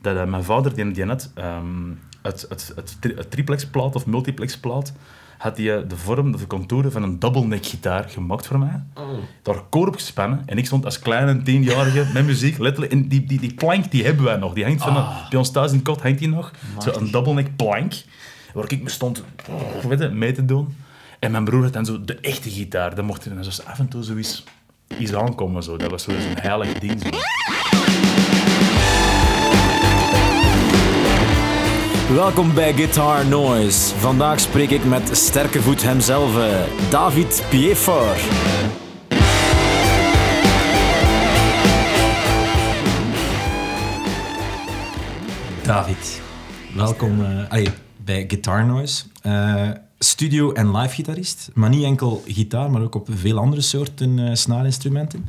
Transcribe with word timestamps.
dat 0.00 0.28
mijn 0.28 0.44
vader, 0.44 0.74
die, 0.74 0.90
die 0.90 1.04
had 1.04 1.30
ehm, 1.34 1.90
het, 2.22 2.46
het, 2.48 2.72
het, 2.76 2.96
tri- 3.00 3.14
het 3.16 3.30
triplexplaat 3.30 3.94
of 3.96 4.06
multiplexplaat, 4.06 4.92
had 5.38 5.56
hij 5.56 5.76
eh, 5.76 5.88
de 5.88 5.96
vorm, 5.96 6.36
de 6.36 6.46
contouren 6.46 6.92
van 6.92 7.02
een 7.02 7.18
double 7.18 7.44
neck 7.44 7.66
gitaar 7.66 8.08
gemaakt 8.08 8.46
voor 8.46 8.58
mij. 8.58 8.82
Daar 9.42 9.62
koor 9.68 9.86
op 9.88 9.94
gespannen. 9.94 10.42
En 10.46 10.58
ik 10.58 10.66
stond 10.66 10.84
als 10.84 10.98
kleine 10.98 11.42
tienjarige 11.42 12.06
met 12.12 12.26
muziek, 12.26 12.58
letterlijk. 12.58 12.92
En 12.92 13.08
die, 13.08 13.24
die, 13.24 13.40
die 13.40 13.54
plank, 13.54 13.90
die 13.90 14.04
hebben 14.04 14.24
wij 14.24 14.36
nog. 14.36 14.52
Die 14.52 14.64
hangt 14.64 14.82
van 14.82 14.96
een- 14.96 15.06
bij 15.30 15.38
ons 15.38 15.50
thuis 15.50 15.72
in 15.72 15.82
kot, 15.82 16.02
hangt 16.02 16.18
die 16.18 16.28
nog. 16.28 16.50
Zo 16.78 16.90
een 16.92 17.10
double 17.10 17.32
neck 17.34 17.56
plank. 17.56 17.92
Waar 18.54 18.72
ik 18.72 18.82
me 18.82 18.88
stond 18.88 19.24
oh, 19.48 19.84
weet 19.84 19.98
je, 19.98 20.08
mee 20.08 20.32
te 20.32 20.44
doen. 20.44 20.76
En 21.18 21.30
mijn 21.30 21.44
broer 21.44 21.62
had 21.62 21.72
dan 21.72 21.84
zo 21.84 22.04
de 22.04 22.14
echte 22.20 22.50
gitaar. 22.50 22.94
Dan 22.94 23.04
mocht 23.04 23.24
hij 23.24 23.34
dan 23.34 23.44
zo 23.44 23.62
af 23.62 23.78
en 23.78 23.88
toe 23.88 24.02
zoiets 24.02 24.44
iets 24.98 25.14
aankomen. 25.14 25.62
Zo. 25.62 25.76
Dat 25.76 25.90
was 25.90 26.02
zo- 26.02 26.10
zo'n 26.20 26.34
heilig 26.40 26.78
ding. 26.78 27.00
Zo. 27.02 27.08
Welkom 32.14 32.54
bij 32.54 32.72
Guitar 32.72 33.26
Noise. 33.26 33.96
Vandaag 33.96 34.40
spreek 34.40 34.70
ik 34.70 34.84
met 34.84 35.16
sterkervoet 35.16 35.82
hemzelf, 35.82 36.38
eh, 36.38 36.90
David 36.90 37.44
Piefort. 37.50 38.20
David, 45.62 46.22
welkom 46.74 47.20
allee, 47.48 47.68
bij 48.04 48.24
Guitar 48.28 48.66
Noise. 48.66 49.04
Eh, 49.22 49.70
studio- 50.04 50.52
en 50.52 50.76
live-gitarist, 50.76 51.50
maar 51.54 51.68
niet 51.68 51.84
enkel 51.84 52.22
gitaar, 52.26 52.70
maar 52.70 52.82
ook 52.82 52.94
op 52.94 53.08
veel 53.10 53.38
andere 53.38 53.60
soorten 53.60 54.18
eh 54.18 54.34
snaarinstrumenten. 54.34 55.28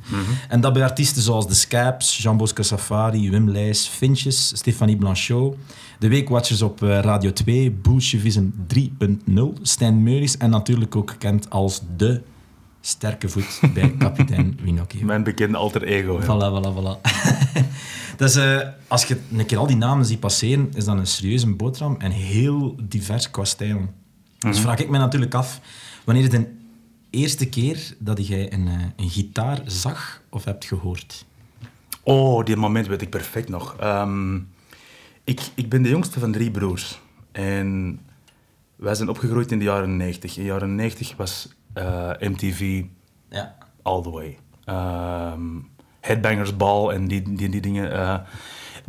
En 0.49 0.61
dat 0.61 0.73
bij 0.73 0.83
artiesten 0.83 1.21
zoals 1.21 1.47
The 1.47 1.55
Scaps, 1.55 2.17
Jean 2.17 2.37
Bosco 2.37 2.63
Safari, 2.63 3.29
Wim 3.29 3.49
Leijs, 3.49 3.87
Finches, 3.87 4.57
Stefanie 4.57 4.97
Blanchot, 4.97 5.55
de 5.99 6.07
Weekwatchers 6.07 6.61
op 6.61 6.83
eh, 6.83 6.99
Radio 6.99 7.33
2, 7.33 7.71
Bolsjevism 7.71 8.45
3.0, 8.75 9.41
Stijn 9.61 10.03
Meuris 10.03 10.37
en 10.37 10.49
natuurlijk 10.49 10.95
ook 10.95 11.09
gekend 11.11 11.49
als 11.49 11.81
de 11.97 12.21
sterke 12.81 13.29
voet 13.29 13.59
bij 13.73 13.91
kapitein 13.97 14.59
Winocchio. 14.63 15.05
Mijn 15.05 15.23
bekende 15.23 15.57
alter 15.57 15.83
ego. 15.83 16.19
ja. 16.19 16.23
Voilà, 16.23 16.53
voilà, 16.53 16.73
voilà. 16.77 17.11
dus 18.17 18.39
als 18.87 19.05
je 19.05 19.17
een 19.37 19.45
keer 19.45 19.57
al 19.57 19.67
die 19.67 19.75
namen 19.75 20.05
ziet 20.05 20.19
passeren, 20.19 20.69
is 20.73 20.85
dat 20.85 20.97
een 20.97 21.07
serieuze 21.07 21.47
boterham 21.47 21.95
en 21.99 22.11
heel 22.11 22.75
divers 22.87 23.31
qua 23.31 23.43
stijl. 23.45 23.99
Dus 24.41 24.59
vraag 24.59 24.79
ik 24.79 24.89
me 24.89 24.97
natuurlijk 24.97 25.33
af, 25.33 25.59
wanneer 26.03 26.23
is 26.23 26.29
de 26.29 26.53
eerste 27.09 27.49
keer 27.49 27.95
dat 27.99 28.27
jij 28.27 28.53
een, 28.53 28.67
eh, 28.67 28.73
een 28.95 29.09
gitaar 29.09 29.61
zag 29.65 30.21
of 30.29 30.43
hebt 30.43 30.65
gehoord? 30.65 31.25
Oh, 32.03 32.45
die 32.45 32.55
moment 32.55 32.87
weet 32.87 33.01
ik 33.01 33.09
perfect 33.09 33.49
nog. 33.49 33.75
Ehm, 33.79 34.35
ik, 35.23 35.41
ik 35.55 35.69
ben 35.69 35.81
de 35.81 35.89
jongste 35.89 36.19
van 36.19 36.31
drie 36.31 36.51
broers. 36.51 36.99
En 37.31 37.99
wij 38.75 38.95
zijn 38.95 39.09
opgegroeid 39.09 39.51
in 39.51 39.57
de 39.59 39.65
jaren 39.65 39.97
90. 39.97 40.35
In 40.37 40.41
de 40.43 40.47
jaren 40.49 40.75
90 40.75 41.15
was 41.15 41.49
eh, 41.73 42.09
MTV 42.19 42.83
Ja. 43.29 43.55
all 43.81 44.01
the 44.01 44.09
way. 44.09 44.37
Ehm, 44.65 45.41
Headbangers 45.99 46.57
Ball 46.57 46.89
en 46.89 47.07
die, 47.07 47.21
die, 47.33 47.49
die 47.49 47.61
dingen. 47.61 47.91
eh. 47.93 48.19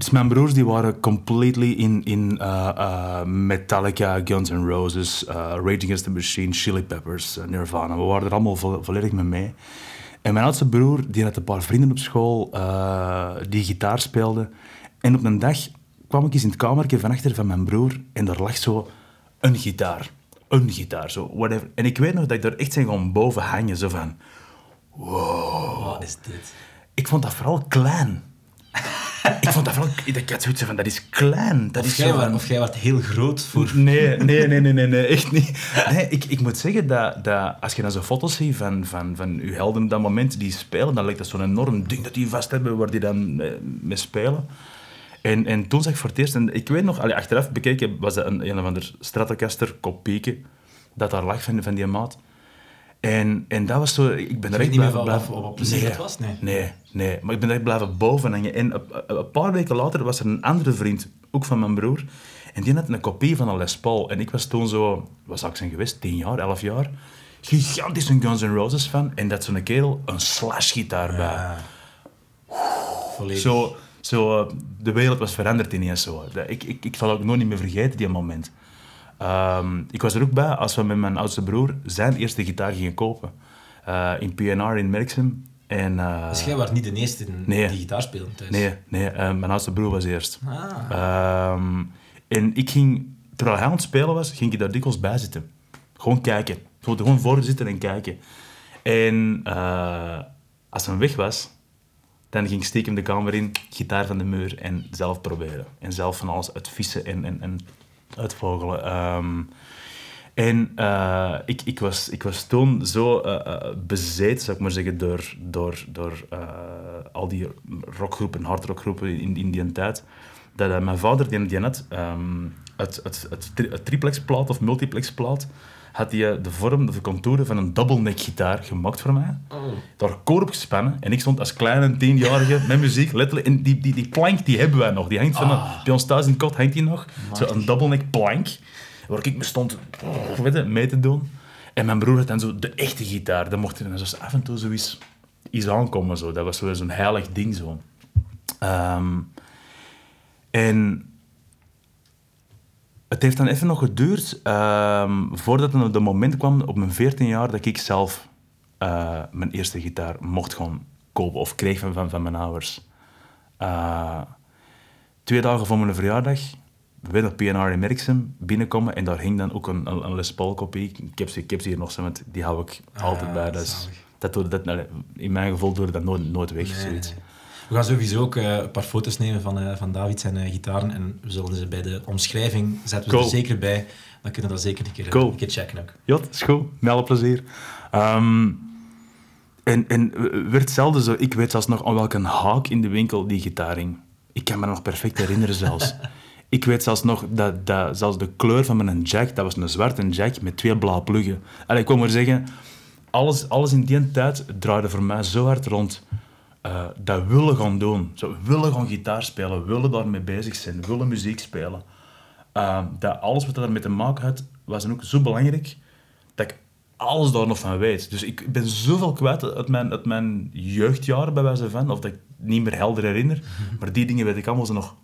Dus 0.02 0.10
mijn 0.10 0.28
broers 0.28 0.54
die 0.54 0.64
waren 0.64 1.00
completely 1.00 1.72
in, 1.72 2.04
in 2.04 2.38
eh, 2.38 2.68
eh, 2.76 3.24
Metallica, 3.24 4.20
Guns 4.24 4.50
N' 4.50 4.66
Roses, 4.66 5.24
eh, 5.24 5.34
Rage 5.36 5.78
Against 5.84 6.04
the 6.04 6.10
Machine, 6.10 6.52
Chili 6.52 6.82
Peppers, 6.82 7.38
Nirvana. 7.46 7.96
We 7.96 8.02
waren 8.02 8.26
er 8.26 8.32
allemaal 8.32 8.56
vo- 8.56 8.82
volledig 8.82 9.12
mee 9.12 9.24
mee. 9.24 9.54
En 10.22 10.32
mijn 10.32 10.44
oudste 10.44 10.68
broer 10.68 11.00
die 11.08 11.24
had 11.24 11.36
een 11.36 11.44
paar 11.44 11.62
vrienden 11.62 11.90
op 11.90 11.98
school 11.98 12.50
die 13.48 13.64
gitaar 13.64 14.00
speelden. 14.00 14.52
En 15.00 15.14
op 15.14 15.24
een 15.24 15.38
dag 15.38 15.58
kwam 16.08 16.26
ik 16.26 16.34
eens 16.34 16.42
in 16.42 16.48
het 16.48 16.58
kamertje 16.58 16.98
van 16.98 17.10
achter 17.10 17.34
van 17.34 17.46
mijn 17.46 17.64
broer 17.64 18.00
en 18.12 18.24
daar 18.24 18.40
lag 18.40 18.56
zo 18.56 18.88
een 19.40 19.56
gitaar. 19.56 20.10
Een 20.48 20.70
gitaar, 20.70 21.10
zo, 21.10 21.30
whatever. 21.34 21.70
En 21.74 21.84
ik 21.84 21.98
weet 21.98 22.14
nog 22.14 22.26
dat 22.26 22.36
ik 22.36 22.42
daar 22.42 22.52
echt 22.54 22.72
zijn 22.72 22.86
gaan 22.86 23.12
boven 23.12 23.42
hangen, 23.42 23.76
zo 23.76 23.88
van... 23.88 24.16
Wat 25.84 26.02
is 26.02 26.16
dit? 26.22 26.54
Ik 26.94 27.08
vond 27.08 27.22
dat 27.22 27.34
vooral 27.34 27.64
klein. 27.68 28.22
Ik 29.40 29.48
vond 29.48 29.64
dat 29.64 29.74
vooral... 29.74 29.92
Ik 30.04 30.30
had 30.30 30.42
zoiets 30.42 30.62
van, 30.62 30.76
dat 30.76 30.86
is 30.86 31.08
klein. 31.08 31.68
Dat 31.72 31.82
Of 31.84 31.88
is 31.88 31.96
jij, 31.96 32.08
zo 32.08 32.14
van- 32.18 32.34
of 32.34 32.46
jij 32.48 32.58
werd 32.58 32.74
heel 32.74 33.00
groot 33.00 33.44
voor... 33.44 33.70
Nee, 33.74 34.16
nee, 34.16 34.46
nee, 34.46 34.60
nee, 34.60 34.72
nee, 34.72 34.86
nee, 34.86 35.06
echt 35.06 35.32
niet. 35.32 35.50
Nee, 35.92 36.06
ik, 36.08 36.24
ik 36.24 36.40
moet 36.40 36.58
zeggen 36.58 36.86
dat, 36.86 37.24
dat 37.24 37.54
als 37.60 37.74
je 37.74 37.82
dan 37.82 37.92
zo 37.92 38.00
foto's 38.02 38.36
ziet 38.36 38.56
van, 38.56 38.84
van, 38.86 39.16
van 39.16 39.40
je 39.44 39.52
helden 39.52 39.82
op 39.82 39.90
dat 39.90 40.00
moment 40.00 40.38
die 40.38 40.52
spelen, 40.52 40.94
dan 40.94 41.04
lijkt 41.04 41.18
dat 41.18 41.28
zo'n 41.28 41.42
enorm 41.42 41.88
ding 41.88 42.02
dat 42.04 42.14
die 42.14 42.28
vast 42.28 42.50
hebben 42.50 42.76
waar 42.76 42.90
die 42.90 43.00
dan 43.00 43.40
eh, 43.40 43.50
mee 43.80 43.96
spelen. 43.96 44.46
En, 45.22 45.46
en 45.46 45.68
toen 45.68 45.82
zag 45.82 45.92
ik 45.92 45.98
voor 45.98 46.10
het 46.10 46.18
eerst, 46.18 46.34
en 46.34 46.54
ik 46.54 46.68
weet 46.68 46.84
nog, 46.84 47.00
allee, 47.00 47.14
achteraf 47.14 47.50
bekeken, 47.50 47.96
was 48.00 48.14
dat 48.14 48.26
een, 48.26 48.48
een 48.48 48.58
of 48.58 48.64
ander 48.64 48.92
Stratocaster 49.00 49.74
kopieke 49.80 50.36
dat 50.94 51.10
daar 51.10 51.24
lag 51.24 51.42
van, 51.42 51.62
van 51.62 51.74
die 51.74 51.86
maat. 51.86 52.18
En, 53.02 53.44
en 53.48 53.66
dat 53.66 53.78
was 53.78 53.94
zo, 53.94 54.08
ik 54.08 54.40
ben 54.40 54.50
echt 54.54 54.60
niet 54.60 54.68
meer 54.78 54.78
blijven... 54.78 55.02
blijven- 55.04 55.32
wat- 55.34 55.42
wat 55.42 55.54
plezier 55.54 55.84
het 55.88 55.96
was, 55.96 56.18
nee. 56.18 56.34
Nee, 56.40 56.70
nee, 56.92 57.18
maar 57.22 57.34
ik 57.34 57.40
ben 57.40 57.50
echt 57.50 57.62
blijven 57.62 57.96
boven 57.96 58.32
hangen. 58.32 58.54
En 58.54 58.80
een, 59.06 59.30
paar 59.30 59.52
weken 59.52 59.76
later 59.76 60.04
was 60.04 60.20
er 60.20 60.26
een 60.26 60.42
andere 60.42 60.72
vriend, 60.72 61.08
ook 61.30 61.44
van 61.44 61.58
mijn 61.58 61.74
broer, 61.74 62.04
en 62.54 62.62
die 62.62 62.74
had 62.74 62.88
een 62.88 63.00
kopie 63.00 63.36
van 63.36 63.48
een 63.48 63.56
Les 63.56 63.78
Paul. 63.78 64.10
En 64.10 64.20
ik 64.20 64.30
was 64.30 64.44
toen 64.46 64.68
zo, 64.68 65.08
wat 65.24 65.38
zou 65.38 65.50
ik 65.50 65.56
zijn 65.56 65.70
geweest, 65.70 66.00
tien 66.00 66.16
jaar, 66.16 66.38
elf 66.38 66.60
jaar, 66.60 66.90
gigantisch 67.40 68.08
een 68.08 68.20
Guns 68.22 68.40
N' 68.42 68.54
Roses 68.54 68.86
fan. 68.86 69.12
En 69.14 69.28
dat 69.28 69.44
zo'n 69.44 69.62
kerel 69.62 70.00
een 70.04 70.20
slash-gitaar 70.20 71.16
bij. 71.16 71.54
Volledig. 73.16 73.42
Zo, 73.42 73.76
zo, 74.00 74.40
eh, 74.40 74.54
de 74.80 74.92
wereld 74.92 75.18
was 75.18 75.34
veranderd 75.34 75.72
ineens 75.72 76.02
zo. 76.02 76.24
Ik, 76.46 76.64
ik, 76.64 76.84
ik 76.84 76.96
zal 76.96 77.10
ook 77.10 77.24
nooit 77.24 77.46
meer 77.46 77.56
vergeten, 77.58 77.96
die 77.96 78.08
moment. 78.08 78.50
Ehm, 79.22 79.78
ik 79.90 80.02
was 80.02 80.14
er 80.14 80.22
ook 80.22 80.30
bij 80.30 80.44
als 80.48 80.74
we 80.74 80.82
met 80.82 80.96
mijn 80.96 81.16
oudste 81.16 81.42
broer 81.42 81.74
zijn 81.84 82.16
eerste 82.16 82.44
gitaar 82.44 82.72
gingen 82.72 82.94
kopen. 82.94 83.32
Eh, 83.84 84.12
in 84.18 84.34
PNR 84.34 84.76
in 84.76 84.90
Merksem. 84.90 85.44
En, 85.66 85.98
eh, 85.98 86.28
Dus 86.28 86.44
jij 86.44 86.56
was 86.56 86.72
niet 86.72 86.84
de 86.84 86.92
eerste 86.92 87.26
Nee. 87.44 87.68
die 87.68 87.78
gitaar 87.78 88.02
speelde 88.02 88.34
thuis? 88.34 88.50
Nee, 88.50 88.74
nee 88.88 89.08
eh, 89.08 89.34
mijn 89.34 89.50
oudste 89.50 89.72
broer 89.72 89.90
was 89.90 90.04
eerst. 90.04 90.40
Ah. 90.46 90.90
Ehm, 90.90 91.82
en 92.28 92.54
ik 92.54 92.70
ging, 92.70 93.06
terwijl 93.36 93.56
hij 93.56 93.66
aan 93.66 93.72
het 93.72 93.82
spelen 93.82 94.14
was, 94.14 94.32
ging 94.32 94.52
ik 94.52 94.58
daar 94.58 94.70
dikwijls 94.72 95.00
bij 95.00 95.18
zitten. 95.18 95.50
Gewoon 95.96 96.20
kijken. 96.20 96.56
Gewoon, 96.80 96.98
gewoon 96.98 97.20
voor 97.20 97.42
zitten 97.42 97.66
en 97.66 97.78
kijken. 97.78 98.18
En 98.82 99.42
als 100.68 100.86
hij 100.86 100.96
weg 100.96 101.16
was, 101.16 101.50
dan 102.28 102.48
ging 102.48 102.60
ik 102.60 102.66
stiekem 102.66 102.94
de 102.94 103.02
kamer 103.02 103.34
in, 103.34 103.52
gitaar 103.70 104.06
van 104.06 104.18
de 104.18 104.24
muur 104.24 104.58
en 104.58 104.86
zelf 104.90 105.20
proberen. 105.20 105.66
En 105.78 105.92
zelf 105.92 106.16
van 106.16 106.28
alles 106.28 106.54
uitvissen 106.54 107.04
en, 107.04 107.24
en, 107.24 107.40
en 107.40 107.58
uitvogelen. 108.18 108.84
Ehm, 108.84 109.42
en 110.34 110.72
eh, 110.74 111.38
ik, 111.44 111.62
ik, 111.64 111.80
was, 111.80 112.08
ik 112.08 112.22
was 112.22 112.46
toen 112.46 112.86
zo 112.86 113.20
eh, 113.20 113.72
bezet, 113.76 114.42
zou 114.42 114.56
ik 114.56 114.62
maar 114.62 114.70
zeggen, 114.72 114.98
door, 114.98 115.34
door, 115.38 115.84
door 115.88 116.24
al 117.12 117.28
die 117.28 117.48
rockgroepen, 117.98 118.44
hardrockgroepen 118.44 119.20
in, 119.20 119.36
in 119.36 119.50
die 119.50 119.72
tijd, 119.72 120.04
dat 120.56 120.82
mijn 120.82 120.98
vader, 120.98 121.28
die, 121.28 121.46
die 121.46 121.58
had 121.58 121.86
ehm, 121.88 122.46
het, 122.76 123.00
het, 123.02 123.26
het, 123.30 123.52
het 123.54 123.84
triplexplaat 123.84 124.50
of 124.50 124.60
multiplexplaat, 124.60 125.48
had 125.92 126.12
hij 126.12 126.30
eh, 126.32 126.42
de 126.42 126.50
vorm, 126.50 126.90
de 126.90 127.00
contouren 127.00 127.46
van 127.46 127.56
een 127.56 127.74
double 127.74 127.98
neck 127.98 128.20
gitaar 128.20 128.58
gemaakt 128.62 129.00
voor 129.00 129.12
mij. 129.12 129.36
Daar 129.96 130.16
koor 130.24 130.42
op 130.42 130.48
gespannen. 130.48 130.96
En 131.00 131.12
ik 131.12 131.20
stond 131.20 131.38
als 131.38 131.52
kleine 131.52 131.96
tienjarige 131.96 132.60
met 132.68 132.80
muziek, 132.80 133.12
letterlijk. 133.12 133.46
En 133.46 133.62
die, 133.62 133.78
die, 133.78 133.94
die 133.94 134.08
plank, 134.08 134.44
die 134.46 134.58
hebben 134.58 134.78
wij 134.78 134.90
nog. 134.90 135.08
Die 135.08 135.18
hangt 135.18 135.36
van 135.36 135.50
een- 135.50 135.60
bij 135.84 135.92
ons 135.92 136.06
thuis 136.06 136.26
in 136.26 136.36
kot, 136.36 136.56
hangt 136.56 136.72
die 136.72 136.82
nog. 136.82 137.06
Zo 137.32 137.44
een 137.46 137.64
double 137.64 137.88
neck 137.88 138.10
plank. 138.10 138.46
Waar 139.08 139.26
ik 139.26 139.36
me 139.36 139.44
stond 139.44 139.78
oh, 140.04 140.38
weet 140.38 140.54
je, 140.54 140.62
mee 140.62 140.86
te 140.86 141.00
doen. 141.00 141.30
En 141.74 141.86
mijn 141.86 141.98
broer 141.98 142.16
had 142.18 142.26
dan 142.26 142.40
zo 142.40 142.54
de 142.58 142.70
echte 142.70 143.04
gitaar. 143.04 143.50
Dan 143.50 143.58
mocht 143.58 143.78
hij 143.78 143.88
dan 143.88 143.98
zo 143.98 144.16
af 144.20 144.32
en 144.32 144.42
toe 144.42 144.56
zoiets 144.58 144.98
iets 145.50 145.68
aankomen. 145.68 146.16
Zo. 146.18 146.32
Dat 146.32 146.44
was 146.44 146.56
zo- 146.56 146.74
zo'n 146.74 146.90
heilig 146.90 147.28
ding. 147.32 147.54
Zo. 147.56 147.80
Ehm, 148.58 149.06
en 150.50 151.04
het 153.12 153.22
heeft 153.22 153.36
dan 153.36 153.46
even 153.46 153.66
nog 153.66 153.78
geduurd 153.78 154.40
ehm, 154.42 155.12
voordat 155.32 155.74
er 155.74 155.92
de 155.92 156.00
moment 156.00 156.36
kwam 156.36 156.60
op 156.60 156.76
mijn 156.76 156.92
14 156.92 157.26
jaar 157.26 157.50
dat 157.50 157.64
ik 157.64 157.78
zelf 157.78 158.28
eh, 158.78 159.22
mijn 159.30 159.50
eerste 159.50 159.80
gitaar 159.80 160.16
mocht 160.20 160.54
gaan 160.54 160.86
kopen 161.12 161.40
of 161.40 161.54
kreeg 161.54 161.78
van, 161.78 161.92
van, 161.92 162.10
van 162.10 162.22
mijn 162.22 162.34
ouders. 162.34 162.86
Eh, 163.56 164.20
twee 165.24 165.40
dagen 165.40 165.66
voor 165.66 165.78
mijn 165.78 165.94
verjaardag, 165.94 166.40
weer 167.00 167.26
op 167.26 167.36
PNR 167.36 167.70
in 167.70 167.78
Merksem 167.78 168.34
binnenkomen 168.38 168.94
en 168.94 169.04
daar 169.04 169.20
hing 169.20 169.38
dan 169.38 169.52
ook 169.52 169.66
een, 169.66 169.90
een, 169.90 170.04
een 170.04 170.14
Les 170.14 170.34
Paul 170.34 170.54
kopie. 170.54 170.90
Ik 171.12 171.18
heb, 171.18 171.28
ze, 171.28 171.40
ik 171.40 171.50
heb 171.50 171.60
ze 171.60 171.68
hier 171.68 171.78
nog, 171.78 171.96
want 171.96 172.22
die 172.26 172.42
hou 172.42 172.60
ik 172.60 172.80
altijd 173.00 173.26
ja, 173.26 173.32
bij. 173.32 173.50
Dat 173.50 173.66
zalig. 174.18 174.50
dat, 174.50 174.64
dat, 174.64 174.86
in 175.16 175.32
mijn 175.32 175.52
gevoel 175.52 175.72
doe 175.72 175.86
ik 175.86 175.92
dat 175.92 176.04
nooit, 176.04 176.32
nooit 176.32 176.50
weg. 176.50 176.66
zoiets. 176.66 177.14
We 177.72 177.78
gaan 177.78 177.86
sowieso 177.86 178.20
ook 178.20 178.36
eh, 178.36 178.56
een 178.56 178.70
paar 178.70 178.82
foto's 178.82 179.18
nemen 179.18 179.40
van, 179.40 179.58
eh, 179.58 179.76
van 179.76 179.92
David 179.92 180.20
zijn 180.20 180.36
eh, 180.36 180.50
gitaren 180.50 180.90
en 180.90 181.18
we 181.22 181.30
zullen 181.30 181.54
ze 181.54 181.66
bij 181.66 181.82
de 181.82 182.02
omschrijving 182.04 182.78
zetten 182.84 183.10
we 183.10 183.16
Cool. 183.16 183.28
ze 183.28 183.36
er 183.36 183.42
zeker 183.42 183.58
bij. 183.58 183.86
Dan 184.22 184.32
kunnen 184.32 184.50
we 184.50 184.56
dat 184.56 184.64
zeker 184.64 184.86
een 184.86 184.92
keer, 184.92 185.08
Cool. 185.08 185.30
een 185.30 185.36
keer 185.36 185.50
checken 185.50 185.78
ook. 185.78 185.92
Ja, 186.04 186.16
dat 186.16 186.28
is 186.30 186.42
goed. 186.42 186.62
Met 186.78 186.92
alle 186.92 187.02
plezier. 187.02 187.42
Ehm, 187.90 188.50
en, 189.62 189.88
en 189.88 190.12
werd 190.50 190.70
zelden 190.70 191.02
zo... 191.02 191.14
Ik 191.18 191.34
weet 191.34 191.50
zelfs 191.50 191.66
nog 191.66 191.84
aan 191.84 191.94
welke 191.94 192.20
haak 192.20 192.68
in 192.68 192.80
de 192.80 192.88
winkel 192.88 193.26
die 193.26 193.40
gitaar 193.40 193.76
hing. 193.76 193.98
Ik 194.32 194.44
kan 194.44 194.60
me 194.60 194.66
nog 194.66 194.82
perfect 194.82 195.18
herinneren 195.18 195.54
zelfs. 195.54 195.94
ik 196.48 196.64
weet 196.64 196.82
zelfs 196.82 197.02
nog 197.02 197.24
dat, 197.28 197.66
dat 197.66 197.98
zelfs 197.98 198.18
de 198.18 198.28
kleur 198.36 198.64
van 198.64 198.76
mijn 198.76 199.02
jack, 199.02 199.36
dat 199.36 199.44
was 199.44 199.56
een 199.56 199.68
zwarte 199.68 200.08
jack 200.08 200.40
met 200.40 200.56
twee 200.56 200.78
blauwe 200.78 201.02
pluggen. 201.02 201.42
En 201.66 201.76
ik 201.76 201.84
kon 201.84 201.98
maar 201.98 202.10
zeggen, 202.10 202.46
alles, 203.10 203.48
alles 203.48 203.72
in 203.72 203.84
die 203.84 204.10
tijd 204.10 204.44
draaide 204.58 204.88
voor 204.88 205.02
mij 205.02 205.22
zo 205.22 205.46
hard 205.46 205.66
rond. 205.66 206.02
Eh, 206.62 206.84
dat 206.98 207.26
willen 207.26 207.56
gaan 207.56 207.78
doen. 207.78 208.10
Zo, 208.14 208.36
willen 208.42 208.72
gaan 208.72 208.86
gitaar 208.86 209.22
spelen, 209.22 209.66
willen 209.66 209.90
daarmee 209.90 210.20
bezig 210.20 210.54
zijn, 210.54 210.82
willen 210.82 211.08
muziek 211.08 211.40
spelen. 211.40 211.82
Eh, 212.52 212.84
dat 212.98 213.20
alles 213.20 213.46
wat 213.46 213.54
daarmee 213.54 213.82
te 213.82 213.88
maken 213.88 214.24
had, 214.24 214.44
was 214.64 214.82
dan 214.82 214.92
ook 214.92 215.04
zo 215.04 215.20
belangrijk 215.20 215.76
dat 216.34 216.50
ik 216.50 216.58
alles 216.96 217.30
daar 217.30 217.46
nog 217.46 217.58
van 217.58 217.78
weet. 217.78 218.10
Dus 218.10 218.22
ik 218.22 218.52
ben 218.52 218.66
zoveel 218.66 219.12
kwijt 219.12 219.54
uit 219.54 219.68
mijn, 219.68 219.90
uit 219.90 220.04
mijn 220.04 220.50
jeugdjaren, 220.52 221.34
bij 221.34 221.42
wijze 221.42 221.70
van, 221.70 221.90
of 221.90 222.00
dat 222.00 222.12
ik 222.12 222.18
niet 222.36 222.62
meer 222.62 222.76
helder 222.76 223.04
herinner. 223.04 223.42
Maar 223.80 223.92
die 223.92 224.06
dingen 224.06 224.24
weet 224.24 224.36
ik 224.36 224.46
allemaal 224.46 224.66
zo 224.66 224.72
nog 224.72 224.94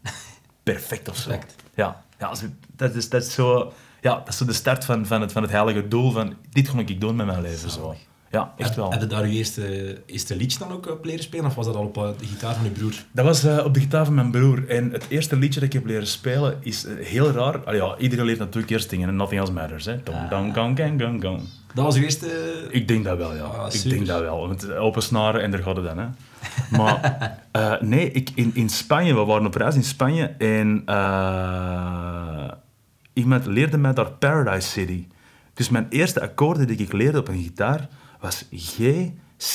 perfect 0.63 1.09
of 1.09 1.17
zo. 1.17 1.29
Perfect. 1.29 1.55
Ja, 1.75 2.05
ja 2.19 2.33
dat, 2.77 2.95
is, 2.95 3.09
dat, 3.09 3.23
is 3.23 3.35
zo, 3.35 3.73
ja, 4.01 4.15
dat 4.15 4.29
is 4.29 4.37
zo 4.37 4.45
de 4.45 4.53
start 4.53 4.85
van, 4.85 5.07
van, 5.07 5.21
het, 5.21 5.33
van 5.33 5.43
het 5.43 5.51
heilige 5.51 5.89
doel 5.89 6.11
van 6.11 6.35
dit 6.51 6.69
ga 6.69 6.79
ik 6.79 7.01
doen 7.01 7.17
met 7.17 7.27
mijn 7.27 7.43
leven. 7.43 7.71
Zo. 7.71 7.95
Ja, 8.31 8.55
echt 8.57 8.77
wel. 8.77 8.91
Heb 8.91 9.01
je 9.01 9.07
daar 9.07 9.29
je 9.29 9.37
eerste, 9.37 9.97
eerste 10.07 10.37
liedje 10.37 10.59
dan 10.59 10.73
ook 10.73 10.91
op 10.91 11.05
leren 11.05 11.23
spelen? 11.23 11.47
Of 11.47 11.55
was 11.55 11.67
dat 11.67 11.75
al 11.75 11.85
op 11.85 11.97
eh, 11.97 12.09
de 12.19 12.27
gitaar 12.27 12.55
van 12.55 12.65
je 12.65 12.71
broer? 12.71 12.95
Dat 13.13 13.25
was 13.25 13.45
eh, 13.45 13.65
op 13.65 13.75
de 13.75 13.81
gitaar 13.81 14.05
van 14.05 14.15
mijn 14.15 14.31
broer. 14.31 14.69
En 14.69 14.93
het 14.93 15.07
eerste 15.09 15.37
liedje 15.37 15.61
dat 15.61 15.69
ik 15.69 15.75
heb 15.75 15.87
leren 15.87 16.07
spelen 16.07 16.57
is 16.61 16.85
eh, 16.85 17.07
heel 17.07 17.31
raar. 17.31 17.65
Allee, 17.65 17.81
ja, 17.81 17.97
iedereen 17.99 18.25
leert 18.25 18.39
natuurlijk 18.39 18.73
eerst 18.73 18.91
zingen 18.91 19.09
en 19.09 19.17
Nothing 19.17 19.41
Else 19.41 19.53
Matters. 19.53 19.85
Hè. 19.85 20.03
Dong, 20.03 20.29
dong, 20.29 20.55
gong, 20.55 20.79
gang, 20.79 21.03
gong, 21.03 21.23
gong. 21.23 21.41
Dat 21.75 21.85
was 21.85 21.97
je 21.97 22.03
eerste... 22.03 22.27
Ik 22.71 22.89
denk 22.89 23.05
dat 23.05 23.19
wel, 23.19 23.35
ja. 23.35 23.43
Ah, 23.43 23.75
ik 23.75 23.89
denk 23.89 24.07
dat 24.07 24.21
wel. 24.21 24.49
Want 24.49 24.69
eh, 24.69 24.83
open 24.83 25.03
snaren 25.03 25.43
en 25.43 25.51
daar 25.51 25.63
gaat 25.63 25.77
het 25.77 25.85
dan. 25.85 25.99
Hè. 25.99 26.07
Maar 26.77 27.01
eh, 27.53 27.81
nee, 27.81 28.11
ik, 28.11 28.31
in, 28.35 28.51
in 28.55 28.69
Spanje, 28.69 29.15
we 29.15 29.25
waren 29.25 29.47
op 29.47 29.55
reis 29.55 29.75
in 29.75 29.85
Spanje 29.85 30.25
en 30.27 30.83
eh, 30.87 32.51
iemand 33.13 33.47
leerde 33.47 33.79
mij 33.79 33.93
daar 33.93 34.11
Paradise 34.11 34.69
City. 34.69 35.07
Dus 35.55 35.69
mijn 35.69 35.87
eerste 35.91 36.21
akkoorden 36.21 36.67
die 36.67 36.77
ik 36.77 36.93
leerde 36.93 37.19
op 37.19 37.29
een 37.29 37.43
gitaar 37.43 37.89
was 38.21 38.45
G, 38.53 38.77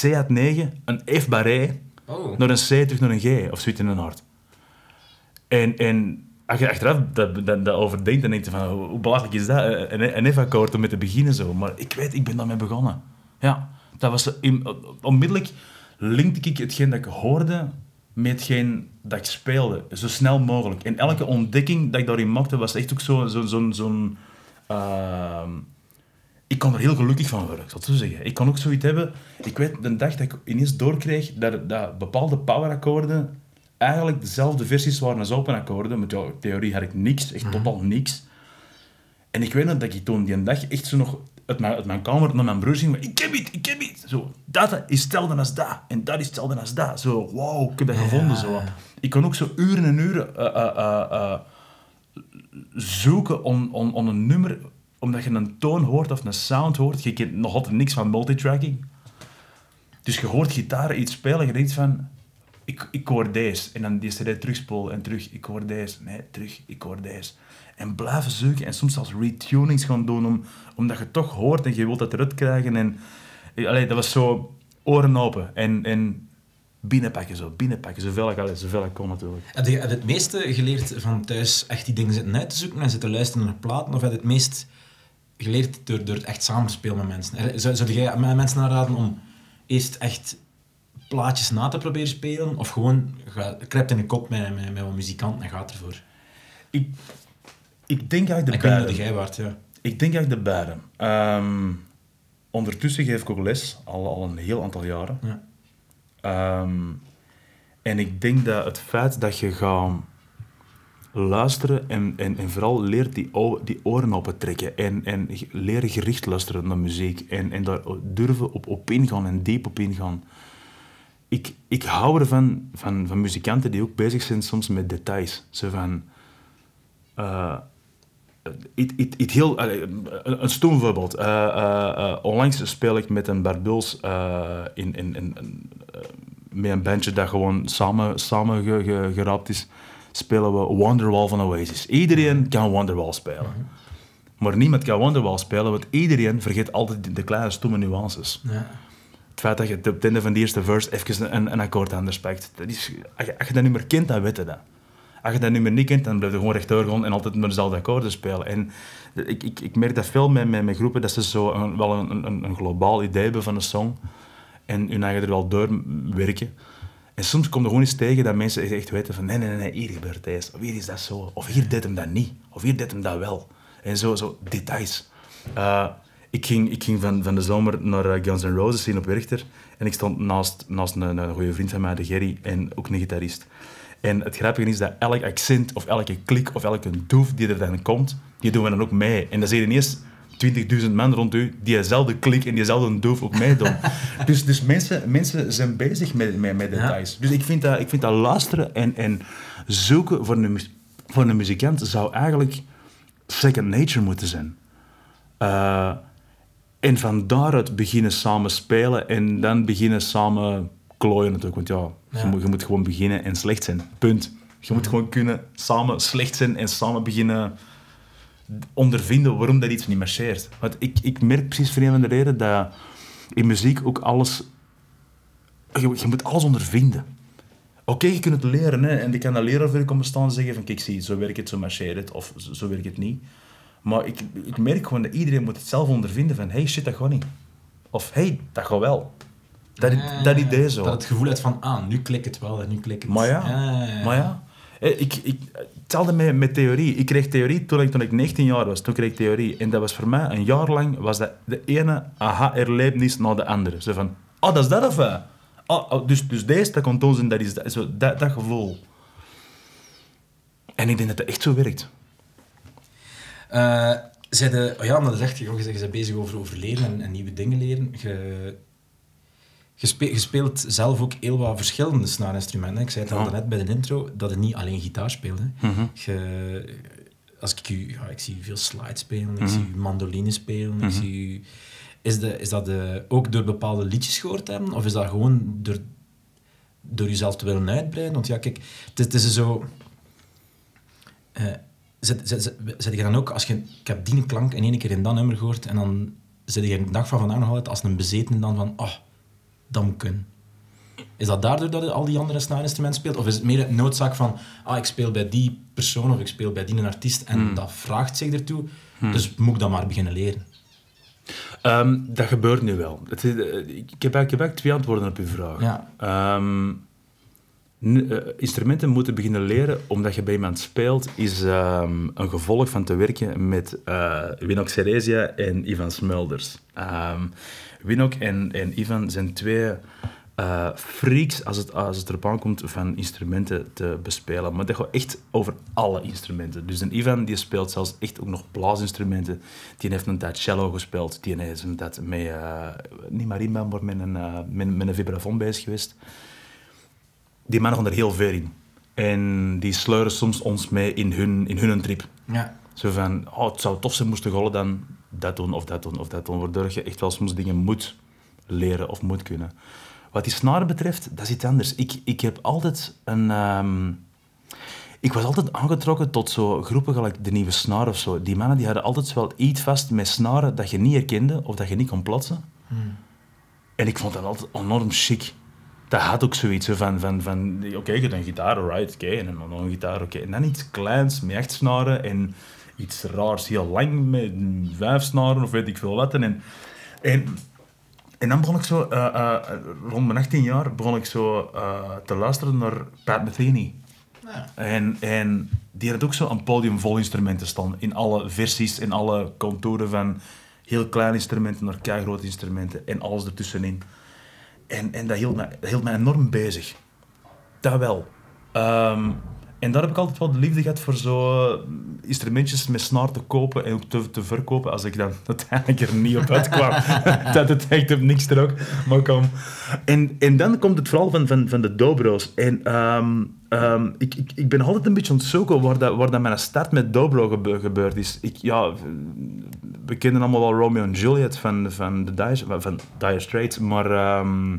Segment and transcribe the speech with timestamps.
[0.01, 2.38] C uit 9, een F barré, Oh.
[2.38, 4.24] naar een C terug naar een G of zoiets in een hart.
[5.48, 9.33] En, en als je achteraf dat, dat, dat overdenkt, dan denk je van, hoe, belachelijk
[9.33, 9.92] is dat?
[9.92, 11.54] Een, een F-akkoord om mee te beginnen zo.
[11.54, 13.01] Maar ik weet, ik ben daarmee begonnen.
[13.39, 14.68] Ja, dat was zo in-
[15.01, 15.50] onmiddellijk
[15.98, 17.68] linkte ik hetgeen dat ik hoorde
[18.13, 19.83] met hetgeen dat ik speelde.
[19.92, 20.83] Zo snel mogelijk.
[20.83, 23.30] En elke ontdekking dat ik daarin maakte, was echt ook zo'n...
[23.30, 24.12] Zo, zo,
[24.68, 25.50] ehm,
[26.53, 28.25] ik kon er heel gelukkig van worden, ik zal het zo zeggen.
[28.25, 29.11] Ik kon ook zoiets hebben...
[29.44, 33.41] Ik weet, de dag dat ik ineens doorkreeg dat, dat bepaalde powerakkoorden
[33.77, 36.00] eigenlijk dezelfde versies waren als openakkoorden.
[36.00, 38.23] Met ja, theorie had ik niks, echt totaal niks.
[39.31, 41.85] En ik weet nog dat ik toen die dag echt zo nog uit mijn, uit
[41.85, 42.91] mijn kamer naar mijn broer ging.
[42.91, 44.03] maar Ik heb het, ik heb het.
[44.07, 45.79] Zo, dat is hetzelfde als dat.
[45.88, 47.00] En dat is hetzelfde als dat.
[47.00, 48.38] Zo, wow, ik heb dat gevonden.
[48.38, 48.61] Zo.
[49.00, 51.39] Ik kon ook zo uren en uren eh, eh, eh,
[52.73, 54.57] zoeken om, om, om een nummer,
[55.03, 57.03] omdat je een toon hoort of een sound hoort.
[57.03, 58.85] Je kent nog altijd niks van multitracking.
[60.03, 62.07] Dus je hoort gitaar iets spelen en je denkt van,
[62.65, 63.69] ik, ik hoor deze.
[63.73, 66.03] En dan die cd terugspoelen en terug, ik hoor deze.
[66.03, 67.31] Nee, terug, ik hoor deze.
[67.75, 70.44] En blijven zoeken en soms zelfs retunings gaan doen, om,
[70.75, 72.75] omdat je toch hoort en je wilt dat eruit krijgen.
[72.75, 73.00] En,
[73.55, 76.29] allee, dat was zo oren open en, en
[76.79, 79.44] binnenpakken zo, binnenpakken, zoveel ik, allee, zoveel ik kon natuurlijk.
[79.45, 82.89] Heb je het meeste geleerd van thuis echt die dingen zitten uit te zoeken en
[82.89, 83.94] zitten luisteren naar platen?
[83.94, 84.67] Of heb je het meest
[85.38, 87.38] geleerd door, door echt samen te spelen met mensen?
[87.38, 89.19] Er- Zou, zou jij met mensen aanraden om
[89.65, 90.38] eerst echt
[91.07, 92.57] plaatjes na te proberen spelen?
[92.57, 93.57] Of gewoon, ga,
[93.88, 96.01] in de kop met, met, met wat muzikanten en gaat ervoor?
[96.69, 96.88] Ik,
[97.85, 98.85] ik denk eigenlijk de Ik beide.
[98.85, 99.57] dat jij waard, ja.
[99.81, 100.75] Ik denk eigenlijk de beide.
[100.97, 101.71] Ehm,
[102.51, 105.19] ondertussen geef ik ook les, al, al een heel aantal jaren.
[105.21, 105.44] ja.
[106.21, 106.79] Ehm,
[107.81, 109.91] en ik denk dat het feit dat je gaat
[111.13, 113.30] luisteren en, en, en vooral leert die,
[113.63, 118.51] die oren open trekken en, en leren gericht luisteren naar muziek en, en daar durven
[118.51, 120.24] op, op ingaan en diep op ingaan.
[121.27, 125.45] Ik, ik hou ervan van, van muzikanten die ook bezig zijn soms met details.
[125.50, 126.04] Zo van...
[127.13, 127.57] eh,
[128.75, 131.13] iets iets- iets heel, een, stoem voorbeeld.
[131.13, 135.36] Eh, eh, onlangs speel ik met een Bart Buls eh, in, in, in,
[136.50, 139.12] met een bandje dat gewoon samen, samen ge,
[139.50, 139.68] is.
[140.15, 141.86] Spelen we Wonderwall van Oasis.
[141.86, 143.67] Iedereen kan Wonderwall spelen.
[144.38, 148.41] Maar niemand kan Wonderwall spelen, want iedereen vergeet altijd de, kleine stomme nuances.
[148.43, 148.67] Ja.
[149.32, 151.93] Het feit dat je op het einde van de eerste verse even een, een akkoord
[151.93, 152.51] anders pakt.
[152.55, 154.58] Dat is, als, je, als je dat niet meer kent, dan weet je dat.
[155.24, 157.36] Als je dat niet meer niet kent, dan blijf je gewoon rechtdoor gaan en altijd
[157.36, 158.46] maar dezelfde akkoorden spelen.
[158.46, 158.72] En
[159.25, 161.93] ik, ik, ik merk dat veel met, met, met groepen, dat ze zo een, wel
[161.93, 163.98] een, een, een globaal idee hebben van een song.
[164.65, 165.82] En hun eigen er wel door
[166.13, 166.53] werken.
[167.13, 169.72] En soms komt er gewoon eens tegen dat mensen echt weten van nee, nee, nee,
[169.72, 170.51] hier gebeurt deze.
[170.53, 171.32] Of hier is dat zo.
[171.34, 172.32] Of hier deed hem dat niet.
[172.50, 173.48] Of hier deed hem dat wel.
[173.84, 175.10] En zo, zo details.
[175.53, 175.88] Eh,
[176.29, 179.05] ik ging, ik ging van, van de zomer naar eh, Guns N' Roses zien op
[179.05, 179.46] Werchter.
[179.77, 182.88] En ik stond naast, naast een, een goede vriend van mij, de Gerry, en ook
[182.88, 183.48] een gitarist.
[184.01, 187.58] En het grappige is dat elk accent of elke klik of elke doef die er
[187.58, 189.27] dan komt, die doen we dan ook mee.
[189.27, 189.98] En zie je ineens
[190.38, 193.75] 20.000 man rond u die dezelfde klik en diezelfde doof ook meedoen.
[194.25, 197.18] dus dus mensen, mensen zijn bezig met, met, met details.
[197.20, 199.22] Dus ik vind dat, ik vind dat luisteren en, en
[199.68, 200.60] zoeken voor een,
[201.08, 202.62] voor een muzikant zou eigenlijk
[203.28, 204.58] second nature moeten zijn.
[205.38, 205.92] Eh,
[206.80, 211.56] en van daaruit beginnen samen spelen en dan beginnen samen klooien natuurlijk.
[211.56, 212.25] Want ja, Je, Ja.
[212.32, 213.82] moet, je moet gewoon beginnen en slecht zijn.
[214.00, 214.32] Punt.
[214.60, 217.54] Je moet gewoon kunnen samen slecht zijn en samen beginnen
[218.73, 220.50] ondervinden waarom dat iets niet marcheert.
[220.59, 222.73] Want ik, ik merk precies voor een van de reden dat
[223.33, 224.43] in muziek ook alles...
[225.73, 227.05] Je, je moet alles ondervinden.
[227.85, 230.23] Oké, je kunt het leren, hè, en ik kan een leraar voor je komen staan
[230.23, 232.85] en zeggen van, kijk, zie, zo werkt het, zo marcheert het, of zo, zo werkt
[232.85, 233.23] het niet.
[233.81, 236.95] Maar ik, ik merk gewoon dat iedereen moet het zelf ondervinden van, hey, shit, dat
[236.95, 237.25] gaat niet.
[237.89, 239.12] Of, hey, dat gaat wel.
[239.73, 240.83] Dat, Ja, dat idee zo.
[240.83, 243.12] Dat het gevoel hebt van, ah, nu klikt het wel en nu klikt het.
[243.12, 243.41] Maar ja,
[244.03, 244.43] maar ja.
[244.79, 245.41] Eh, Ik, ik,
[245.93, 246.95] hetzelfde met, met theorie.
[246.95, 248.81] Ik kreeg theorie toen ik, toen ik 19 jaar was.
[248.81, 249.57] Toen kreeg ik theorie.
[249.57, 253.45] En dat was voor mij, een jaar lang, was dat de ene aha-erlevenis na de
[253.45, 253.81] andere.
[253.81, 255.21] Zo van, oh, dat is dat of wat?
[255.65, 257.71] Oh, dus, dus deze, dat komt ons en dat is dat.
[257.71, 258.77] Zo, dat, dat gevoel.
[260.75, 261.89] En ik denk dat dat echt zo werkt.
[264.29, 267.12] Zij de, oh ja, dat is echt, je bent bezig over, over leren en, en
[267.12, 267.95] nieuwe dingen leren.
[269.75, 272.82] Je, spe- je speelt zelf ook heel wat verschillende snaarinstrumenten.
[272.84, 275.39] Ik zei het al net bij de intro, dat je niet alleen gitaar speelt.
[275.39, 275.68] Hè.
[275.70, 275.86] Mhm.
[275.94, 276.75] Je,
[277.39, 279.48] als ik, u, ja, ik zie u veel slide spelen, ik Mhm.
[279.50, 281.44] zie u mandoline spelen, ik zie u...
[282.01, 284.74] Is, de, is dat de, ook door bepaalde liedjes gehoord hebben?
[284.74, 285.77] Of is dat gewoon door,
[286.82, 288.13] door jezelf te willen uitbreiden?
[288.13, 289.63] Want ja, kijk, het, is- het is zo...
[291.32, 291.46] eh,
[292.00, 294.77] zet, zet, zet, zet je dan ook, als je, ik heb die klank in één
[294.77, 296.13] keer in dat nummer gehoord, en dan
[296.46, 298.92] zit je de dag van vandaag nog altijd als een bezeten dan van, oh,
[299.67, 300.27] dat kunnen.
[301.17, 303.17] Is dat daardoor dat je al die andere snaarinstrumenten speelt?
[303.17, 306.27] Of is het meer het noodzaak van, ah, ik speel bij die persoon of ik
[306.27, 308.63] speel bij die artiest en dat vraagt zich ertoe,
[309.00, 310.46] dus moet ik dan maar beginnen leren?
[311.62, 313.01] Ehm, dat gebeurt nu wel.
[313.10, 315.62] Het is, eh, ik, heb, eigenlijk- ik heb eigenlijk twee antwoorden op uw vraag.
[315.62, 315.89] Ja.
[315.98, 316.70] Ehm,
[318.12, 322.84] eh, instrumenten moeten beginnen leren omdat je bij iemand speelt, is ehm, een gevolg van
[322.84, 326.58] te werken met eh Winok Ceresia en Ivan Smulders.
[327.84, 329.72] Winok en, en Ivan zijn twee
[330.36, 334.56] eh, freaks als het, als het erop aankomt van instrumenten te bespelen.
[334.56, 336.68] Maar dat gaat echt over alle instrumenten.
[336.68, 339.42] Dus een Ivan die speelt zelfs echt ook nog blaasinstrumenten.
[339.78, 341.24] Die heeft een tijd cello gespeeld.
[341.24, 342.68] Die is een tijd met, eh,
[343.10, 345.96] niet marimba, maar met een, eh, met, met een vibrafoon bezig geweest
[347.46, 348.54] die mannen gaan er heel ver in.
[348.94, 352.08] En die sleuren soms ons mee in hun, in hun trip.
[352.25, 352.58] Ja.
[352.74, 354.86] Zo van, oh, het zou tof zijn moesten gollen dan
[355.20, 356.39] dat doen of dat doen of dat doen.
[356.39, 357.96] Waardoor je echt wel soms dingen moet
[358.46, 359.51] leren of moet kunnen.
[360.12, 361.75] Wat die snaren betreft, dat is iets anders.
[361.75, 363.32] Ik, ik heb altijd een...
[363.32, 363.91] ehm,
[365.00, 368.22] ik was altijd aangetrokken tot zo groepen gelijk de Nieuwe Snaar of zo.
[368.22, 371.55] Die mannen die hadden altijd wel iets vast met snaren dat je niet herkende of
[371.55, 372.43] dat je niet kon plaatsen.
[373.75, 375.34] En ik vond dat altijd enorm chic.
[375.88, 379.08] Dat had ook zoiets zo van, van, van oké, je hebt een gitaar, alright, oké,
[379.08, 380.20] en dan nog een gitaar, oké.
[380.20, 382.36] En dan iets kleins met echt snaren en
[382.75, 384.32] iets raars, heel lang met
[384.77, 386.13] vijf snaren of weet ik veel wat.
[386.13, 386.24] En,
[387.01, 387.38] en,
[388.18, 389.39] en dan begon ik zo, eh, eh,
[389.89, 393.75] rond mijn 18 jaar, begon ik zo eh, te luisteren naar Pat Metheny.
[394.56, 397.75] En, en die had ook zo een podium vol instrumenten staan.
[397.77, 400.20] In alle versies, in alle contouren van
[400.65, 402.88] heel kleine instrumenten naar keigrote instrumenten.
[402.88, 403.82] En alles ertussenin.
[404.68, 406.75] En, en dat, hield mij, dat hield mij enorm bezig.
[407.60, 408.08] Dat wel.
[408.51, 409.12] Ehm,
[409.63, 411.60] en daar heb ik altijd wel de liefde gehad voor zo eh,
[412.01, 415.96] instrumentjes met snaar te kopen en ook te, te verkopen als ik dan uiteindelijk er
[415.96, 416.72] niet op uitkwam.
[417.34, 418.51] dat het echt op niks trok.
[418.88, 419.29] Maar kom.
[419.86, 422.34] En, en dan komt het vooral van, van, van de dobro's.
[422.36, 425.96] En ehm, ehm, ik, ik, ik ben altijd een beetje aan het zoeken waar, dat,
[425.96, 428.17] waar dat mijn start met dobro gebe- gebeurd is.
[428.22, 428.72] Ik, ja,
[429.86, 432.79] we kennen allemaal wel Romeo en Juliet van, van, de Dire, van
[433.17, 433.91] Straits, maar...
[433.91, 434.55] ehm,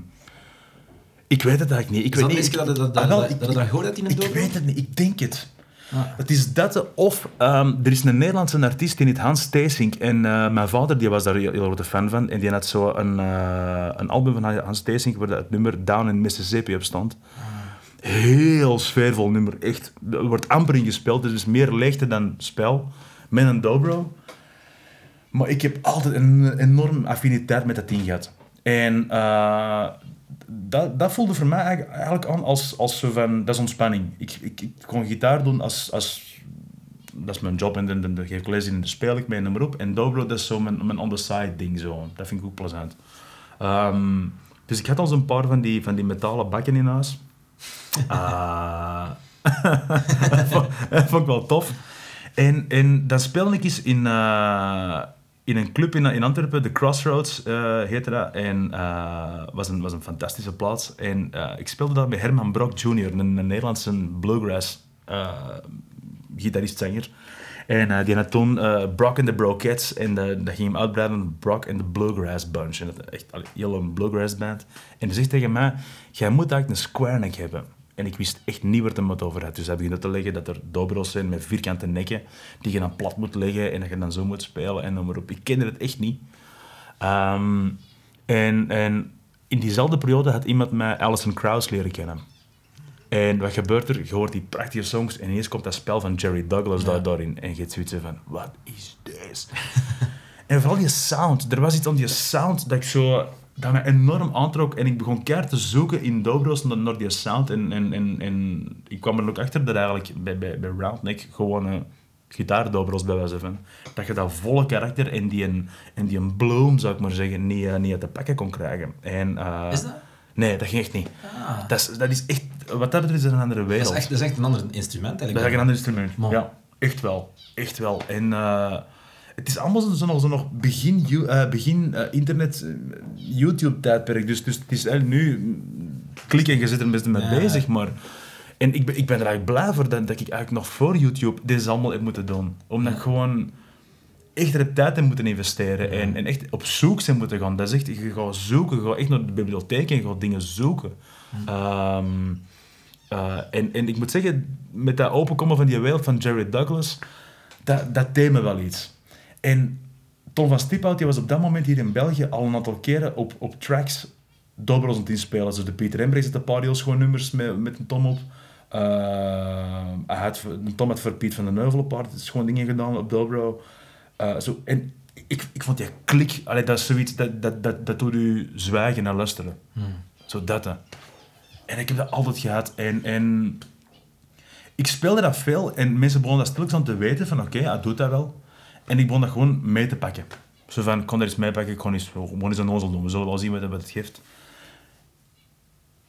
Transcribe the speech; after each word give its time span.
ik 1.27 1.43
weet 1.43 1.59
het 1.61 1.71
eigenlijk 1.71 1.91
niet. 1.91 2.15
Ik 2.15 2.21
weet 2.21 2.29
niet. 2.37 2.53
dat- 2.53 2.77
dat- 2.77 2.97
Ah, 2.97 3.09
dat- 3.09 3.31
ik- 3.31 3.41
dat 3.41 3.55
dat 3.55 3.99
in 3.99 4.05
een 4.05 4.11
Ik 4.11 4.33
weet 4.35 4.55
het 4.55 4.67
niet. 4.67 4.77
Ik 4.79 4.97
denk 4.97 5.19
het. 5.21 5.53
Ah. 5.93 6.01
Het 6.17 6.31
is 6.31 6.53
dat, 6.53 6.87
of 6.95 7.29
ehm, 7.37 7.73
er 7.83 7.91
is 7.91 8.05
een 8.05 8.19
Nederlandse 8.19 8.59
artiest 8.61 8.97
die 8.99 9.07
heet 9.07 9.19
Hans 9.19 9.41
Steesink. 9.43 9.95
En 9.95 10.25
eh, 10.25 10.51
mijn 10.51 10.69
vader 10.69 10.99
die 10.99 11.09
was 11.09 11.25
daar 11.25 11.35
heel, 11.35 11.53
grote 11.53 11.85
fan 11.85 12.09
van. 12.09 12.31
En 12.31 12.41
die 12.41 12.51
had 12.51 12.67
zo 12.67 12.93
een, 12.95 13.19
eh, 13.21 13.89
een 13.97 14.09
album 14.09 14.33
van 14.33 14.45
Hans 14.59 14.79
Steesink 14.79 15.17
waar 15.17 15.27
dat 15.27 15.39
het 15.39 15.51
nummer 15.51 15.85
Down 15.85 16.09
in 16.09 16.21
Mississippi 16.21 16.75
op 16.75 16.83
stond. 16.83 17.17
Heel 18.01 18.79
sfeervol 18.79 19.31
nummer, 19.31 19.55
echt. 19.61 19.93
Er 20.11 20.27
wordt 20.27 20.49
amper 20.49 20.75
in 20.75 20.85
gespeeld, 20.85 21.23
dus 21.23 21.31
het 21.31 21.41
is 21.41 21.47
meer 21.47 21.73
leegte 21.73 22.07
dan 22.07 22.35
spel. 22.39 22.89
Met 23.29 23.47
een 23.47 23.61
dobro. 23.61 24.13
Maar 25.31 25.49
ik 25.49 25.63
heb 25.63 25.79
altijd 25.83 26.15
een 26.15 26.59
enorm 26.59 27.07
affiniteit 27.07 27.65
met 27.65 27.77
dat 27.77 27.89
ding 27.89 28.03
gehad. 28.03 28.33
En 28.63 29.11
eh, 29.11 29.87
dat, 30.55 30.99
dat 30.99 31.13
voelde 31.13 31.35
voor 31.35 31.47
mij 31.47 31.87
eigenlijk, 31.89 32.27
aan 32.27 32.45
als, 32.45 32.79
als 32.79 32.99
zo 32.99 33.11
van, 33.11 33.45
dat 33.45 33.55
is 33.55 33.61
ontspanning. 33.61 34.05
Ik, 34.17 34.39
ik, 34.41 34.61
ik 34.61 34.73
kon 34.87 35.07
gitaar 35.07 35.45
doen 35.45 35.61
als, 35.61 35.93
als 35.93 36.35
dat 37.17 37.35
is 37.35 37.41
mijn 37.41 37.55
job 37.55 37.77
en 37.77 38.01
dan, 38.01 38.27
geef 38.27 38.41
ik 38.41 38.47
les 38.47 38.67
in 38.67 38.75
en 38.75 38.81
dan 38.81 38.89
speel 38.89 39.17
ik 39.17 39.29
mee 39.29 39.39
en 39.39 39.63
op. 39.63 39.77
En 39.77 39.95
dobro, 39.95 40.27
dat 40.27 40.39
is 40.39 40.47
zo 40.47 40.61
mijn, 40.61 40.87
mijn 40.87 40.99
on-the-side 40.99 41.57
ding 41.57 41.81
zo. 41.81 42.09
Dat 42.15 42.27
vind 42.29 42.41
ik 42.41 42.47
ook 42.47 42.55
plezant. 42.55 42.97
Ehm, 43.59 44.27
dus 44.67 44.79
ik 44.79 44.87
had 44.87 44.99
al 44.99 45.07
zo'n 45.07 45.25
paar 45.25 45.47
van 45.47 45.61
die, 45.61 45.83
van 45.83 45.95
die 45.95 46.05
metalen 46.05 46.51
bakken 46.51 46.77
in 46.77 46.87
huis. 46.87 47.19
Ah. 48.07 49.11
dat 50.31 50.49
vond 50.49 50.69
dat 50.91 51.09
vond 51.09 51.21
ik 51.21 51.27
wel 51.27 51.47
tof. 51.47 51.73
En, 52.35 52.65
en 52.69 53.07
dan 53.07 53.21
speelde 53.21 53.57
ik 53.57 53.65
eens 53.65 53.83
in, 53.83 54.07
eh, 54.07 55.03
in 55.45 55.57
een 55.57 55.73
club 55.73 55.95
in, 55.95 56.23
Antwerpen, 56.23 56.63
de 56.63 56.73
Crossroads 56.73 57.43
eh 57.43 57.83
heette 57.83 58.11
dat. 58.11 58.35
En 58.35 58.69
eh 58.73 59.43
was, 59.53 59.69
een, 59.69 59.81
was 59.81 59.93
een 59.93 60.03
fantastische 60.03 60.57
plaats. 60.57 60.95
En 60.95 61.29
eh, 61.31 61.59
ik 61.59 61.69
speelde 61.69 61.95
daar 61.95 62.09
met 62.09 62.21
Herman 62.21 62.53
Brock 62.53 62.79
Jr., 62.79 63.13
een, 63.13 63.19
een 63.19 63.47
Nederlandse 63.47 64.09
bluegrass 64.21 64.87
eh 65.05 65.29
gitarist-zanger. 66.37 67.11
En 67.67 68.05
die 68.05 68.15
had 68.15 68.31
toen 68.31 68.55
Brock 68.97 69.19
and 69.19 69.27
the 69.27 69.33
Brokettes. 69.33 69.95
En 69.95 70.15
dat 70.15 70.55
ging 70.55 70.73
hem 70.73 70.77
uitbreiden 70.77 71.37
Brock 71.39 71.69
and 71.69 71.79
the 71.79 71.85
Bluegrass 71.85 72.51
Bunch. 72.51 72.81
En 72.81 72.87
dat 72.87 73.13
is 73.15 73.27
echt 73.31 73.49
heel 73.55 73.75
een 73.75 73.93
bluegrass 73.93 74.37
band. 74.37 74.67
En 74.99 75.07
hij 75.07 75.17
zegt 75.17 75.31
tegen 75.31 75.53
mij, 75.53 75.75
jij 76.11 76.31
moet 76.31 76.53
eigenlijk 76.53 76.71
een 76.71 76.89
square 76.89 77.19
neck 77.19 77.35
hebben. 77.35 77.65
En 77.95 78.07
ik 78.07 78.17
wist 78.17 78.41
echt 78.45 78.63
niet 78.63 78.81
waar 78.81 78.89
het 78.89 78.99
hem 78.99 79.11
het 79.11 79.23
over 79.23 79.45
had. 79.45 79.57
Dus 79.57 79.67
hij 79.67 79.91
uit 79.91 80.01
te 80.01 80.09
leggen 80.09 80.33
dat 80.33 80.49
er 80.49 80.61
dobro's 80.63 81.11
zijn 81.11 81.29
met 81.29 81.45
vierkante 81.45 81.87
nekken, 81.87 82.23
die 82.61 82.73
je 82.73 82.79
dan 82.79 82.97
plat 82.97 83.17
moet 83.17 83.35
leggen 83.35 83.73
en 83.73 83.81
dat 83.81 83.89
je 83.89 83.99
dan 83.99 84.13
zo 84.13 84.25
moet 84.25 84.43
spelen 84.43 84.83
en 84.83 84.95
noem 84.95 85.07
maar 85.07 85.17
op. 85.17 85.31
Ik 85.31 85.41
kende 85.43 85.65
het 85.65 85.77
echt 85.77 85.99
niet. 85.99 86.21
Ehm, 86.99 87.71
en, 88.25 88.71
en 88.71 89.13
in 89.49 89.59
diezelfde 89.59 89.99
periode 89.99 90.31
had 90.31 90.45
iemand 90.45 90.71
mij 90.71 90.99
Alison 90.99 91.33
Krauss 91.33 91.71
leren 91.71 91.91
kennen. 91.91 92.19
En 93.09 93.39
wat 93.39 93.53
gebeurt 93.53 93.89
er? 93.89 94.05
Je 94.05 94.15
hoort 94.15 94.33
die 94.33 94.47
prachtige 94.49 94.85
songs 94.85 95.19
en 95.19 95.31
ineens 95.31 95.49
komt 95.49 95.65
dat 95.65 95.75
spel 95.75 96.01
van 96.01 96.15
Jerry 96.15 96.47
Douglas 96.47 96.85
daar, 96.85 97.03
daarin. 97.03 97.41
En 97.41 97.51
je 97.51 97.57
hebt 97.57 97.73
zoiets 97.73 97.95
van, 98.03 98.19
wat 98.25 98.51
is 98.65 98.99
dit? 99.03 99.49
en 100.47 100.61
vooral 100.61 100.79
die 100.79 100.89
sound. 100.89 101.53
Er 101.53 101.61
was 101.61 101.77
iets 101.77 101.87
aan 101.87 101.95
die 101.95 102.07
sound 102.07 102.69
dat 102.69 102.79
ik 102.79 102.85
zo... 102.85 103.29
Dat 103.57 103.73
me 103.73 103.85
enorm 103.85 104.35
aantrok. 104.35 104.75
En 104.75 104.87
ik 104.87 104.99
begon 104.99 105.23
keihard 105.23 105.51
te 105.51 105.57
zoeken 105.57 106.03
in 106.03 106.23
Dobro's 106.23 106.65
naar, 106.65 106.79
naar 106.79 106.99
die 106.99 107.11
sound. 107.11 107.51
En, 107.51 107.73
en, 107.73 107.93
en, 107.93 108.17
en 108.19 108.67
ik 108.89 109.01
kwam 109.01 109.19
er 109.19 109.29
ook 109.29 109.39
achter 109.39 109.65
dat 109.65 109.77
eigenlijk 109.77 110.11
bij, 110.17 110.39
bij, 110.39 110.61
bij 110.61 110.71
Roundneck 110.79 111.29
gewoon 111.33 111.67
een 111.67 111.85
gitaardobro's 112.29 113.05
bij 113.05 113.15
wijze 113.15 113.39
van. 113.39 113.59
Dat 113.95 114.07
je 114.07 114.13
dat 114.13 114.33
volle 114.33 114.67
karakter 114.67 115.13
en 115.13 115.29
die, 115.29 115.45
een, 115.45 115.69
en 115.95 116.07
die 116.07 116.19
een 116.19 116.37
bloom, 116.37 116.79
zou 116.79 116.95
ik 116.95 117.01
maar 117.01 117.11
zeggen, 117.11 117.47
niet, 117.47 117.67
eh, 117.67 117.77
niet 117.77 117.93
uit 117.93 118.01
de 118.01 118.07
pakken 118.07 118.35
kon 118.35 118.51
krijgen. 118.51 118.93
En, 119.01 119.39
eh, 119.39 119.69
Is 119.73 119.83
dat? 119.83 119.95
Nee, 120.35 120.59
dat 120.59 120.69
ging 120.69 120.83
echt 120.83 120.93
niet. 120.93 121.09
Ah. 121.39 121.69
Dat, 121.69 121.81
is, 121.81 121.99
dat 121.99 122.11
is 122.11 122.27
echt... 122.27 122.45
Wat 122.73 122.93
dat 122.93 123.01
betreft 123.01 123.25
is 123.25 123.33
een 123.33 123.41
andere 123.41 123.65
wereld. 123.65 123.89
Dat 123.89 123.93
is, 123.93 123.99
echt, 123.99 124.11
dat 124.11 124.21
is 124.21 124.27
echt 124.27 124.39
een 124.39 124.45
ander 124.45 124.61
instrument 124.71 125.19
Dat 125.19 125.29
is 125.29 125.35
eigenlijk. 125.35 125.55
eigenlijk 125.55 125.55
een 125.55 125.61
ander 125.61 125.75
instrument. 125.75 126.17
Man. 126.17 126.31
Ja, 126.31 126.53
echt 126.79 127.01
wel. 127.01 127.33
Echt 127.55 127.79
wel. 127.79 128.03
En 128.09 128.33
eh, 128.33 128.77
het 129.35 129.49
is 129.49 129.59
allemaal 129.59 129.81
zo, 129.81 130.07
nog, 130.07 130.21
zo 130.21 130.29
nog 130.29 130.51
begin, 130.51 131.07
eh, 131.29 131.49
begin 131.49 131.95
eh, 131.95 132.03
internet, 132.11 132.63
eh, 132.63 132.71
YouTube-tijdperk. 133.15 134.27
Dus, 134.27 134.45
dus 134.45 134.55
het 134.55 134.65
is 134.73 134.87
eigenlijk 134.87 135.23
nu... 135.23 135.39
mm, 135.39 136.03
Klik 136.27 136.49
en 136.49 136.59
je 136.59 136.69
zit 136.69 136.81
er 136.81 136.91
best 136.91 137.07
mee 137.07 137.23
Ja. 137.23 137.29
bezig, 137.29 137.67
maar... 137.67 137.89
En 138.57 138.75
ik 138.75 138.87
ben, 138.87 138.97
ik 138.99 139.07
ben 139.07 139.21
er 139.21 139.27
eigenlijk 139.27 139.59
blij 139.59 139.73
voor 139.73 139.89
dat, 139.89 140.07
dat 140.07 140.21
ik 140.21 140.29
eigenlijk 140.29 140.51
nog 140.51 140.67
voor 140.67 140.97
YouTube 140.97 141.41
dit 141.45 141.67
allemaal 141.69 141.91
heb 141.91 142.01
moeten 142.01 142.27
doen. 142.27 142.57
Omdat 142.67 142.93
ik 142.93 142.99
gewoon 142.99 143.51
echt 144.35 144.55
er 144.55 144.73
tijd 144.73 144.99
in 144.99 145.05
moeten 145.05 145.27
investeren 145.27 145.91
en, 145.91 146.17
en 146.17 146.27
echt 146.27 146.51
op 146.51 146.65
zoek 146.65 147.01
zijn 147.01 147.17
moeten 147.17 147.39
gaan. 147.39 147.57
Dat 147.57 147.69
is 147.69 147.75
echt, 147.75 147.87
je 147.87 148.13
gaat 148.13 148.37
zoeken, 148.37 148.77
je 148.77 148.83
gaat 148.83 148.97
echt 148.97 149.09
naar 149.09 149.27
de 149.27 149.33
bibliotheek 149.33 149.91
en 149.91 149.97
je 149.97 150.03
gaat 150.03 150.21
dingen 150.21 150.43
zoeken. 150.43 150.93
Ehm, 151.47 152.05
eh, 153.09 153.39
en, 153.51 153.73
en 153.73 153.89
ik 153.89 153.97
moet 153.97 154.11
zeggen, 154.11 154.59
met 154.71 154.97
dat 154.97 155.11
openkomen 155.11 155.57
van 155.57 155.67
die 155.67 155.79
wereld 155.81 156.05
van 156.05 156.17
Jerry 156.17 156.49
Douglas, 156.51 156.99
dat, 157.65 157.95
dat 157.95 158.15
deed 158.15 158.33
me 158.33 158.41
wel 158.41 158.61
iets. 158.61 158.94
En 159.45 159.81
Tom 160.33 160.49
van 160.49 160.59
Stiphout 160.59 160.99
die 160.99 161.07
was 161.07 161.19
op 161.19 161.29
dat 161.29 161.41
moment 161.41 161.67
hier 161.67 161.79
in 161.79 161.93
België 161.93 162.27
al 162.31 162.47
een 162.47 162.55
aantal 162.55 162.75
keren 162.75 163.17
op, 163.17 163.35
op 163.39 163.61
tracks 163.61 164.07
dobros 164.55 164.95
aan 164.95 165.01
het 165.01 165.11
inspelen. 165.11 165.55
Dus 165.55 165.65
de 165.65 165.73
Pieter 165.73 166.01
Embrecht 166.01 166.25
zet 166.25 166.35
een 166.35 166.45
paar 166.45 166.63
heel 166.63 166.75
schoon 166.75 166.99
nummers 166.99 167.31
met, 167.31 167.59
met 167.59 167.79
een 167.79 167.87
Tom 167.87 168.07
op. 168.07 168.19
Eh, 168.69 169.89
hij 170.07 170.17
had, 170.17 170.45
een 170.49 170.75
Tom 170.75 170.89
had 170.89 171.01
voor 171.01 171.13
Piet 171.13 171.35
van 171.35 171.45
den 171.45 171.55
Neuvel 171.55 171.79
een 171.79 171.87
paar 171.87 172.05
schoon 172.15 172.47
dingen 172.47 172.67
gedaan 172.67 172.97
op 172.97 173.11
dobro. 173.11 173.61
Eh, 174.17 174.41
zo, 174.41 174.61
en 174.65 174.93
ik, 175.27 175.47
ik 175.53 175.63
vond 175.63 175.77
die 175.79 175.89
klik, 176.05 176.41
allee, 176.45 176.65
dat 176.65 176.79
is 176.79 176.87
zoiets, 176.87 177.17
dat, 177.17 177.43
dat, 177.43 177.63
dat, 177.63 177.87
dat 177.87 177.99
doet 177.99 178.15
u 178.15 178.51
zwijgen 178.55 179.07
en 179.07 179.15
luisteren. 179.15 179.59
Zo 180.27 180.45
dat. 180.45 180.65
hè. 180.65 180.73
En 181.67 181.79
ik 181.79 181.89
heb 181.89 181.97
dat 181.97 182.11
altijd 182.11 182.39
gehad. 182.39 182.73
En, 182.75 183.05
en 183.05 183.59
ik 184.75 184.87
speelde 184.87 185.21
dat 185.21 185.37
veel 185.37 185.75
en 185.75 185.99
mensen 185.99 186.21
begonnen 186.21 186.55
dat 186.55 186.75
aan 186.75 186.85
te 186.85 186.97
weten 186.97 187.27
van 187.27 187.41
oké, 187.41 187.59
hij 187.59 187.81
doet 187.81 187.97
dat 187.97 188.11
wel. 188.11 188.43
En 188.85 188.99
ik 188.99 189.07
begon 189.07 189.21
dat 189.21 189.31
gewoon 189.31 189.73
mee 189.73 189.87
te 189.87 189.97
pakken. 189.97 190.25
Zo 190.69 190.83
van, 190.83 191.05
kon 191.05 191.21
er 191.21 191.27
eens 191.27 191.37
mee 191.37 191.51
pakken, 191.51 191.73
ik 191.73 191.79
kon 191.79 191.93
eens, 191.93 192.09
gewoon 192.09 192.49
eens 192.49 192.59
een 192.59 192.67
nozel 192.67 192.91
doen. 192.91 193.03
We 193.03 193.09
zullen 193.09 193.27
wel 193.27 193.39
zien 193.39 193.53
wat, 193.53 193.61
wat 193.61 193.81
het 193.81 193.91
geeft. 193.91 194.21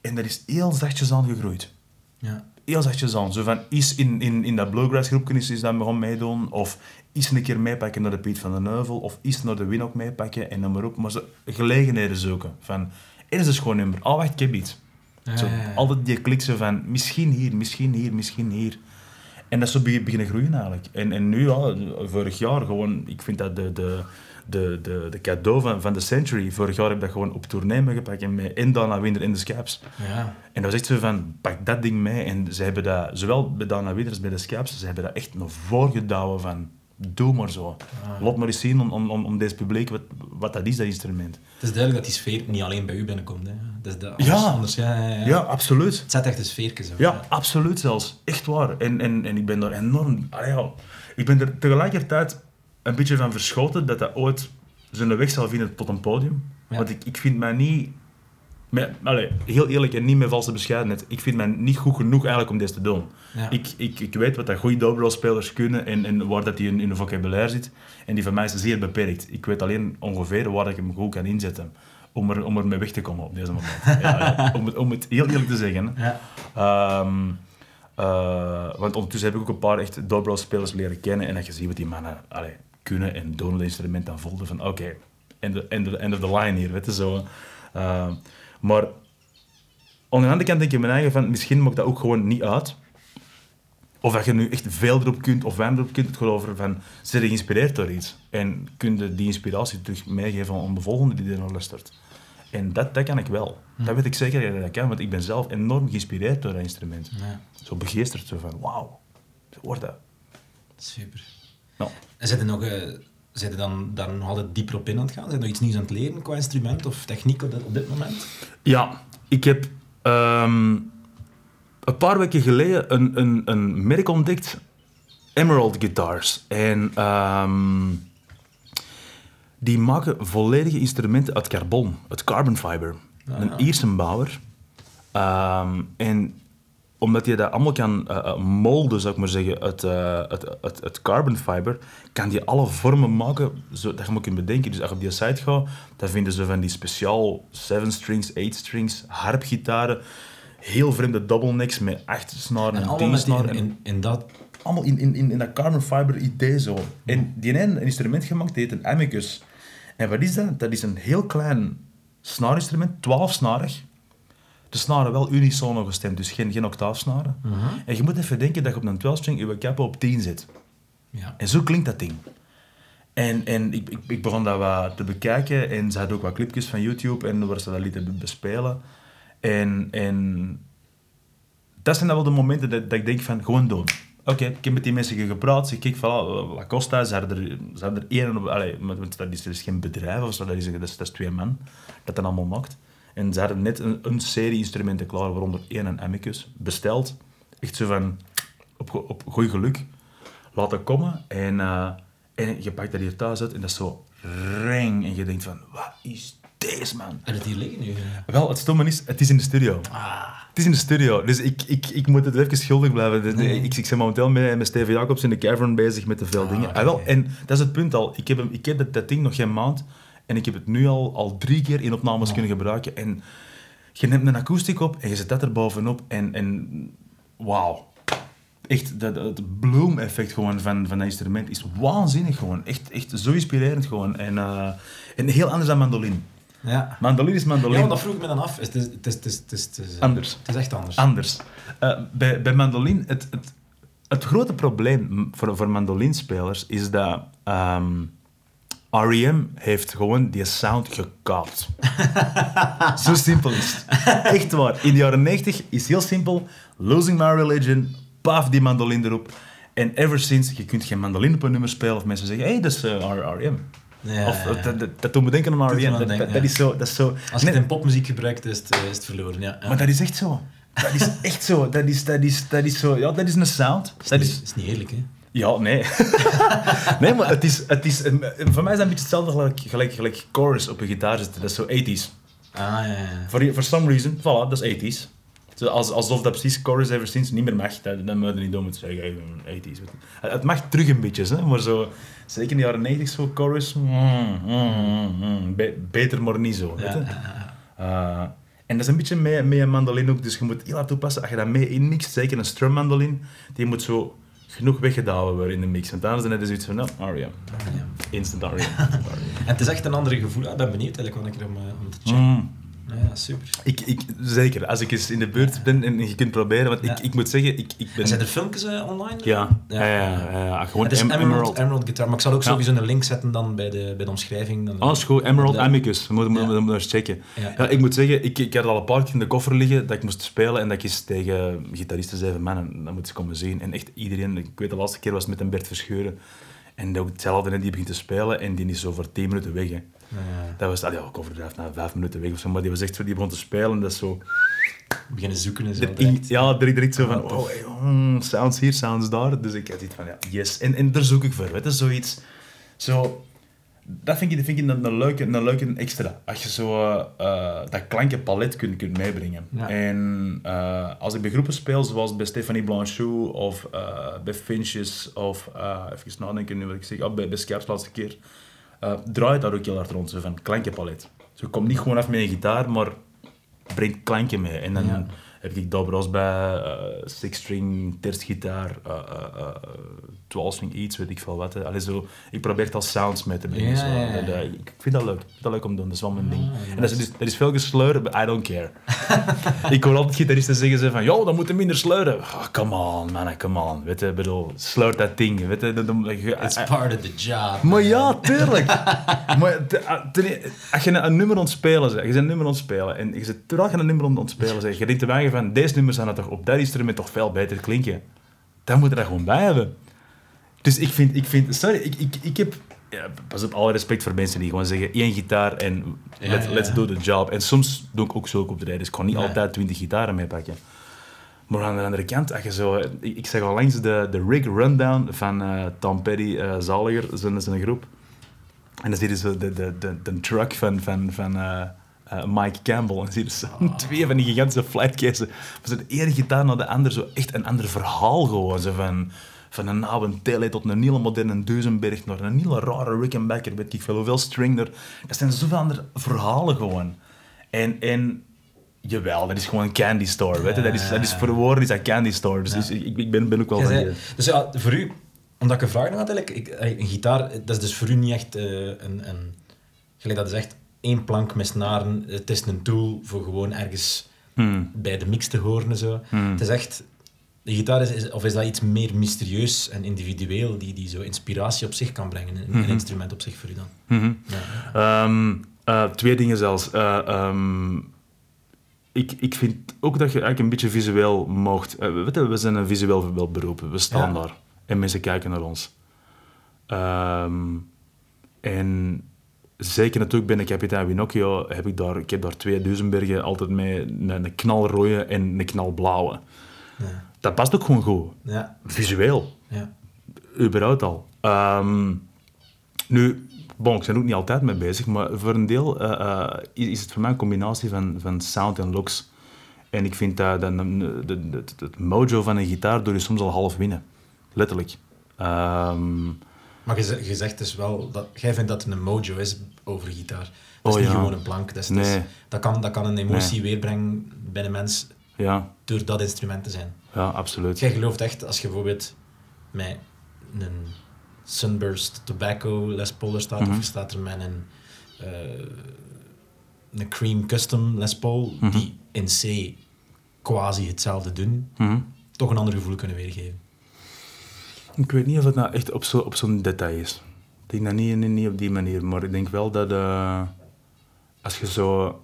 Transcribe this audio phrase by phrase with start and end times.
[0.02, 1.74] En dat is heel zachtjes aan gegroeid.
[2.18, 2.46] Ja.
[2.66, 3.34] Heel zachtjes aan.
[3.34, 6.52] Zo van, is in, in, in dat bluegrass groepje is, is dat begon meedoen.
[6.52, 6.78] Of
[7.12, 9.00] is een keer meepakken naar de Piet van den Neuvel.
[9.00, 10.96] Of is naar de Win ook meepakken en noem maar op.
[10.96, 12.56] Maar zo gelegenheden zoeken.
[12.60, 12.92] Van,
[13.30, 14.00] er is een schoon nummer.
[14.04, 14.80] Oh, wacht, ik heb iets.
[15.24, 15.74] Ja, Zo, ja, ja.
[15.74, 18.80] altijd die klik zo van, misschien hier, misschien hier, misschien hier.
[19.50, 20.86] En dat is zo begin- beginnen groeien eigenlijk.
[20.92, 24.00] En, en nu, ja, vorig jaar gewoon, ik vind dat de, de,
[24.46, 26.52] de, de, de cadeau van, van de century.
[26.52, 29.32] Vorig jaar heb ik dat gewoon op tournee meegepakt en met en Dana Winder in
[29.32, 29.82] de Scaps.
[30.08, 30.36] Ja.
[30.54, 32.24] En dat was echt zo van, pak dat ding mee.
[32.24, 35.14] En ze hebben dat, zowel bij Dana Winder als bij de Scaps, ze hebben dat
[35.14, 37.78] echt naar voren gedouwen van, doe maar zo.
[38.22, 40.86] Laat maar eens zien om, om, om, om deze publiek wat, wat dat is, dat
[40.86, 41.40] instrument.
[41.54, 43.48] Het is duidelijk dat die sfeer niet alleen bij u binnenkomt.
[43.48, 43.54] Hè.
[43.82, 44.36] Dat is de, anders, Ja.
[44.36, 45.26] anders, ja, ja, ja.
[45.26, 46.00] Ja, absoluut.
[46.00, 46.94] Het zet echt een sfeerke zo.
[46.98, 48.22] Ja, absoluut zelfs.
[48.24, 48.78] Echt waar.
[48.78, 50.28] En, en, en ik ben daar enorm...
[50.30, 50.70] Allee.
[51.16, 52.44] Ik ben er tegelijkertijd
[52.84, 54.50] een beetje van verschoten dat dat ooit
[54.92, 56.44] zijn weg zal vinden tot een podium.
[56.68, 57.90] Want ik, ik vind mij niet...
[58.70, 61.06] Met, allee, heel eerlijk en niet met valse bescheidenheid.
[61.08, 63.04] Ik vind mij niet goed genoeg eigenlijk om dit te doen.
[63.34, 63.50] Ja.
[63.50, 66.80] Ik, ik, ik weet wat dat goede dobro-spelers kunnen en, en waar dat die in,
[66.80, 67.72] in hun vocabulaire zit.
[68.06, 69.28] En die van mij is zeer beperkt.
[69.30, 71.72] Ik weet alleen ongeveer waar ik hem goed kan inzetten.
[72.12, 73.74] Om er, om er mee weg te komen op deze moment.
[74.02, 75.96] ja, om, het, om het heel eerlijk te zeggen.
[75.98, 76.20] Ja.
[76.56, 77.30] Ehm,
[77.96, 81.28] eh, want ondertussen heb ik ook een paar echt dobro-spelers leren kennen.
[81.28, 84.48] En dat je ziet wat die mannen allee, kunnen en doen het instrument dan voelden
[84.48, 84.96] van oké,
[85.40, 87.24] end, of- end, end of the line hier, weet je zo.
[88.66, 88.84] Maar
[90.10, 92.44] aan de andere kant denk ik mijn eigen van misschien maakt dat ook gewoon niet
[92.44, 92.76] uit.
[94.02, 96.08] Of dat je nu echt veel erop kunt of weinig erop kunt.
[96.08, 98.16] Het gaat over van, zijn je geïnspireerd door iets?
[98.30, 101.94] En kun je die inspiratie terug meegeven aan de volgende die er naar luistert?
[102.52, 103.62] En dat, dat kan ik wel.
[103.76, 106.54] Dat weet ik zeker dat ik dat kan, want ik ben zelf enorm geïnspireerd door
[106.54, 107.12] dat instrument.
[107.18, 107.42] Ja.
[107.64, 109.00] Zo begeesterd, zo van, wauw,
[109.54, 109.96] zo wordt dat.
[110.78, 111.24] Super.
[111.78, 112.64] Nou, En zit je nog...
[112.64, 112.94] eh,
[113.36, 115.24] Zit je dan daar nog altijd dieper op in aan het gaan?
[115.24, 117.74] Zijn je nog iets nieuws aan het leren qua instrument of techniek op dit, op
[117.74, 118.28] dit moment?
[118.64, 119.68] Ja, ik heb
[120.02, 120.72] ehm,
[121.84, 124.58] een paar weken geleden een, een, een merk ontdekt,
[125.34, 126.46] Emerald Guitars.
[126.48, 127.90] En ehm,
[129.60, 132.96] die maken volledige instrumenten uit carbon, uit carbon fiber.
[133.26, 134.40] Een Ierse bouwer.
[135.12, 136.42] Ehm, en
[136.98, 140.62] omdat je dat allemaal kan eh, eh, molden, zou ik maar zeggen, uit, eh, uit,
[140.62, 141.78] uit, uit carbon fiber,
[142.14, 144.72] kan die alle vormen maken zo, dat je maar kunt bedenken.
[144.72, 148.36] Dus als je op die site gaat, dan vinden ze van die speciaal 7 strings,
[148.36, 150.02] 8 strings, harpgitaren,
[150.60, 153.56] heel vreemde double necks met 8 snaren En en allemaal 10 met die, snaren.
[153.56, 154.26] in, in, in dat...
[154.62, 156.78] Allemaal in, in, in, dat carbon fiber idee zo.
[157.06, 159.44] En die heeft een instrument gemaakt, die heet een amicus.
[159.96, 160.60] En wat is dat?
[160.60, 161.78] Dat is een heel klein
[162.22, 163.84] snaarinstrument, 12 snarig.
[164.76, 167.36] De snaren wel unisono gestemd, dus geen, geen octaafsnaren.
[167.86, 170.48] En je moet even denken dat je op een 12-string je kappen op 10 zit.
[171.10, 171.36] Ja.
[171.38, 172.14] En zo klinkt dat ding.
[173.14, 176.34] En, en ik, ik, ik begon dat wat te bekijken en ze had ook wat
[176.34, 178.82] clipjes van YouTube en waar ze dat lieten bespelen.
[179.40, 180.60] En, en
[181.84, 183.86] dat zijn dan wel de momenten dat, dat ik denk van, gewoon doen.
[184.26, 187.08] Oké, ik heb met die mensen gepraat, ze kijk, voilà, wat kost dat?
[187.08, 188.78] Ze hadden er, ze hadden er één, allee,
[189.18, 191.32] dat is, dat is geen bedrijf of zo, dat is, dat is, dat is twee
[191.32, 191.58] man,
[192.04, 192.78] dat dat allemaal maakt.
[193.16, 197.18] En ze hadden net een, een serie instrumenten klaar, waaronder één een amicus, besteld.
[197.60, 198.20] Echt zo van,
[198.78, 199.86] op, op goed geluk,
[200.54, 201.26] laten komen.
[201.28, 201.90] En, eh,
[202.36, 204.06] en je pakt dat hier thuis uit en dat is zo
[204.64, 205.04] reng.
[205.06, 207.20] En je denkt van, wat is deze, man?
[207.24, 207.94] En het hier liggen nu.
[208.26, 209.82] Wel, het stomme is, het is in de studio.
[210.48, 213.22] Het is in de studio, dus ik, ik, ik moet het even schuldig blijven.
[213.24, 213.62] Dus Nee.
[213.62, 216.44] Ik, ik ben momenteel met, met Steven Jacobs in de cavern bezig met te veel
[216.44, 216.74] Ah, dingen.
[216.74, 218.14] Ah, wel, en dat is het punt al.
[218.18, 219.84] Ik heb, hem, ik heb dat, dat ding nog geen maand
[220.26, 222.96] en ik heb het nu al, al drie keer in opnames kunnen gebruiken.
[222.98, 223.22] En
[223.94, 226.70] je neemt een akoestiek op en je zet dat er bovenop en, en
[227.38, 227.94] wauw.
[228.68, 232.66] Echt, dat, het bloem-effect gewoon van, van dat instrument is waanzinnig gewoon.
[232.66, 234.16] Echt, echt zo inspirerend gewoon.
[234.18, 234.70] En, eh,
[235.16, 236.16] en heel anders dan mandoline.
[236.60, 236.98] Ja.
[237.00, 237.78] Mandoline is Ja, mandoline.
[237.78, 238.58] want dat vroeg ik me dan af.
[238.60, 240.38] Het is, het is, het is, het is, het is, eh, Anders.
[240.40, 240.96] Het is echt anders.
[240.96, 241.38] anders.
[241.80, 243.54] Eh, bij, bij mandoline, het, het,
[244.08, 247.92] het grote probleem voor, voor mandolinespelers is dat ehm,
[249.04, 249.44] R.E.M.
[249.56, 251.68] heeft gewoon die sound gekaapt.
[253.06, 254.26] Zo simpel is het.
[254.26, 254.86] Echt waar.
[254.86, 256.48] In de jaren 90 is heel simpel.
[256.78, 259.32] Losing My Religion, paf die mandoline erop.
[259.74, 262.52] En ever since, je kunt geen mandoline op een nummer spelen of mensen zeggen, hé,
[262.52, 263.56] hey, dat is eh, R- R.E.M.
[264.02, 264.72] Ja, of, ja, ja.
[264.72, 265.90] Dat, dat, doet me denken aan R.E.M.
[265.92, 266.42] Dat, denken, dat, dat ja.
[266.42, 266.76] is zo...
[266.78, 269.42] Dat is zo Als je het in popmuziek gebruikt, is het, eh, is het verloren.
[269.42, 269.58] Ja.
[269.68, 270.42] Maar dat is echt zo.
[270.74, 271.70] Dat is echt zo.
[271.70, 272.98] Dat is, dat is, dat is zo.
[272.98, 273.94] Ja, dat is een sound.
[274.04, 275.04] is, Dat is, is niet eerlijk, hè?
[275.36, 275.84] Ja, nee.
[277.02, 278.02] nee, maar het is, het is...
[278.38, 281.42] Voor mij is dat een beetje hetzelfde gelijk, gelijk, gelijk chorus op een gitaar zitten.
[281.42, 282.14] Dat is zo 80s.
[282.52, 283.28] Ah, ja, ja.
[283.28, 285.10] For, for some reason, voilà, dat is 80s.
[285.56, 287.82] Zo als, alsof dat precies chorus ever since niet meer mag.
[287.82, 289.02] Dat, dat moet je niet doen moeten zeggen.
[289.44, 289.62] hey, 80s.
[289.64, 290.28] weet je.
[290.28, 291.92] Het, mag terug een beetje, hè, maar zo...
[292.26, 293.74] Zeker in de jaren 90 zo chorus...
[293.74, 296.78] mm, mm, mm, be- beter maar niet zo.
[296.78, 297.06] Ja.
[297.80, 298.22] Uh,
[298.66, 300.92] en dat is een beetje met, met een mandoline ook, dus je moet heel hard
[300.92, 301.22] oppassen.
[301.22, 303.18] Als je dat mee inmixt, zeker een strum mandoline,
[303.54, 304.16] die moet zo
[304.56, 305.92] genoeg weggedouwen worden in de mix.
[305.92, 307.18] Want anders dan heb je zoiets van, nou, R.E.M.
[307.18, 307.28] Ja.
[308.10, 308.60] Instant R.E.M.
[309.46, 310.44] En het is echt een ander gevoel.
[310.44, 312.22] Ik ben benieuwd eigenlijk wat ik er om, eh, om te checken.
[312.22, 312.52] Mm.
[313.04, 313.50] Ja, super.
[313.64, 316.84] Ik, ik, zeker, als ik eens in de buurt ben en je kunt proberen, want
[316.84, 316.92] Ja.
[316.98, 318.02] ik, ik moet zeggen, ik, ik ben...
[318.02, 319.16] En zijn er filmpjes eh, online?
[319.24, 321.58] Ja, ja, ja, ja, ja, gewoon Het Emerald, Emerald.
[321.58, 322.50] Emerald Guitar, maar ik zal ook Ja.
[322.50, 324.66] sowieso een link zetten dan bij de, bij de omschrijving.
[324.66, 325.58] Dan, Alles goed, Emerald.
[325.58, 326.08] Amicus.
[326.08, 327.22] We moeten, we eens checken.
[327.36, 327.54] Ja.
[327.58, 327.68] Ja.
[327.68, 329.98] ik moet zeggen, ik, ik had al een paar keer in de koffer liggen dat
[329.98, 333.14] ik moest spelen en dat ik eens tegen gitaristen zei van man, dat moet ze
[333.14, 333.62] komen zien.
[333.62, 336.18] En echt iedereen, ik weet de laatste keer was met een Bert Verscheuren.
[336.76, 339.70] En ook hetzelfde, die begint te spelen en die is zo voor 10 minuten weg.
[339.70, 339.80] Hè.
[340.16, 340.56] Ja.
[340.58, 342.96] Dat was, allee, ik overdrijf, na 5 minuten weg of zo, maar die was echt
[342.96, 344.18] zo, die begon te spelen en dat is zo...
[345.10, 345.94] Beginnen zoeken en zo.
[345.94, 346.28] Direct.
[346.28, 349.42] ja, direct, direct zo van, Ah, oh, hey, mm, sounds hier, sounds daar.
[349.42, 350.60] Dus ik had iets van, ja, yes.
[350.60, 352.20] En, en daar zoek ik voor, weet je, zoiets...
[352.76, 353.26] Zo,
[353.88, 356.22] dat vind ik, dat vind ik een, een, leuke, een leuke extra.
[356.26, 359.48] Als je zo eh, dat klankenpalet kunt, kunt meebrengen.
[359.50, 359.70] Ja.
[359.70, 365.14] En eh, als ik bij groepen speel, zoals bij Stephanie Blanchot of eh, bij Finches
[365.14, 365.50] of,
[365.94, 368.18] even nadenken nu wat ik zeg, oh, bij, bij Skype's laatste keer,
[368.86, 371.10] eh, draait daar ook heel hard rond, zo van klankenpalet.
[371.34, 372.94] Ze komt niet gewoon af met een gitaar, maar
[373.76, 374.58] brengt klanken mee.
[374.58, 375.08] En dan
[375.40, 379.56] heb ik dobros bij, eh, six-string, tersgitaar, eh,
[380.28, 381.66] 12 iets, weet ik veel wat.
[381.66, 383.78] Allee, zo, ik probeer het als sounds mee te brengen.
[383.78, 383.86] Zo.
[383.86, 385.22] Eh, ik vind dat leuk.
[385.42, 385.86] Dat leuk om te doen.
[385.86, 386.52] Dat is wel mijn ah, ding.
[386.76, 388.72] En dat is, dat er is veel gesleuren, but I don't care.
[389.76, 392.22] ik hoor altijd gitaristen zeggen ze van, joh, dan moeten minder sleuren.
[392.22, 393.84] Ah, come on, man, come on.
[393.84, 395.48] Weet je, bedoel, sleur dat ding.
[395.48, 397.62] Weet je, It's part of the job.
[397.62, 398.66] Maar ja, tuurlijk.
[399.40, 403.14] maar ah, e- als je een nummer ontspelen zeg, je bent een nummer ontspelen en
[403.14, 405.96] je zit terwijl je een nummer ontspelen zeg, je denkt te weinig van, deze nummers
[405.96, 408.02] zijn het toch op dat instrument toch veel beter klinken.
[408.64, 409.76] Dan moet je dat gewoon bij hebben.
[410.66, 412.54] Dus ik vind, ik vind sorry, ik, ik, ik heb,
[412.90, 415.84] ja, pas op alle respect voor mensen die gewoon zeggen, één gitaar en
[416.20, 417.30] Ja, let, ja, let's do the job.
[417.30, 419.78] En soms doe ik ook zo op de rij, dus ik kan niet altijd twintig
[419.78, 420.56] gitaren meepakken.
[421.48, 424.26] Maar aan de andere kant, als je zo, ik, ik zeg al langs de, de
[424.28, 427.86] rig rundown van eh, Tom Petty, eh, Zaliger, zijn, zijn groep.
[428.84, 432.62] En dan zie je zo de, de, de, de truck van, van, van eh, Mike
[432.64, 432.98] Campbell.
[432.98, 433.48] En dan zie je zo
[433.78, 435.28] twee van die gigantische flatcases.
[435.62, 438.60] Van de ene gitaar naar de andere, zo echt een ander verhaal gewoon.
[438.60, 439.12] Zo van,
[439.56, 443.74] van een oude Tele tot een hele moderne Duisenberg, naar een hele rare Rickenbacker, weet
[443.74, 444.70] ik veel, hoeveel string er.
[445.08, 446.96] Dat zijn zoveel andere verhalen gewoon.
[447.50, 448.24] En, en
[448.82, 450.62] jawel, dat is gewoon een candy store, weet je.
[450.62, 452.42] Dat is, dat is voor woorden is dat candy store.
[452.42, 453.94] Dus, dus ik, ik ben, ben ook wel van...
[454.16, 454.92] dus ja, voor u,
[455.40, 457.96] omdat ik een vraag had eigenlijk, ik, eh, een gitaar, dat is dus voor u
[457.96, 459.34] niet echt eh, een, een...
[459.98, 464.10] Gelijk dat is echt één plank met snaren, het is een tool voor gewoon ergens
[464.36, 464.72] Hmm.
[464.74, 466.02] bij de mix te horen en zo.
[466.10, 466.32] Hmm.
[466.32, 466.84] Het is echt...
[467.46, 471.02] De gitaar is, is- of is dat iets meer mysterieus en individueel, die, die zo
[471.02, 473.66] inspiratie op zich kan brengen, een, een instrument op zich voor u dan?
[474.00, 474.12] Mhm.
[474.26, 475.04] Ja.
[475.04, 476.72] Ehm, eh, twee dingen zelfs.
[476.72, 477.76] Eh, ehm,
[478.92, 481.78] ik, ik vind ook dat je eigenlijk een beetje visueel mocht.
[481.78, 483.62] eh, weet je, we zijn een visueel wel beroep.
[483.62, 484.20] We staan Ja.
[484.22, 484.34] daar.
[484.66, 485.74] En mensen kijken naar ons.
[486.66, 487.44] Ehm,
[488.42, 489.02] en
[489.58, 493.82] zeker natuurlijk binnen Kapitein Winocchio heb ik daar, ik heb daar twee Duisenbergen altijd mee,
[493.82, 496.20] een, een knalrode en een knalblauwe.
[496.78, 497.04] Ja.
[497.26, 498.12] Dat past ook gewoon goed.
[498.24, 498.58] Ja.
[498.66, 499.74] Visueel, Ja.
[500.40, 501.08] überhaupt al.
[501.22, 501.94] Ehm,
[502.88, 505.92] nu, bon, ik ben er ook niet altijd mee bezig, maar voor een deel eh,
[506.22, 509.10] eh, is is het voor mij een combinatie van, van sound en looks.
[509.70, 513.58] En ik vind dat, dat het mojo van een gitaar door je soms al half
[513.58, 513.84] winnen.
[514.34, 514.76] Letterlijk.
[515.16, 516.06] Ehm,
[516.64, 519.38] Maar je, ze- je zegt dus wel, dat, jij vindt dat het een mojo is
[519.64, 520.32] over gitaar.
[520.62, 521.00] Dat Oh, is niet ja.
[521.00, 521.54] gewoon een plank.
[521.54, 522.02] Dat, is, dat, is- Nee.
[522.28, 523.50] dat, kan, dat kan een emotie Nee.
[523.52, 526.74] weerbrengen bij een mens ja, door dat instrument te zijn.
[526.94, 527.60] ja, absoluut.
[527.60, 528.96] Jij gelooft echt, als je bijvoorbeeld
[529.52, 529.78] met
[530.40, 530.66] een
[531.24, 533.50] Sunburst Tobacco Les Paul er staat, Mhm.
[533.50, 534.44] of je staat er met een,
[535.00, 535.46] eh,
[536.80, 538.52] een Cream Custom Les Paul, Mhm.
[538.52, 539.54] die in C
[540.22, 541.80] quasi hetzelfde doen, Mhm.
[542.12, 543.40] toch een ander gevoel kunnen weergeven.
[544.76, 547.02] Ik weet niet of het nou echt op zo'n op zo'n detail is.
[547.46, 550.22] Ik denk dat niet, niet, niet op die manier, maar ik denk wel dat eh,
[551.22, 552.00] als je zo...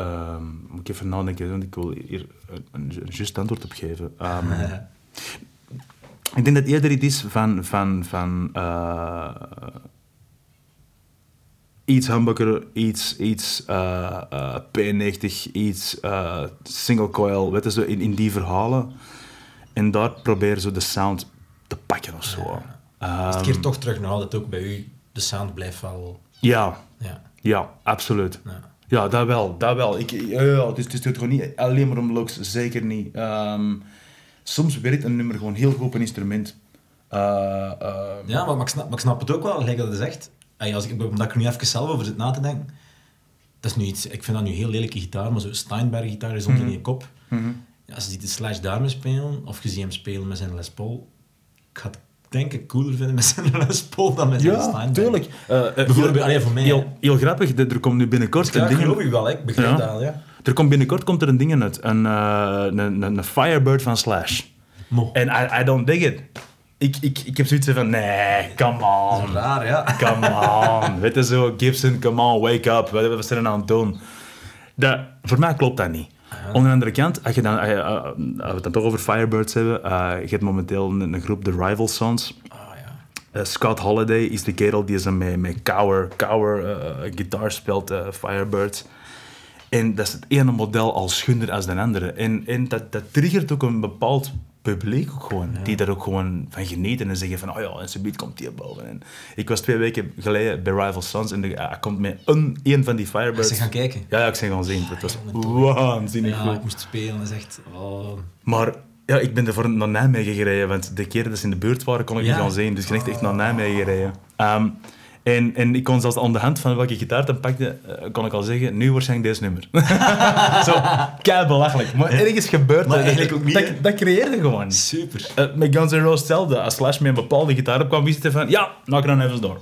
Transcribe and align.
ehm, 0.00 0.44
moet 0.68 0.80
ik 0.80 0.88
even 0.88 1.08
nadenken, 1.08 1.50
want 1.50 1.62
ik 1.62 1.74
wil 1.74 1.90
hier 1.90 2.26
een, 2.48 2.66
een, 2.72 2.92
een 3.02 3.08
juist 3.10 3.38
antwoord 3.38 3.64
op 3.64 3.72
geven. 3.72 4.14
Ehm, 4.18 4.52
ik 6.36 6.44
denk 6.44 6.56
dat 6.56 6.64
eerder 6.66 6.90
iets 6.90 7.04
is 7.04 7.24
van, 7.28 7.64
van, 7.64 8.04
van 8.04 8.50
eh, 8.52 9.34
iets 11.84 12.06
humbucker, 12.06 12.66
iets, 12.72 13.16
iets 13.16 13.64
eh, 13.64 14.22
eh, 14.30 14.56
P90, 14.78 15.52
iets 15.52 15.96
single 16.62 17.10
coil, 17.10 17.52
weet 17.52 17.64
je, 17.64 17.70
zo 17.70 17.80
in, 17.82 18.00
in 18.00 18.14
die 18.14 18.32
verhalen. 18.32 18.92
En 19.72 19.90
daar 19.90 20.10
proberen 20.10 20.60
ze 20.60 20.70
de 20.70 20.80
sound 20.80 21.26
te 21.66 21.76
pakken 21.76 22.14
of 22.14 22.24
zo. 22.24 22.40
Het 22.98 23.34
Ehm, 23.34 23.42
keert 23.42 23.62
toch 23.62 23.76
terug 23.76 24.00
naar 24.00 24.10
dat 24.18 24.34
ook 24.34 24.48
bij 24.48 24.62
u, 24.62 24.88
de 25.12 25.20
sound 25.20 25.54
blijft 25.54 25.80
wel... 25.80 26.20
ja, 26.40 26.76
Ja, 26.98 27.22
ja, 27.40 27.70
absoluut. 27.82 28.40
ja. 28.44 28.69
Ja, 28.90 29.08
dat 29.08 29.26
wel, 29.26 29.58
dat 29.58 29.76
wel. 29.76 29.98
Ik, 29.98 30.10
ja, 30.10 30.42
ja, 30.42 30.66
het, 30.66 30.78
is, 30.78 30.84
het 30.84 31.06
is 31.06 31.12
gewoon 31.12 31.28
niet 31.28 31.52
alleen 31.56 31.88
maar 31.88 31.98
om 31.98 32.12
looks, 32.12 32.40
zeker 32.40 32.84
niet. 32.84 33.14
Ehm, 33.14 33.76
soms 34.42 34.80
werkt 34.80 35.04
een 35.04 35.16
nummer 35.16 35.36
gewoon 35.36 35.54
heel 35.54 35.72
goed 35.72 35.86
op 35.86 35.94
een 35.94 36.00
instrument. 36.00 36.56
Eh, 37.08 37.72
ehm, 37.78 38.26
Ja, 38.26 38.44
maar, 38.44 38.54
maar, 38.54 38.66
ik 38.66 38.68
snap, 38.68 38.84
maar 38.84 38.92
ik 38.92 39.00
snap 39.00 39.20
het 39.20 39.30
ook 39.30 39.42
wel, 39.42 39.58
gelijk 39.58 39.78
dat 39.78 39.88
je 39.88 39.96
zegt. 39.96 40.30
Als 40.58 40.86
ik, 40.86 41.02
omdat 41.02 41.26
ik 41.26 41.32
er 41.32 41.38
nu 41.38 41.46
even 41.46 41.66
zelf 41.66 41.88
over 41.90 42.04
zit 42.04 42.16
na 42.16 42.30
te 42.30 42.40
denken. 42.40 42.68
Dat 43.60 43.70
is 43.70 43.76
nu 43.76 43.84
iets, 43.84 44.06
ik 44.06 44.24
vind 44.24 44.36
dat 44.36 44.46
nu 44.46 44.52
heel 44.52 44.68
lelijke 44.68 45.00
gitaar, 45.00 45.32
maar 45.32 45.40
zo'n 45.40 45.54
Steinberg-gitaar 45.54 46.36
is 46.36 46.46
onder 46.46 46.64
in 46.64 46.70
je 46.70 46.80
kop. 46.80 47.08
mhm. 47.28 47.50
Ja, 47.84 47.94
als 47.94 48.04
je 48.04 48.10
ziet 48.10 48.20
de 48.20 48.26
Slash 48.26 48.58
daarmee 48.58 48.88
spelen, 48.88 49.46
of 49.46 49.62
je 49.62 49.68
ziet 49.68 49.80
hem 49.80 49.90
spelen 49.90 50.28
met 50.28 50.38
zijn 50.38 50.54
Les 50.54 50.70
Paul, 50.70 51.08
ik 51.72 51.78
ga 51.78 51.88
het 51.88 51.98
denk 52.30 52.52
ik 52.52 52.66
cooler 52.66 52.94
vinden 52.94 53.14
met 53.14 53.24
zijn 53.24 53.46
Les 53.66 53.82
Paul 53.82 54.14
dan 54.14 54.28
met 54.28 54.40
zijn 54.42 54.54
Ja, 54.54 54.60
Steinberg. 54.62 54.92
tuurlijk. 54.92 55.28
Eh, 55.48 55.66
eh, 55.66 55.74
Bijvoorbeeld, 55.74 56.14
heel, 56.14 56.22
allee, 56.24 56.40
voor 56.40 56.52
mij, 56.52 56.62
heel, 56.62 56.96
heel 57.00 57.16
grappig, 57.16 57.52
er 57.58 57.72
er 57.72 57.80
komt 57.80 57.96
nu 57.96 58.08
binnenkort 58.08 58.54
Ja, 58.54 58.60
een 58.60 58.62
ik 58.62 58.68
ding... 58.68 58.80
geloof 58.80 59.00
u 59.00 59.10
wel, 59.10 59.28
ik 59.30 59.44
begrijp 59.44 59.70
Ja. 59.70 59.76
dat 59.76 59.88
al, 59.88 60.02
ja. 60.02 60.22
Er 60.42 60.52
komt 60.52 60.68
binnenkort 60.68 61.04
komt 61.04 61.22
er 61.22 61.28
een 61.28 61.36
ding 61.36 61.62
uit. 61.62 61.78
Een, 61.84 62.06
eh, 62.06 62.64
een, 62.66 62.78
een, 62.78 63.02
een 63.02 63.24
Firebird 63.24 63.82
van 63.82 63.96
Slash. 63.96 64.42
En 65.12 65.28
I, 65.28 65.60
I 65.60 65.64
don't 65.64 65.86
dig 65.86 66.00
it. 66.02 66.22
Ik, 66.78 66.96
ik, 67.00 67.18
ik 67.24 67.36
heb 67.36 67.46
zoiets 67.46 67.68
van, 67.68 67.90
nee, 67.90 68.54
come 68.56 68.84
on. 68.84 69.32
Raar, 69.32 69.66
ja. 69.66 69.96
Come 69.98 70.26
on. 70.30 71.00
Weet 71.00 71.14
je 71.14 71.24
zo, 71.24 71.54
Gibson, 71.56 71.98
come 72.00 72.22
on, 72.22 72.40
wake 72.40 72.70
up. 72.70 72.88
Wat 72.88 73.06
wat 73.06 73.26
zijn 73.26 73.38
we 73.38 73.44
nou 73.44 73.54
aan 73.54 73.58
het 73.58 73.68
doen? 73.68 73.98
Dat, 74.74 74.98
voor 75.22 75.38
mij 75.38 75.54
klopt 75.54 75.76
dat 75.76 75.90
niet. 75.90 76.08
Aan 76.52 76.62
de 76.62 76.70
andere 76.70 76.90
kant, 76.90 77.24
als, 77.24 77.34
je 77.34 77.42
dan, 77.42 77.58
als, 77.58 77.68
eh, 77.68 77.84
als 77.84 78.14
we 78.36 78.54
het 78.54 78.62
dan 78.62 78.72
toch 78.72 78.84
over 78.84 78.98
Firebirds 78.98 79.54
hebben, 79.54 79.84
eh, 79.84 79.90
je 80.20 80.28
hebt 80.28 80.42
momenteel 80.42 80.90
een, 80.90 81.12
een 81.12 81.20
groep, 81.20 81.44
de 81.44 81.50
Rival 81.50 81.88
Sons. 81.88 82.40
Ah, 82.48 82.58
ja. 82.58 82.90
Eh, 83.30 83.44
Scott 83.44 83.78
Holiday 83.78 84.22
is 84.24 84.42
de 84.42 84.54
kerel 84.54 84.84
die 84.84 84.98
ze 84.98 85.12
met, 85.12 85.36
met 85.36 85.62
Cower, 85.62 86.08
Cower 86.16 86.70
eh, 86.70 87.12
gitaar 87.14 87.52
speelt, 87.52 87.90
eh, 87.90 88.06
Firebirds. 88.10 88.84
En 89.68 89.94
dat 89.94 90.06
is 90.06 90.12
het 90.12 90.24
ene 90.28 90.52
model 90.52 90.94
al 90.94 91.08
schunder 91.08 91.52
als 91.52 91.66
de 91.66 91.74
andere. 91.74 92.12
En, 92.12 92.46
en 92.46 92.68
dat, 92.68 92.92
dat 92.92 93.12
triggert 93.12 93.52
ook 93.52 93.62
een 93.62 93.80
bepaald 93.80 94.32
publiek 94.62 95.10
ook 95.12 95.22
gewoon, 95.24 95.56
die 95.62 95.76
daar 95.76 95.88
ook 95.88 96.02
gewoon 96.02 96.46
van 96.50 96.66
genieten 96.66 97.08
en 97.08 97.16
zeggen 97.16 97.38
van, 97.38 97.50
oh 97.56 97.60
ja, 97.60 97.80
en 97.80 97.88
subiet 97.88 98.16
komt 98.16 98.38
die 98.38 98.50
boven. 98.50 98.88
En 98.88 99.00
ik 99.36 99.48
was 99.48 99.60
twee 99.60 99.76
weken 99.76 100.12
geleden 100.18 100.62
bij 100.62 100.72
Rival 100.72 101.02
Sons 101.02 101.32
en 101.32 101.40
de, 101.40 101.48
hij 101.48 101.76
komt 101.80 101.98
met 101.98 102.20
een, 102.24 102.58
een 102.62 102.84
van 102.84 102.96
die 102.96 103.06
Firebirds. 103.06 103.48
Ze 103.48 103.54
gaan 103.54 103.68
kijken. 103.68 104.00
Ja, 104.08 104.18
ja, 104.18 104.26
ik 104.26 104.38
ben 104.40 104.50
gaan 104.50 104.64
zien. 104.64 104.84
Dat 104.88 105.00
was 105.02 105.16
toch. 105.32 105.74
waanzinnig 105.74 106.30
Ja, 106.36 106.42
goed. 106.42 106.56
ik 106.56 106.62
moest 106.62 106.80
spelen, 106.80 107.18
dat 107.18 107.30
is 107.30 107.36
echt... 107.36 107.60
Oh. 107.72 108.18
Maar 108.42 108.74
ja, 109.06 109.18
ik 109.18 109.34
ben 109.34 109.46
ervoor 109.46 109.70
naar 109.70 109.88
Nijmegen 109.88 110.34
gereden, 110.34 110.68
want 110.68 110.96
de 110.96 111.06
keer 111.06 111.28
dat 111.28 111.38
ze 111.38 111.44
in 111.44 111.50
de 111.50 111.56
buurt 111.56 111.84
waren, 111.84 112.04
kon 112.04 112.18
ik 112.18 112.24
Ja. 112.24 112.30
niet 112.32 112.40
gaan 112.40 112.52
zien. 112.52 112.74
Dus 112.74 112.84
ik 112.84 112.90
ben 112.90 112.98
echt, 112.98 113.08
echt 113.08 113.20
naar 113.20 113.34
Nijmegen 113.34 113.76
gereden. 113.76 114.14
Ehm, 114.36 114.68
en, 115.22 115.54
en 115.56 115.74
ik 115.74 115.84
kon 115.84 116.00
zelfs 116.00 116.18
aan 116.18 116.32
de 116.32 116.38
hand 116.38 116.58
van 116.58 116.76
welke 116.76 116.96
gitaar 116.96 117.26
dan 117.26 117.40
pakte, 117.40 117.76
eh, 117.86 117.94
kon 118.12 118.26
ik 118.26 118.32
al 118.32 118.42
zeggen, 118.42 118.76
nu 118.76 118.92
waarschijnlijk 118.92 119.28
deze 119.28 119.42
nummer. 119.42 119.68
Zo, 120.66 120.74
kei 121.22 121.46
belachelijk. 121.46 121.94
Maar 121.94 122.10
ergens 122.10 122.48
gebeurt 122.48 122.86
Maar 122.86 122.96
dat. 122.96 123.06
eigenlijk 123.06 123.34
ook 123.36 123.44
niet, 123.44 123.54
Dat, 123.54 123.64
dat 123.80 123.94
creëerde 123.94 124.40
gewoon. 124.40 124.72
Super. 124.72 125.30
Eh, 125.34 125.44
met 125.54 125.76
Guns 125.76 125.92
N' 125.92 125.96
Roses 125.96 126.18
hetzelfde. 126.18 126.60
Als 126.60 126.74
Slash 126.74 126.98
met 126.98 127.08
een 127.08 127.14
bepaalde 127.14 127.54
gitaar 127.54 127.80
opkwam, 127.80 128.04
wist 128.04 128.22
je 128.22 128.30
van, 128.30 128.48
ja, 128.48 128.70
knock 128.84 129.04
it 129.04 129.10
on 129.10 129.20
even 129.20 129.40
door. 129.40 129.60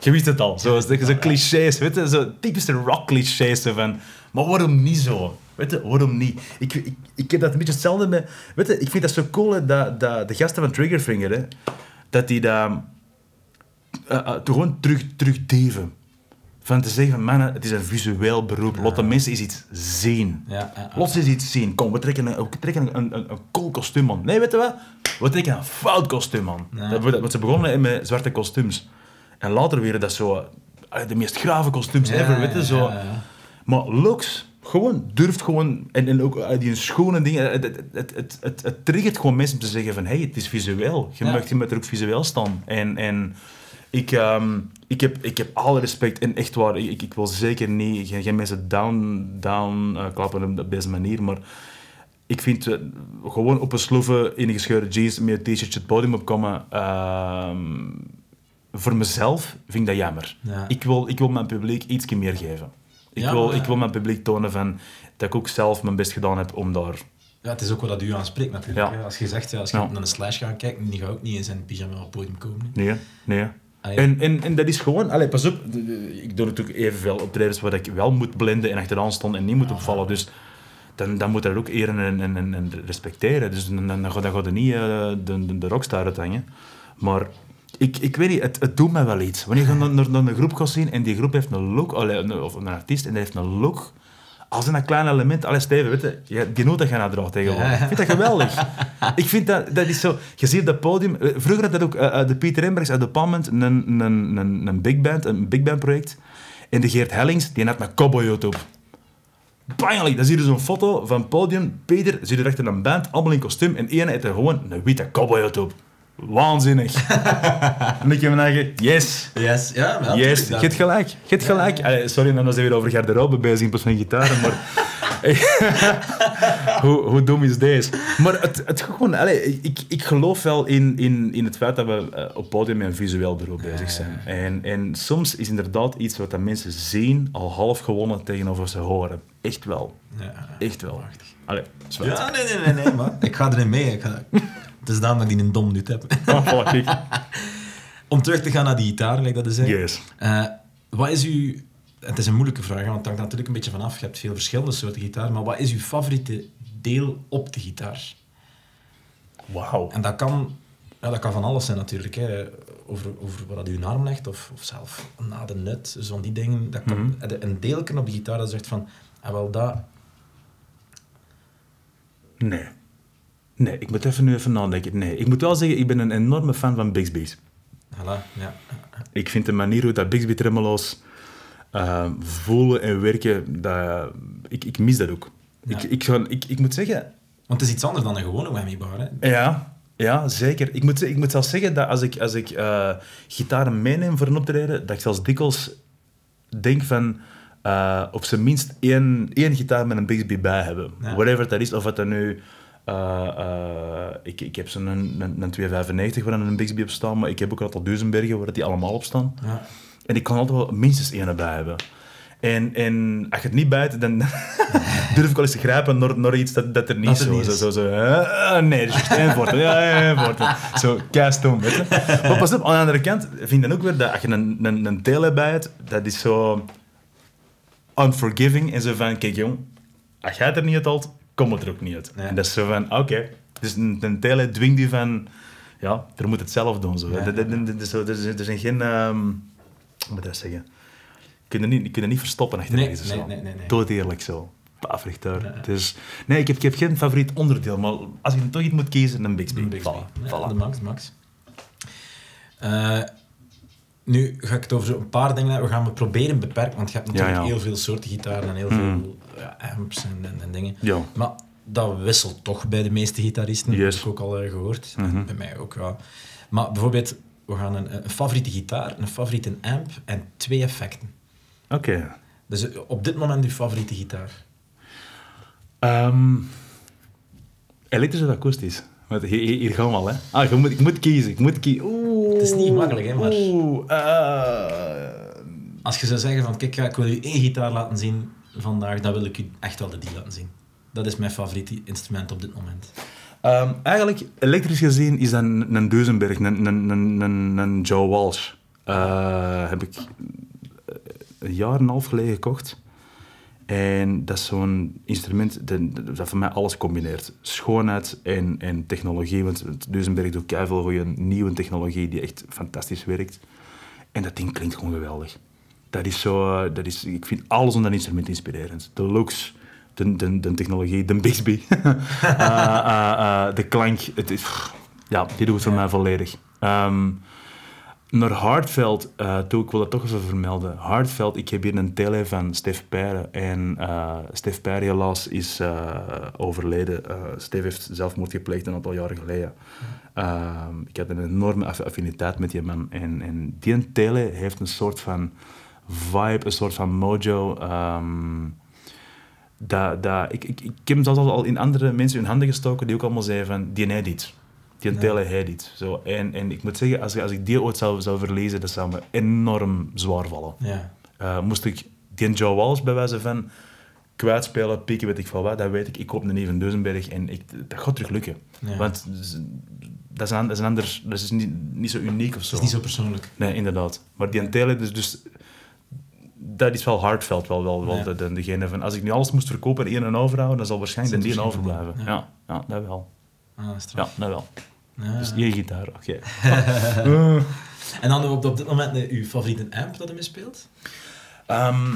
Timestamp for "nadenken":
174.52-174.98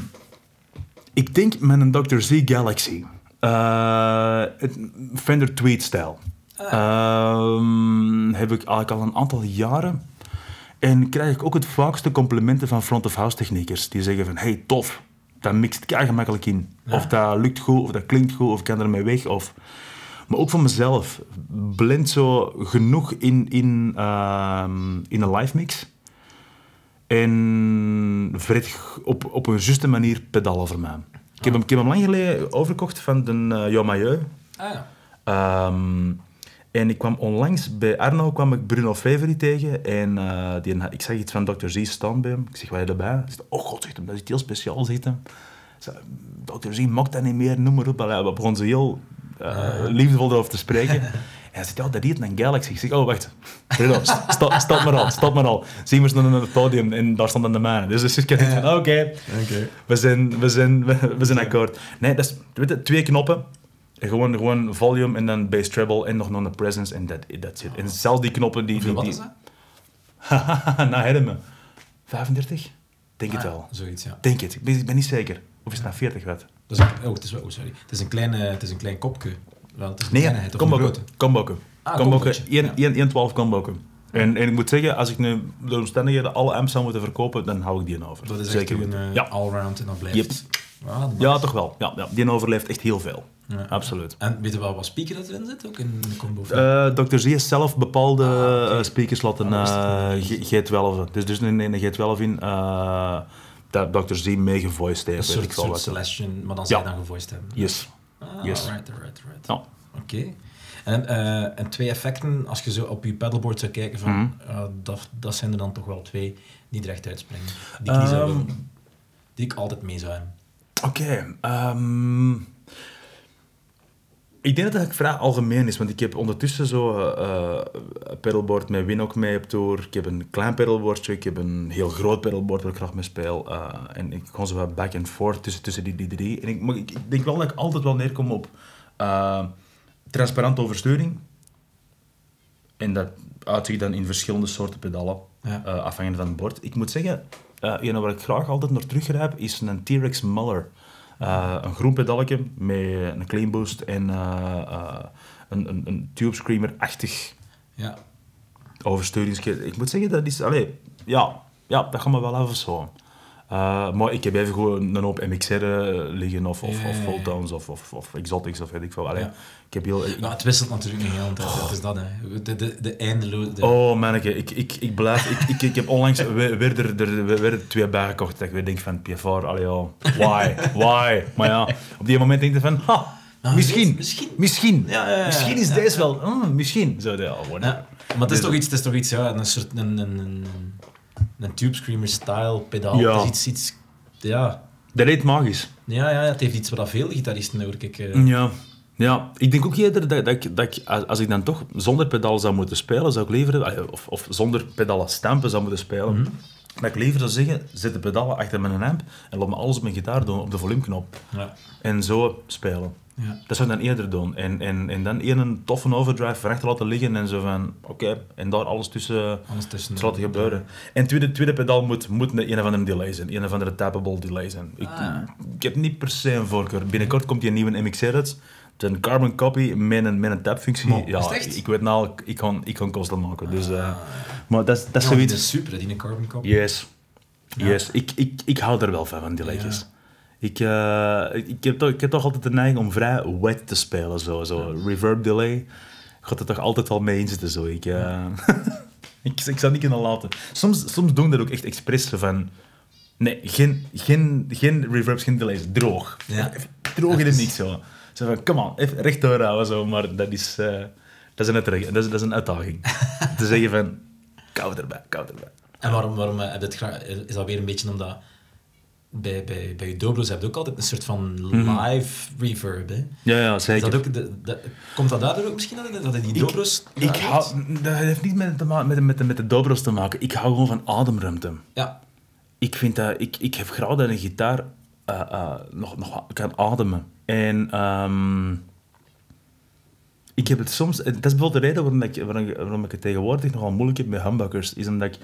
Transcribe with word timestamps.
ik 1.13 1.35
denk 1.35 1.59
met 1.61 1.81
een 1.81 1.91
Dr. 1.91 2.19
Z 2.19 2.43
Galaxy. 2.45 3.05
Eh, 3.41 4.43
het 4.59 4.79
Fender 5.15 5.55
Tweed-stijl. 5.55 6.19
Ehm, 6.57 8.33
heb 8.33 8.53
ik 8.53 8.63
eigenlijk 8.63 8.91
al 8.91 9.03
een 9.03 9.17
aantal 9.17 9.43
jaren. 9.43 10.03
En 10.85 11.09
krijg 11.09 11.35
ik 11.35 11.45
ook 11.45 11.55
het 11.55 11.67
vaakste 11.67 12.11
complimenten 12.11 12.69
van 12.69 12.83
front-of-house 12.83 13.37
techniekers. 13.37 13.89
Die 13.89 14.03
zeggen 14.03 14.25
van, 14.25 14.37
hey, 14.37 14.63
tof, 14.67 15.03
dat 15.41 15.53
mixt 15.53 15.87
kei 15.87 16.07
gemakkelijk 16.07 16.47
in. 16.47 16.69
Of 16.91 17.07
dat 17.07 17.39
lukt 17.39 17.59
goed, 17.59 17.81
of 17.81 17.91
dat 17.91 18.07
klinkt 18.07 18.33
goed, 18.33 18.51
of 18.51 18.59
ik 18.59 18.65
kan 18.65 18.81
ermee 18.81 19.03
weg. 19.03 19.27
Of... 19.27 19.55
Maar 20.29 20.39
ook 20.39 20.51
voor 20.51 20.61
mezelf. 20.61 21.21
Blend 21.77 22.09
zo 22.09 22.53
genoeg 22.59 23.13
in, 23.13 23.49
in, 23.49 23.93
ehm, 23.97 24.97
in 25.09 25.23
een 25.23 25.37
live 25.37 25.57
mix. 25.57 25.87
En 27.07 28.33
verret 28.37 28.79
op, 29.05 29.25
op 29.25 29.47
een 29.47 29.59
juiste 29.59 29.89
manier 29.89 30.21
pedalen 30.31 30.67
voor 30.67 30.79
mij. 30.79 30.97
Ik 31.35 31.45
heb, 31.45 31.53
hem, 31.53 31.63
ik 31.63 31.71
heb 31.71 31.79
hem 31.79 31.89
lang 31.89 32.03
geleden 32.03 32.53
overgekocht 32.53 32.99
van 32.99 33.25
de 33.25 33.33
uh, 33.33 33.71
Jo 33.71 33.85
Mailleu. 33.85 34.19
Ah 34.57 34.73
ja. 34.73 34.87
Ehm, 35.25 36.13
en 36.75 36.91
ik 36.91 36.99
kwam 36.99 37.17
onlangs 37.19 37.79
bij 37.79 37.99
Arno 37.99 38.33
kwam 38.33 38.53
ik 38.53 38.67
Bruno 38.67 38.95
Feveri 38.95 39.37
tegen. 39.37 39.85
En 39.85 40.19
eh, 40.19 40.55
die, 40.63 40.77
ik 40.91 41.03
zag 41.03 41.17
iets 41.17 41.33
van 41.33 41.45
Dr. 41.45 41.69
Z 41.69 41.83
staan 41.83 42.21
bij 42.21 42.31
hem. 42.31 42.47
Ik 42.51 42.57
zeg, 42.57 42.69
wat 42.69 42.79
heb 42.79 42.87
je 42.89 42.93
erbij? 42.93 43.09
Hij 43.09 43.23
zegt, 43.27 43.43
oh 43.49 43.61
god, 43.61 43.83
zegt 43.83 43.97
hem, 43.97 44.07
dat 44.07 44.15
is 44.15 44.21
iets 44.21 44.31
heel 44.31 44.39
speciaal 44.39 44.85
zitten. 44.85 45.23
Dr. 46.45 46.73
Z 46.73 46.79
mocht 46.79 47.13
dat 47.13 47.23
niet 47.23 47.35
meer, 47.35 47.61
noem 47.61 47.75
maar 47.75 47.87
op. 47.87 48.01
Allee, 48.01 48.23
we 48.25 48.33
begonnen 48.33 48.57
ze 48.57 48.65
heel 48.65 49.01
uh, 49.43 49.69
liefdevol 49.87 50.31
erover 50.31 50.51
te 50.51 50.57
spreken. 50.57 50.95
en 51.03 51.11
hij 51.53 51.65
zegt, 51.65 51.77
ja, 51.77 51.89
dat 51.89 52.03
heet 52.03 52.21
een 52.21 52.39
Galaxy. 52.39 52.71
Ik 52.71 52.79
zeg, 52.79 52.93
oh, 52.93 53.05
wacht. 53.05 53.31
Bruno, 53.67 54.01
sta, 54.03 54.59
stap 54.59 54.85
maar 54.85 54.97
al, 54.97 55.11
stap 55.11 55.35
maar 55.35 55.47
al. 55.47 55.65
Zien 55.85 56.03
we 56.03 56.35
op 56.35 56.41
het 56.41 56.53
podium 56.53 56.93
en 56.93 57.17
daar 57.17 57.29
stond 57.29 57.45
dan 57.45 57.53
de 57.53 57.59
mijne. 57.59 57.87
Dus, 57.87 58.01
dus 58.01 58.17
ik 58.17 58.39
van, 58.39 58.59
oké, 58.59 58.77
okay, 58.77 59.15
we, 59.87 59.97
zijn, 59.97 60.39
we, 60.39 60.49
zijn, 60.49 60.85
we, 60.85 61.15
we 61.19 61.25
zijn 61.25 61.39
akkoord. 61.39 61.79
Nee, 61.99 62.15
dat 62.15 62.25
is 62.25 62.35
weet 62.55 62.69
je, 62.69 62.83
twee 62.83 63.03
knoppen. 63.03 63.45
Gewoon, 64.09 64.33
gewoon 64.37 64.75
volume 64.75 65.19
en 65.19 65.27
dan 65.27 65.49
bass 65.49 65.69
treble 65.69 66.07
en 66.07 66.17
nog 66.17 66.29
een 66.29 66.55
presence 66.55 66.95
en 66.95 67.07
that, 67.07 67.19
that's 67.41 67.63
it. 67.63 67.75
En 67.77 67.89
zelfs 67.89 68.21
die 68.21 68.31
knoppen 68.31 68.67
die... 68.67 68.75
Hoeveel 68.75 68.95
die, 69.03 69.13
wat 69.13 69.13
is 69.13 69.19
dat? 69.19 70.77
nou, 70.91 70.95
hebben 71.05 71.25
me. 71.25 71.35
35? 72.05 72.71
Denk 73.17 73.33
het 73.33 73.41
Ah, 73.45 73.51
wel. 73.51 73.69
Zoiets, 73.71 74.05
ja. 74.05 74.19
Denk 74.21 74.41
het. 74.41 74.55
Ik 74.55 74.63
ben, 74.63 74.75
ik 74.79 74.87
ben 74.87 74.95
niet 74.95 75.05
zeker. 75.05 75.41
Of 75.65 75.73
is 75.73 75.79
het 75.79 75.87
nou 75.87 75.97
40 75.99 76.25
wat? 76.25 76.47
Dat 76.67 76.79
is 76.79 76.85
een, 76.85 77.09
oh, 77.09 77.15
het 77.15 77.25
is, 77.25 77.33
wel- 77.33 77.43
oh, 77.43 77.51
sorry. 77.51 77.73
Het 77.83 77.91
is 77.91 78.01
een 78.01 78.09
klein, 78.09 78.35
eh, 78.35 78.51
het 78.51 78.63
is 78.63 78.71
een 78.71 78.77
klein 78.77 78.99
kopje. 78.99 79.31
Wel, 79.75 79.89
het 79.89 80.01
is 80.01 80.07
een 80.07 80.13
Nee, 80.13 80.51
comboken. 80.57 81.03
Comboken. 81.17 81.59
Ah, 81.83 81.97
Comboken. 81.97 82.33
combootje, 82.35 82.73
1, 82.95 83.09
12 83.09 83.33
comboken. 83.33 83.81
En, 84.11 84.37
en 84.37 84.49
ik 84.49 84.53
moet 84.55 84.69
zeggen, 84.69 84.97
als 84.97 85.11
ik 85.11 85.19
nu 85.19 85.43
door 85.61 85.69
de 85.71 85.77
omstandigheden 85.77 86.35
alle 86.35 86.55
amps 86.55 86.73
zou 86.73 86.85
moeten 86.85 87.03
verkopen, 87.03 87.45
dan 87.45 87.61
hou 87.63 87.81
ik 87.81 87.87
die 87.87 88.09
over. 88.09 88.27
Dat 88.27 88.39
is 88.41 88.51
Zeker 88.51 88.77
echt 88.83 88.85
een 88.85 88.95
eh, 88.95 89.15
Ja. 89.15 89.23
allround 89.23 89.81
en 89.81 89.87
dat 89.87 89.99
blijft... 89.99 90.17
Yep. 90.17 90.31
Ah, 90.87 91.01
dat 91.01 91.13
ja, 91.19 91.39
toch 91.39 91.53
wel. 91.53 91.75
Ja, 91.79 91.93
ja, 91.97 92.09
die 92.11 92.31
overleeft 92.31 92.67
echt 92.67 92.81
heel 92.81 93.01
veel. 93.01 93.25
Ja. 93.49 93.67
Absoluut. 93.69 94.17
En 94.19 94.39
weet 94.41 94.53
je 94.53 94.59
wel 94.59 94.75
wat 94.75 94.87
speaker 94.87 95.15
dat 95.15 95.29
erin 95.29 95.47
zit? 95.47 95.67
Ook 95.67 95.79
in 95.79 96.01
de 96.01 96.17
combo? 96.17 96.43
Eh 96.51 96.87
Dr. 96.87 97.17
Z 97.17 97.25
heeft 97.25 97.45
zelf 97.47 97.77
bepaalde 97.77 98.25
Ah, 98.25 98.65
oké. 98.65 98.77
eh, 98.77 98.83
speakers 98.83 99.23
laten 99.23 99.53
Ah, 99.53 100.13
eh, 100.13 100.15
wist 100.15 100.31
ik 100.31 100.45
G- 100.47 100.69
G12. 100.71 101.11
Dus 101.13 101.25
dus 101.27 101.39
in 101.41 101.61
een 101.61 101.81
G12 101.81 102.21
in 102.21 102.39
uh, 102.43 103.21
dat 103.71 103.93
Dr. 103.93 104.15
Z 104.15 104.27
mee 104.27 104.61
gevoiced 104.61 105.07
heeft. 105.07 105.19
een 105.35 105.53
soort, 105.53 105.55
wat. 105.69 105.81
Celestion, 105.81 106.43
maar 106.45 106.57
dan 106.57 106.65
Ja. 106.69 106.77
zij 106.77 106.83
dan 106.91 106.97
gevoiced 106.99 107.31
hebben. 107.31 107.51
Yes. 107.55 107.89
Ah, 108.19 108.29
Yes. 108.45 108.65
right, 108.69 108.89
right, 108.89 109.23
right. 109.29 109.47
Ja. 109.47 109.61
Oké. 110.01 110.25
En, 110.85 111.07
eh, 111.07 111.59
en 111.59 111.69
twee 111.69 111.89
effecten, 111.91 112.47
als 112.49 112.63
je 112.63 112.73
zo 112.73 112.85
op 112.85 113.05
je 113.05 113.15
pedalboard 113.15 113.61
zou 113.61 113.73
kijken, 113.73 113.99
van, 113.99 114.13
Mhm. 114.13 114.27
eh, 114.51 114.63
dat, 114.83 115.09
dat 115.19 115.35
zijn 115.35 115.53
er 115.53 115.59
dan 115.59 115.73
toch 115.73 115.85
wel 115.85 116.03
twee 116.03 116.37
die 116.69 116.83
er 116.83 116.89
echt 116.89 117.07
uitspringen. 117.07 117.47
Die 117.83 117.93
ik, 117.93 117.99
niet 118.01 118.09
zou 118.09 118.31
Ehm. 118.31 118.41
die 119.35 119.45
ik 119.45 119.55
altijd 119.55 119.83
mee 119.83 119.99
zou 119.99 120.13
hebben. 120.13 120.35
Oké. 120.85 121.35
ehm, 121.41 122.33
ik 124.45 124.57
denk 124.57 124.73
dat 124.73 124.83
het 124.83 124.97
vrij 124.97 125.13
algemeen 125.13 125.67
is, 125.67 125.77
want 125.77 125.91
ik 125.91 126.01
heb 126.01 126.17
ondertussen 126.17 126.67
zo 126.67 127.09
eh, 127.15 127.61
een 128.03 128.21
pedalboard 128.21 128.69
met 128.69 128.85
Win 128.85 129.03
ook 129.03 129.15
mee 129.15 129.37
op 129.37 129.43
tour. 129.45 129.79
Ik 129.87 129.95
heb 129.95 130.07
een 130.07 130.31
klein 130.31 130.55
pedalboardje, 130.55 131.13
ik 131.13 131.25
heb 131.25 131.37
een 131.37 131.71
heel 131.71 131.89
groot 131.89 132.21
pedalboard 132.21 132.63
waar 132.63 132.71
ik 132.73 132.77
graag 132.79 132.95
mee 132.95 133.03
speel. 133.05 133.51
eh, 133.51 133.75
en 133.93 134.13
ik 134.13 134.23
ga 134.33 134.45
zo 134.45 134.55
wat 134.55 134.75
back 134.75 134.95
and 134.95 135.09
forth 135.09 135.43
tussen, 135.43 135.63
tussen 135.63 135.85
die, 135.85 135.95
die 135.95 136.07
drie. 136.09 136.41
En 136.41 136.49
ik, 136.49 136.61
maar 136.61 136.77
ik, 136.77 136.91
ik 136.91 136.99
denk 137.11 137.25
wel 137.25 137.37
dat 137.37 137.51
ik 137.51 137.57
altijd 137.57 137.85
wel 137.85 137.95
neerkom 137.95 138.31
op 138.33 138.49
eh, 138.97 139.45
transparante 140.11 140.61
oversturing. 140.61 141.19
En 142.77 142.93
dat 142.93 143.09
uitzicht 143.45 143.81
dan 143.81 143.95
in 143.95 144.07
verschillende 144.07 144.47
soorten 144.47 144.79
pedalen, 144.79 145.17
Ja. 145.43 145.63
eh, 145.65 145.83
afhangende 145.85 146.19
van 146.19 146.27
het 146.27 146.37
bord. 146.37 146.59
Ik 146.65 146.75
moet 146.75 146.91
zeggen, 146.91 147.25
eh 147.61 147.75
een 147.81 148.01
waar 148.01 148.11
ik 148.11 148.21
graag 148.21 148.49
altijd 148.49 148.71
naar 148.73 148.87
teruggrijp, 148.87 149.39
is 149.39 149.61
een 149.61 149.83
T-Rex 149.83 150.21
Muller. 150.23 150.69
Eh, 151.19 151.57
een 151.63 151.75
groen 151.75 151.95
pedaletje 151.95 152.45
met 152.55 152.77
een 152.77 153.27
clean 153.27 153.51
boost 153.51 153.81
en 153.81 154.11
eh, 154.11 154.63
eh, 154.69 155.05
een, 155.49 155.69
een, 155.69 155.83
een 155.85 156.11
tube 156.15 156.35
screamer-achtig 156.35 157.35
Ja. 157.75 157.97
Ik 159.65 159.77
moet 159.77 159.91
zeggen, 159.91 160.11
dat 160.11 160.27
is... 160.27 160.43
Allee, 160.43 160.79
ja, 161.05 161.43
ja, 161.67 161.83
dat 161.83 162.01
gaat 162.01 162.13
me 162.13 162.21
wel 162.21 162.43
of 162.43 162.57
zo. 162.57 162.93
Eh, 163.49 163.93
maar 163.93 164.13
ik 164.13 164.25
heb 164.25 164.35
even 164.35 164.53
gewoon 164.55 164.95
een 164.95 165.03
hoop 165.03 165.27
MXR 165.27 165.55
liggen, 166.11 166.47
of, 166.47 166.63
of, 166.63 166.85
of. 166.89 166.97
Fulltones, 167.05 167.53
of, 167.53 167.69
of, 167.69 167.93
of 167.93 168.15
Exotics, 168.15 168.61
of 168.61 168.71
weet 168.71 168.83
ik 168.83 168.93
veel. 168.93 169.09
Allee, 169.09 169.23
Ja. 169.23 169.33
ik 169.67 169.75
heb 169.75 169.85
heel... 169.85 170.07
ik- 170.07 170.21
Maar 170.21 170.31
het 170.31 170.43
wisselt 170.43 170.71
natuurlijk 170.71 171.03
niet 171.03 171.13
heel 171.13 171.33
tijd. 171.33 171.49
Dat 171.61 171.71
is 171.71 171.81
dat, 171.81 171.97
hè. 171.97 172.43
De, 172.43 172.57
de, 172.57 172.77
de 172.81 172.97
eindeloze... 172.97 173.53
de- 173.53 173.67
Oh, 173.67 173.99
manneke, 173.99 174.35
ik, 174.37 174.51
ik, 174.51 174.73
ik 174.81 174.95
blijf... 174.95 175.31
Ik, 175.31 175.49
ik, 175.49 175.63
ik 175.63 175.75
heb 175.75 175.89
onlangs 175.89 176.23
weer, 176.23 176.59
weer 176.59 176.79
er, 176.79 177.01
er, 177.01 177.25
weer 177.27 177.45
er 177.53 177.69
twee 177.69 177.89
bijgekocht. 177.89 178.39
Dat 178.39 178.49
ik 178.49 178.55
weer 178.55 178.65
denk 178.65 178.79
van, 178.79 179.03
PFR, 179.03 179.29
allee, 179.29 179.63
ja, 179.63 179.85
why, 180.01 180.55
why? 180.75 181.23
Maar 181.37 181.49
ja, 181.49 181.69
op 181.99 182.07
die 182.07 182.19
moment 182.19 182.41
denk 182.41 182.55
je 182.55 182.61
van, 182.61 182.81
ha, 182.87 183.19
Nou, 183.43 183.55
misschien, 183.57 183.95
misschien. 183.97 184.29
misschien, 184.37 184.85
Ja, 184.89 185.09
ja, 185.11 185.17
ja, 185.19 185.27
misschien 185.27 185.57
is 185.57 185.69
deze 185.73 185.99
wel, 185.99 186.11
oh, 186.15 186.45
misschien. 186.47 187.01
Zo, 187.01 187.11
ja, 187.13 187.35
whatever. 187.49 187.61
Ja, 187.61 187.87
maar 188.09 188.19
het 188.19 188.31
is 188.31 188.37
Dus- 188.37 188.41
toch 188.47 188.55
iets, 188.55 188.65
het 188.65 188.75
is 188.75 188.83
toch 188.83 188.95
iets 188.95 189.11
ja, 189.11 189.35
een 189.35 189.47
soort 189.47 189.67
een, 189.75 189.99
een, 189.99 190.19
een, 190.19 190.47
een 191.39 191.55
tube 191.55 191.75
screamer 191.75 192.09
style 192.09 192.61
pedaal. 192.69 192.99
Ja. 192.99 193.21
Is 193.23 193.27
iets, 193.29 193.47
iets, 193.47 193.75
ja. 194.19 194.63
Dat 194.93 195.07
heet 195.07 195.23
magisch. 195.23 195.71
Ja, 195.85 196.11
ja, 196.11 196.21
het 196.21 196.41
heeft 196.41 196.55
iets 196.55 196.71
wat 196.71 196.89
veel 196.91 197.09
gitaristen 197.09 197.63
hoor 197.65 197.75
ik. 197.79 197.99
eh, 197.99 198.27
Ja. 198.27 198.51
Ja, 198.97 199.31
ik 199.37 199.51
denk 199.51 199.67
ook 199.67 199.77
eerder 199.77 200.09
dat, 200.09 200.25
dat, 200.25 200.35
ik, 200.45 200.57
dat 200.57 200.77
ik, 200.77 200.89
als 201.07 201.19
ik 201.19 201.29
dan 201.29 201.43
toch 201.43 201.65
zonder 201.77 202.07
pedaal 202.07 202.39
zou 202.39 202.55
moeten 202.55 202.77
spelen, 202.77 203.13
zou 203.13 203.25
ik 203.25 203.31
liever, 203.31 203.65
allee, 203.65 203.93
of, 203.93 204.09
of 204.09 204.27
zonder 204.31 204.65
pedalen 204.75 205.09
stampen 205.09 205.51
zou 205.51 205.63
moeten 205.63 205.81
spelen, 205.81 206.13
Mhm. 206.21 206.25
dat 206.75 206.85
ik 206.85 206.95
liever 206.95 207.19
zou 207.19 207.31
zeggen, 207.31 207.63
zet 207.73 207.93
de 207.93 207.99
pedalen 207.99 208.37
achter 208.37 208.61
mijn 208.61 208.83
amp 208.83 209.03
en 209.31 209.39
laat 209.39 209.49
me 209.49 209.55
alles 209.55 209.77
op 209.77 209.83
mijn 209.83 209.95
gitaar 209.95 210.25
doen, 210.25 210.41
op 210.41 210.51
de 210.51 210.59
volumeknop. 210.59 211.17
ja. 211.37 211.55
En 211.83 212.03
zo 212.03 212.43
spelen. 212.47 212.93
Ja. 213.17 213.39
Dat 213.47 213.57
zou 213.57 213.71
ik 213.71 213.77
dan 213.77 213.85
eerder 213.87 214.11
doen. 214.11 214.37
En, 214.37 214.61
en, 214.61 214.91
en 214.91 215.03
dan 215.05 215.21
één 215.21 215.39
een 215.39 215.63
toffe 215.65 215.95
overdrive 215.95 216.49
achter 216.49 216.69
laten 216.69 216.87
liggen 216.87 217.17
en 217.17 217.29
zo 217.29 217.41
van, 217.41 217.75
oké, 217.83 218.19
en 218.35 218.51
daar 218.51 218.65
alles 218.65 218.89
tussen 218.89 219.39
Alles 219.51 219.65
tussen. 219.67 219.95
te 219.95 220.05
laten 220.07 220.23
gebeuren. 220.23 220.59
En 220.93 221.01
het 221.01 221.09
tweede, 221.09 221.33
tweede 221.33 221.53
pedaal 221.53 221.85
moet, 221.87 222.09
moet 222.09 222.33
een, 222.39 222.59
of 222.59 222.65
andere 222.65 222.85
delay 222.85 223.13
zijn, 223.13 223.35
een 223.37 223.45
of 223.45 223.53
andere 223.53 223.75
tappable 223.75 224.19
delay 224.19 224.51
zijn. 224.51 224.73
Ik, 224.77 224.89
Ah. 224.89 225.17
ik 225.57 225.63
heb 225.63 225.77
niet 225.77 225.99
per 225.99 226.09
se 226.09 226.33
een 226.35 226.47
voorkeur. 226.47 226.87
Binnenkort 226.87 227.25
komt 227.25 227.41
die 227.41 227.49
een 227.49 227.55
nieuwe 227.55 227.81
MXR 227.83 228.15
uit. 228.15 228.39
Een 228.79 229.01
carbon 229.01 229.35
copy 229.35 229.73
met 229.73 230.05
een, 230.05 230.21
met 230.21 230.31
een 230.31 230.43
tapfunctie. 230.43 230.89
Mo, 230.89 231.03
ja, 231.07 231.31
ik 231.55 231.67
weet 231.67 231.81
nou, 231.81 232.09
ik- 232.25 232.37
kan, 232.37 232.61
ik 232.65 232.75
kan 232.75 232.91
kosten 232.91 233.21
maken. 233.21 233.51
Dus, 233.51 233.69
eh, 233.71 233.97
maar 234.47 234.65
dat, 234.65 234.77
is- 234.77 234.85
dat 234.93 235.03
is 235.03 235.09
Ja, 235.09 235.15
die 235.17 235.29
zoiets... 235.29 235.33
is 235.33 235.49
super, 235.49 235.79
die 235.79 235.89
een 235.91 235.97
carbon 235.97 236.27
copy. 236.27 236.49
Yes. 236.49 236.87
Ja. 237.57 237.67
Yes. 237.67 237.91
Ik, 237.91 238.13
ik, 238.15 238.41
ik 238.45 238.59
hou 238.59 238.81
er 238.83 238.91
wel 238.91 239.05
van, 239.05 239.21
van 239.21 239.35
die 239.35 239.45
liedjes. 239.45 239.87
Ja. 240.45 241.31
Ik, 241.33 241.41
eh, 241.41 241.49
ik, 241.49 241.65
heb 241.65 241.79
toch, 241.79 241.89
ik 241.89 242.01
heb 242.01 242.11
toch 242.11 242.25
altijd 242.25 242.43
de 242.43 242.51
neiging 242.51 242.79
om 242.79 242.93
vrij 242.93 243.25
wet 243.41 243.67
te 243.67 243.75
spelen. 243.75 244.19
Zo, 244.21 244.45
zo. 244.45 244.75
Reverb 244.87 245.23
delay. 245.23 245.67
Gaat 246.21 246.41
er 246.41 246.47
toch 246.47 246.59
altijd 246.59 246.89
wel 246.89 247.01
mee 247.01 247.19
in 247.19 247.29
zitten. 247.29 247.49
Zo. 247.49 247.65
Ik, 247.65 247.87
eh, 247.87 248.27
ik, 249.23 249.41
ik 249.41 249.59
zou 249.59 249.73
niet 249.73 249.81
kunnen 249.81 249.99
laten. 249.99 250.29
Soms, 250.53 250.93
soms 250.93 251.13
doen 251.13 251.31
dat 251.31 251.41
ook 251.41 251.51
echt 251.51 251.65
expres 251.65 252.07
van... 252.07 252.51
Nee, 253.17 253.41
geen, 253.43 253.87
geen, 253.95 254.47
geen 254.49 254.93
reverbs, 254.93 255.23
geen 255.23 255.39
delays. 255.39 255.61
Droog. 255.73 256.17
Ja. 256.27 256.53
Droog 256.95 257.19
in 257.19 257.27
het 257.27 257.37
niet 257.37 257.51
zo. 257.51 257.81
Zo 258.13 258.27
van, 258.27 258.43
come 258.43 258.63
on, 258.63 258.79
even 258.79 259.03
rechtdoor 259.03 259.43
houden. 259.43 259.67
Zo. 259.67 259.87
Maar 259.87 260.17
dat 260.17 260.33
is, 260.33 260.59
eh, 260.59 260.79
dat 261.35 261.47
is, 261.47 261.49
een, 261.49 261.55
uitdaging. 261.55 261.87
dat 261.87 262.05
is, 262.05 262.11
dat 262.11 262.21
is 262.21 262.27
een 262.27 262.35
uitdaging. 262.35 262.83
te 263.39 263.47
zeggen 263.47 263.71
van... 263.71 263.99
Kou 264.53 264.77
erbij, 264.77 265.03
kou 265.09 265.27
erbij. 265.27 265.49
En 265.79 265.91
waarom, 265.91 266.15
waarom 266.15 266.41
eh, 266.41 266.51
heb 266.51 266.61
je 266.61 266.67
het 266.67 266.77
graag, 266.77 267.05
is 267.05 267.35
dat 267.35 267.47
weer 267.47 267.59
een 267.59 267.65
beetje 267.65 267.91
omdat 267.91 268.17
bij, 269.17 269.45
bij, 269.45 269.75
bij 269.77 269.89
je 269.89 269.97
dobro's 269.97 270.29
heb 270.29 270.41
je 270.41 270.47
ook 270.47 270.57
altijd 270.57 270.77
een 270.77 270.83
soort 270.83 271.05
van 271.05 271.49
live 271.51 272.29
reverb. 272.39 272.89
Hè? 272.89 273.05
Ja, 273.23 273.39
ja, 273.41 273.55
Is 273.55 273.65
zeker. 273.65 273.91
dat 273.91 274.07
ook, 274.07 274.13
de, 274.15 274.31
de- 274.43 274.61
komt 274.95 275.09
dat 275.09 275.21
daardoor 275.21 275.45
ook 275.45 275.55
misschien 275.55 275.77
dat, 275.93 276.03
dat 276.13 276.23
die 276.23 276.33
Ik- 276.35 276.39
dobro's 276.41 276.83
Ik 276.95 277.17
hou, 277.17 277.45
hebt? 277.57 277.85
dat 277.85 277.95
heeft 277.95 278.23
niet 278.23 278.35
met, 278.35 278.59
te 278.59 278.65
met, 278.65 279.01
met, 279.01 279.27
met 279.27 279.37
de 279.37 279.47
dobro's 279.47 279.83
te 279.83 279.91
maken. 279.91 280.21
Ik 280.21 280.33
hou 280.33 280.53
gewoon 280.53 280.67
van 280.67 280.83
ademruimte. 280.85 281.53
Ja, 281.75 282.01
Ik 282.59 282.75
vind 282.75 282.97
dat... 282.97 283.21
Ik, 283.21 283.37
ik 283.37 283.55
heb 283.55 283.69
graag 283.69 283.97
dat 283.97 284.09
een 284.09 284.19
gitaar 284.19 284.65
eh, 285.05 285.21
eh, 285.21 285.55
nog, 285.71 285.97
nog 285.97 286.27
kan 286.33 286.59
ademen. 286.59 287.07
En... 287.25 287.71
ehm, 287.71 288.53
ik 290.35 290.49
heb 290.49 290.59
het 290.59 290.71
soms... 290.71 290.97
Dat 290.97 291.07
is 291.07 291.21
bijvoorbeeld 291.21 291.53
de 291.53 291.59
reden 291.59 291.83
waarom, 291.83 292.03
ik, 292.03 292.23
waarom, 292.25 292.49
ik- 292.49 292.57
waarom 292.57 292.85
ik 292.85 292.91
het 292.93 293.01
tegenwoordig 293.01 293.53
nogal 293.53 293.71
moeilijk 293.71 293.99
heb 293.99 294.07
met 294.07 294.23
humbuckers. 294.23 294.75
Is 294.75 294.87
omdat 294.87 295.09
ik... 295.15 295.19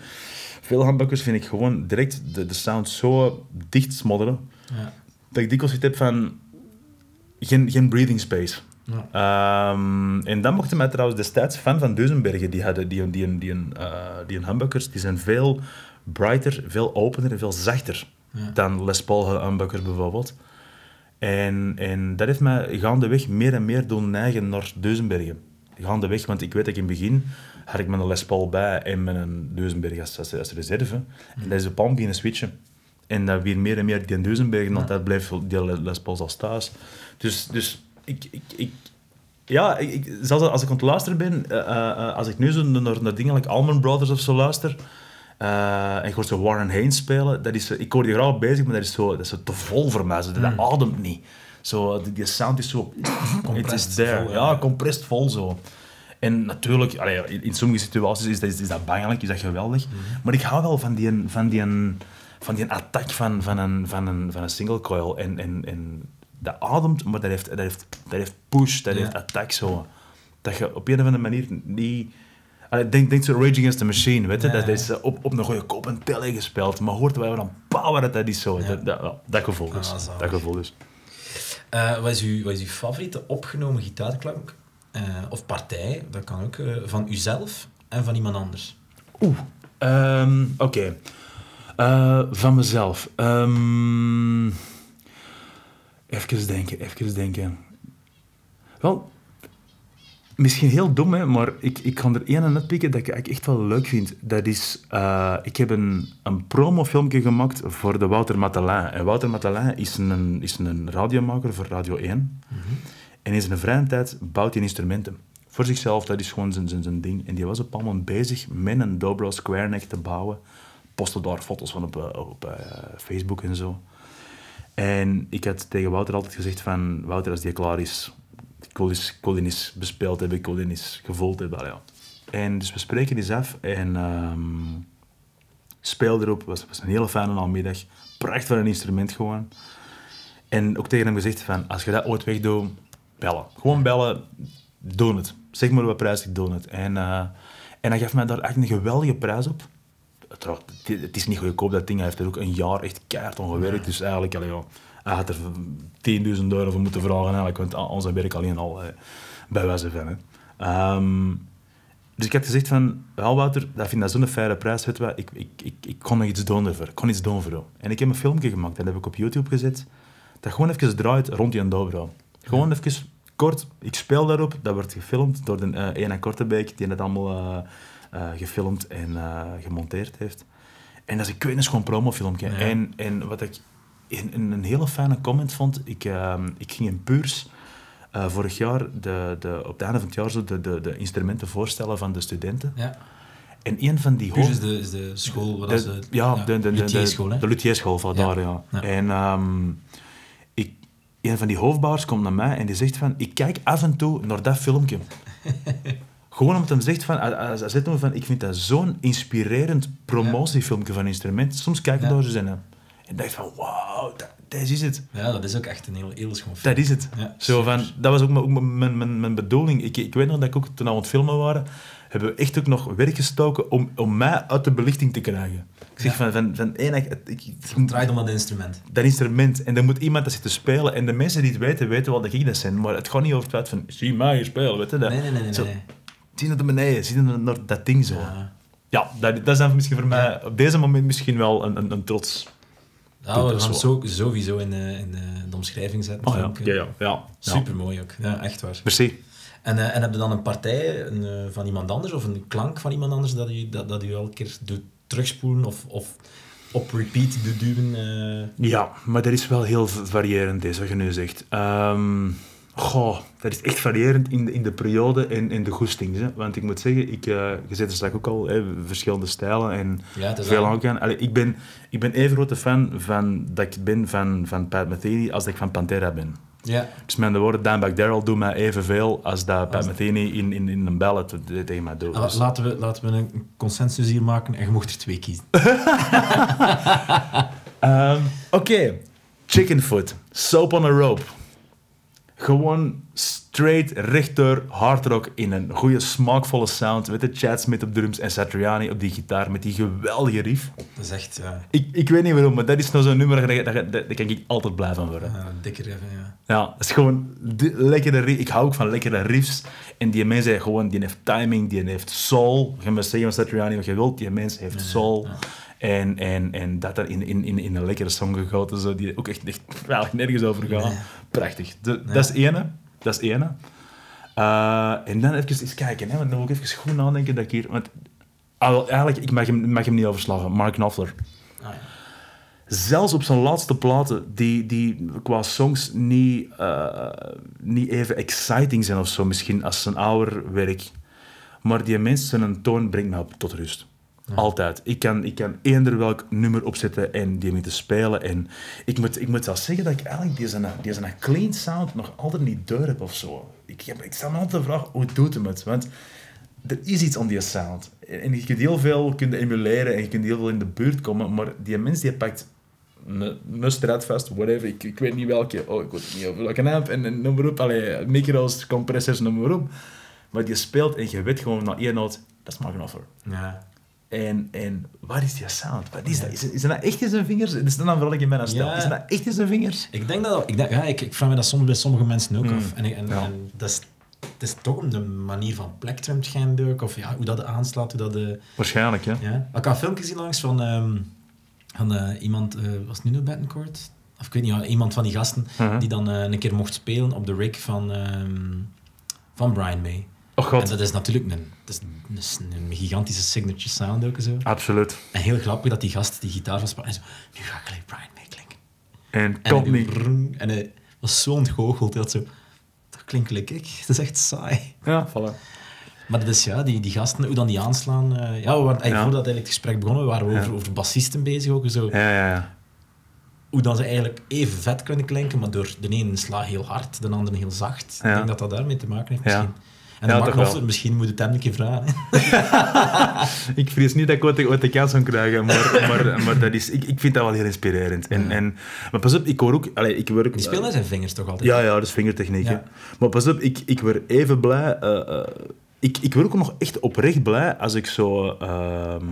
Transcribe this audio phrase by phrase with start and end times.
[0.70, 4.38] Veel humbuckers vind ik gewoon direct de, de sound zo dicht smodderen.
[4.74, 4.92] ja.
[5.28, 6.38] Dat ik dikwijls het heb van...
[7.40, 8.58] Geen, geen breathing space.
[9.12, 12.50] Ehm, en dan mochten mij trouwens destijds fan van Duisenbergen.
[12.50, 15.60] Die hadden die, die, die, die, eh, die humbuckers, die zijn veel
[16.02, 18.06] brighter, veel opener en veel zachter
[18.54, 20.36] dan Les Paul humbuckers bijvoorbeeld.
[21.18, 25.38] En, en dat heeft mij gaandeweg meer en meer doen neigen naar Duisenbergen.
[25.80, 27.24] Gaandeweg, want ik weet dat ik in het begin
[27.70, 30.94] had ik mijn Les Paul bij en mijn Duisenberg als, als, als reserve.
[31.36, 32.58] En dat is op palm beginnen switchen.
[33.06, 36.36] En dat weer meer en meer die Duisenbergen, want dat blijft die Les Pauls als
[36.36, 36.72] thuis.
[37.16, 38.72] Dus, dus ik, ik, ik
[39.44, 42.62] ja, ik, zelfs als ik aan het luisteren ben, uh, uh, als ik nu zo
[42.62, 44.76] naar, naar dingen like Allman Brothers of zo luister,
[45.38, 48.64] uh, en ik hoor zo Warren Haynes spelen, dat is, ik hoor die graag bezig,
[48.64, 50.22] maar dat is, zo, dat is zo te vol voor mij.
[50.22, 50.60] Zo, dat mm.
[50.60, 51.24] ademt niet.
[51.60, 52.92] Zo, die, die sound is zo...
[53.52, 54.24] Het is there.
[54.24, 55.58] Vol, ja, compressed vol zo.
[56.20, 59.86] En natuurlijk, allee, in sommige situaties is dat, is dat bangelijk, is dat geweldig.
[59.86, 59.92] Mm.
[60.22, 61.64] Maar ik hou wel van die, van die,
[62.38, 65.18] van die attack van, van, een, van, een, van een single coil.
[65.18, 66.02] En, en, en
[66.38, 69.00] dat ademt, maar dat heeft, dat heeft, dat heeft push, dat ja.
[69.00, 69.86] heeft attack zo.
[70.40, 72.12] Dat je op een of andere manier niet...
[72.90, 74.48] Denk, denk zo Rage Against the Machine, weet je?
[74.48, 74.52] Ja.
[74.52, 76.80] Dat is op, op een goede kop en tellen gespeeld.
[76.80, 78.58] Maar hoort wel dan power dat dat is zo.
[78.58, 78.66] Ja.
[78.66, 79.92] Dat, dat, dat, gevoel dus.
[79.92, 80.74] Ah, dat gevoel dus.
[81.74, 84.54] Uh, wat, is uw, wat is uw favoriete opgenomen gitaarklank?
[84.96, 88.76] Uh, of partij, dat kan ook, uh, van uzelf en van iemand anders?
[89.20, 89.38] Oeh,
[89.78, 90.96] um, oké.
[91.76, 92.28] Okay.
[92.32, 93.08] van mezelf.
[93.16, 94.52] Um,
[96.10, 97.58] Even denken, even denken.
[98.80, 99.10] Wel,
[100.36, 103.46] misschien heel dom, hè, maar ik, ik kan er één aan pikken dat ik echt
[103.46, 104.14] wel leuk vind.
[104.20, 108.84] Dat is, uh, ik heb een, een promofilmpje gemaakt voor de Wouter Matelin.
[108.84, 112.18] En Wouter Matelin is een, is een radiomaker voor Radio 1.
[112.18, 112.78] Mm -hmm.
[113.22, 115.16] En in zijn vrije tijd bouwt hij instrumenten.
[115.48, 117.28] Voor zichzelf, dat is gewoon zijn, zijn, zijn ding.
[117.28, 120.38] En die was op allemaal bezig met een dobro square neck te bouwen.
[120.94, 122.52] Postte daar foto's van op, op uh,
[122.96, 123.80] Facebook en zo.
[124.74, 127.04] En ik had tegen Wouter altijd gezegd van...
[127.04, 128.12] Wouter, als die klaar is,
[128.68, 131.64] ik wil eens, ik wil eens bespeeld hebben, ik wil eens gevoeld hebben.
[131.64, 131.80] Ja.
[132.30, 134.86] En dus we spreken eens af en um,
[135.80, 136.38] speel erop.
[136.38, 137.78] Het was, was een hele fijne namiddag.
[138.18, 139.48] Prachtig van een instrument gewoon.
[140.48, 142.70] En ook tegen hem gezegd van, als je dat ooit wegdoet,
[143.20, 143.44] bellen.
[143.60, 144.24] Gewoon bellen,
[144.78, 145.34] doe het.
[145.50, 146.66] Zeg maar wat prijs, ik doe het.
[146.66, 147.20] En, uh,
[147.80, 149.62] en hij gaf mij daar echt een geweldige prijs op
[150.84, 151.98] het is niet goedkoop, dat ding.
[151.98, 153.84] Hij heeft er ook een jaar echt keihard aan gewerkt.
[153.84, 154.52] Dus eigenlijk, allee,
[155.02, 158.88] hij had er 10.000 euro voor moeten vragen, eigenlijk, want onze werk alleen al, eh,
[159.48, 160.16] bij wijze van.
[160.56, 160.94] Hè.
[160.94, 161.48] Um,
[162.14, 165.30] dus ik had gezegd van, wel Wouter, dat vind ik zo'n fijne prijs, weet ik,
[165.32, 166.88] ik, ik, ik kon nog iets doen ervoor.
[166.88, 167.64] Ik kon iets doen voor jou.
[167.78, 169.86] En ik heb een filmpje gemaakt, dat heb ik op YouTube gezet,
[170.40, 172.12] dat gewoon even draait rond die dobro.
[172.42, 172.76] Gewoon ja.
[172.82, 177.00] even kort, ik speel daarop, dat wordt gefilmd door de uh, Ena Kortebeek, die het
[177.00, 177.30] allemaal...
[177.30, 177.58] Uh,
[178.14, 179.16] uh, gefilmd en
[179.60, 180.44] gemonteerd heeft.
[181.04, 182.50] En dat is, ik weet niet, gewoon promofilmpje.
[182.50, 182.56] Ja.
[182.56, 183.58] En, en wat ik
[184.08, 187.48] een, een hele fijne comment vond, ik, uh, ik ging in Puurs
[188.12, 191.48] vorig jaar de, de, op het einde van het jaar zo de, de, de instrumenten
[191.48, 192.72] voorstellen van de studenten.
[192.76, 192.98] Ja.
[193.62, 194.48] En een van die hoofd...
[194.48, 195.58] is de, is de school...
[195.58, 198.26] Wat de, is de, ja, ja, de, de, de, de, de Lutierschool van ja.
[198.26, 198.62] daar, ja.
[198.70, 198.82] ja.
[198.82, 199.99] En um, ik,
[201.20, 203.14] een van die hoofdbouwers komt naar mij en die zegt van...
[203.16, 204.98] Ik kijk af en toe naar dat filmpje.
[206.30, 211.06] Gewoon omdat hij zegt van, hij zegt van, ik vind dat zo'n inspirerend promotiefilmpje van
[211.06, 211.58] instrumenten.
[211.58, 212.08] Soms kijk ik ja.
[212.08, 212.62] door zijn
[213.10, 215.02] en dacht van, wauw, dat, dat, is het.
[215.10, 216.74] Ja, dat is ook echt een heel, heel schoon film.
[216.74, 217.08] Dat is het.
[217.16, 219.82] Ja, Zo van, dat was ook, ook mijn, mijn, mijn bedoeling.
[219.82, 221.66] Ik, ik weet nog dat ik ook, toen we aan het filmen waren,
[222.10, 225.66] hebben we echt ook nog werk gestoken om, om mij uit de belichting te krijgen.
[225.78, 227.42] Ik zeg van, van, van één, ik, ik,
[227.74, 228.80] het draait om dat instrument.
[228.92, 229.62] Dat instrument.
[229.62, 230.94] En dan moet iemand dat zitten spelen.
[230.94, 232.80] En de mensen die het weten, weten wel dat ik dat zijn.
[232.80, 235.10] Maar het gaat niet over het feit van, zie mij hier spelen, weet je dat?
[235.10, 235.42] Nee, nee, nee.
[235.42, 235.82] nee, Zo, nee
[236.40, 238.14] zie naar beneden, zie naar, dat ding zo.
[238.14, 238.52] Ja,
[238.88, 241.90] ja dat, dat is dan misschien voor mij op deze moment misschien wel een, een,
[241.90, 242.48] een trots.
[243.24, 246.26] Ja, we gaan zo, sowieso in, uh, in uh, de omschrijving zetten.
[246.26, 246.52] Oh, ja.
[246.64, 247.24] Ja, ja, ja.
[247.38, 248.14] Super mooi ook.
[248.18, 248.80] Ja, echt waar.
[248.84, 249.22] Merci.
[249.62, 252.80] En, uh, en heb je dan een partij een, van iemand anders of een klank
[252.80, 256.16] van iemand anders dat u, dat, dat u elke keer doet terugspoelen of, of
[256.72, 257.96] op repeat doet duwen?
[258.56, 261.44] Ja, maar dat is wel heel variërend, is wat je nu zegt.
[261.50, 262.36] Um,
[262.74, 266.18] Goh, dat is echt variërend in de, in de periode en in de goestings.
[266.18, 266.32] Hè.
[266.34, 270.00] Want ik moet zeggen, ik, je zit er straks ook al, hè, verschillende stijlen en
[270.16, 271.00] ja, veel aan.
[271.00, 271.56] Allee, ik, ben,
[271.90, 275.52] ik ben even grote fan van, dat ik ben van, van Pat Metheny als dat
[275.52, 276.34] ik van Pantera ben.
[276.62, 276.88] Ja.
[277.06, 280.68] Dus met de woorden, Dimebag Daryl doet mij evenveel als dat Pat Metheny in, in,
[280.68, 281.34] in een ballad
[281.66, 282.14] tegen mij doet.
[282.14, 282.34] Dus.
[282.34, 285.44] Laten, we, laten we een consensus hier maken en je mocht er twee kiezen.
[287.80, 289.00] um, Oké, okay.
[289.46, 291.22] Chickenfoot, Soap on a Rope.
[292.42, 297.10] Gewoon straight, rechter, hardrock in een goede, smaakvolle sound.
[297.10, 300.70] Met de Chad Smith op drums en Satriani op die gitaar met die geweldige riff.
[300.76, 301.40] Dat is echt...
[301.42, 304.14] ja Ik, ik weet niet waarom, maar dat is nou zo'n nummer, daar, daar, daar
[304.14, 305.32] kan ik altijd blij van worden.
[305.36, 306.36] uh, dikker even, ja.
[306.46, 307.36] Ja, het is gewoon
[307.74, 308.40] lekkere riff.
[308.40, 309.62] Ik hou ook van lekkere riffs.
[309.98, 312.76] En die mens heeft gewoon, die heeft timing, die heeft soul.
[312.80, 315.28] Je mag zeggen van Satriani wat je wilt, die mens heeft soul.
[315.80, 319.16] En, en, en dat er in, in, in, in een lekkere song gegoten, zo, die
[319.16, 320.84] ook echt, echt eigenlijk nergens over gaat.
[320.84, 320.98] Nee.
[321.30, 321.76] Prachtig.
[321.80, 322.66] De- Dat is ene.
[322.98, 323.50] Dat is ene.
[324.34, 327.44] Eh, en dan even eens kijken, hè, want dan moet ik even goed nadenken dat
[327.44, 327.66] ik hier...
[327.68, 327.90] Want,
[328.58, 330.52] wel, eigenlijk, ik mag hem, mag hem niet overslagen.
[330.52, 331.14] Mark Knopfler
[331.62, 331.74] Ah, ja.
[332.66, 337.06] zelfs op zijn laatste platen, die, die qua songs niet, eh,
[337.60, 340.90] niet even exciting zijn of zo, misschien als zijn ouder werk.
[341.62, 343.86] Maar die mensen een toon brengt op tot rust.
[344.34, 344.80] Altijd.
[344.84, 348.22] Ik kan, ik kan eender welk nummer opzetten en die mee te spelen.
[348.22, 348.48] En
[348.84, 352.42] ik moet, ik moet zelfs zeggen dat ik eigenlijk deze, deze clean sound nog altijd
[352.42, 353.50] niet door heb of zo.
[353.64, 355.62] Ik, heb, ik stel me altijd de vraag, hoe doet hem het?
[355.62, 355.88] Want
[356.66, 357.90] er is iets aan die sound.
[358.08, 361.00] En je kunt heel veel kunnen emuleren en je kunt heel veel in de buurt
[361.00, 362.46] komen, maar die mens die pakt
[363.06, 366.88] een, Stratfast, whatever, ik, ik weet niet welke, oh, ik weet niet over welke amp,
[366.88, 369.68] en, en noem maar op, allee, micro's, compressors, noem maar op.
[370.30, 373.02] Maar die speelt en je weet gewoon na één noot, dat is Mark Knopfler.
[373.24, 373.68] Ja.
[374.10, 375.88] En, en wat is die sound?
[375.90, 376.32] Wat is dat?
[376.32, 377.52] Is, is dat echt in zijn vingers?
[377.52, 378.66] Dat is dan vooral in mijn stel.
[378.66, 378.74] Ja.
[378.76, 379.88] Is dat echt in zijn vingers?
[379.90, 380.48] Ik denk dat...
[380.50, 382.56] Ik, denk, ja, ik, ik vraag me dat soms bij sommige mensen ook Mm.
[382.56, 382.72] af.
[382.72, 383.22] En, ik- en, Ja.
[383.24, 383.80] en dat is...
[384.20, 388.12] Het is toch de manier van plektrum schijnlijk, of ja, hoe dat aanslaat, hoe dat...
[388.12, 389.16] De, Waarschijnlijk, ja.
[389.20, 389.48] ja.
[389.54, 390.96] Ik had een filmpje gezien langs van, ehm,
[391.76, 393.90] van eh, iemand, eh, was het Nuno Bettencourt?
[394.20, 395.78] Of ik weet niet, ja, iemand van die gasten, Mhm.
[395.78, 398.56] die dan eh, een keer mocht spelen op de rig van, ehm,
[399.34, 400.06] van Brian May.
[400.40, 404.04] Oh god, En dat is natuurlijk een, dat is, dat is een gigantische signature sound
[404.04, 404.36] ook zo.
[404.42, 404.96] absoluut.
[405.12, 407.00] En heel grappig dat die gast die gitaar van speelde en zo,
[407.34, 408.58] nu ga ik Brian May klinken.
[409.10, 409.86] En En niet.
[409.90, 411.92] brrrr, en hij was zo ontgoocheld.
[411.94, 412.24] Hij had zo,
[412.90, 413.48] dat klinkt ik.
[413.86, 414.74] Dat is echt saai.
[414.84, 415.34] Ja, voilà.
[416.08, 418.16] Maar dat is ja, die, die gasten, hoe dan die aanslaan.
[418.16, 419.02] eh, ja, we waren, eigenlijk Ja.
[419.02, 420.54] voordat eigenlijk het gesprek begonnen, waren we over, Ja.
[420.56, 421.70] over bassisten bezig ook.
[421.70, 421.86] Zo.
[421.92, 422.54] Ja, ja, ja.
[423.50, 427.02] Hoe dan ze eigenlijk even vet kunnen klinken, maar door de ene slaag heel hard,
[427.02, 427.98] de andere heel zacht.
[428.02, 428.08] Ja.
[428.08, 429.42] Ik denk dat dat daarmee te maken heeft Ja.
[429.42, 429.62] misschien.
[430.00, 430.30] En Ja, wel.
[430.30, 431.94] Knopfler, misschien moet het hem een keer vragen.
[433.62, 436.52] Ik vrees niet dat ik ooit, ooit de kans zou krijgen, maar, maar, maar dat
[436.54, 438.08] is, ik, ik vind dat wel heel inspirerend.
[438.08, 438.30] En, Ja.
[438.30, 438.56] en,
[438.92, 439.68] maar pas op, ik hoor ook...
[439.74, 441.48] Allee, ik werk, Die speelt met zijn vingers toch altijd?
[441.48, 442.48] Ja, ja, dat is vingertechniek.
[442.48, 442.62] Ja.
[442.98, 444.76] Maar pas op, ik, ik word even blij...
[444.78, 445.26] eh, eh,
[445.78, 448.36] ik, ik word ook nog echt oprecht blij als ik zo...
[448.38, 449.04] ehm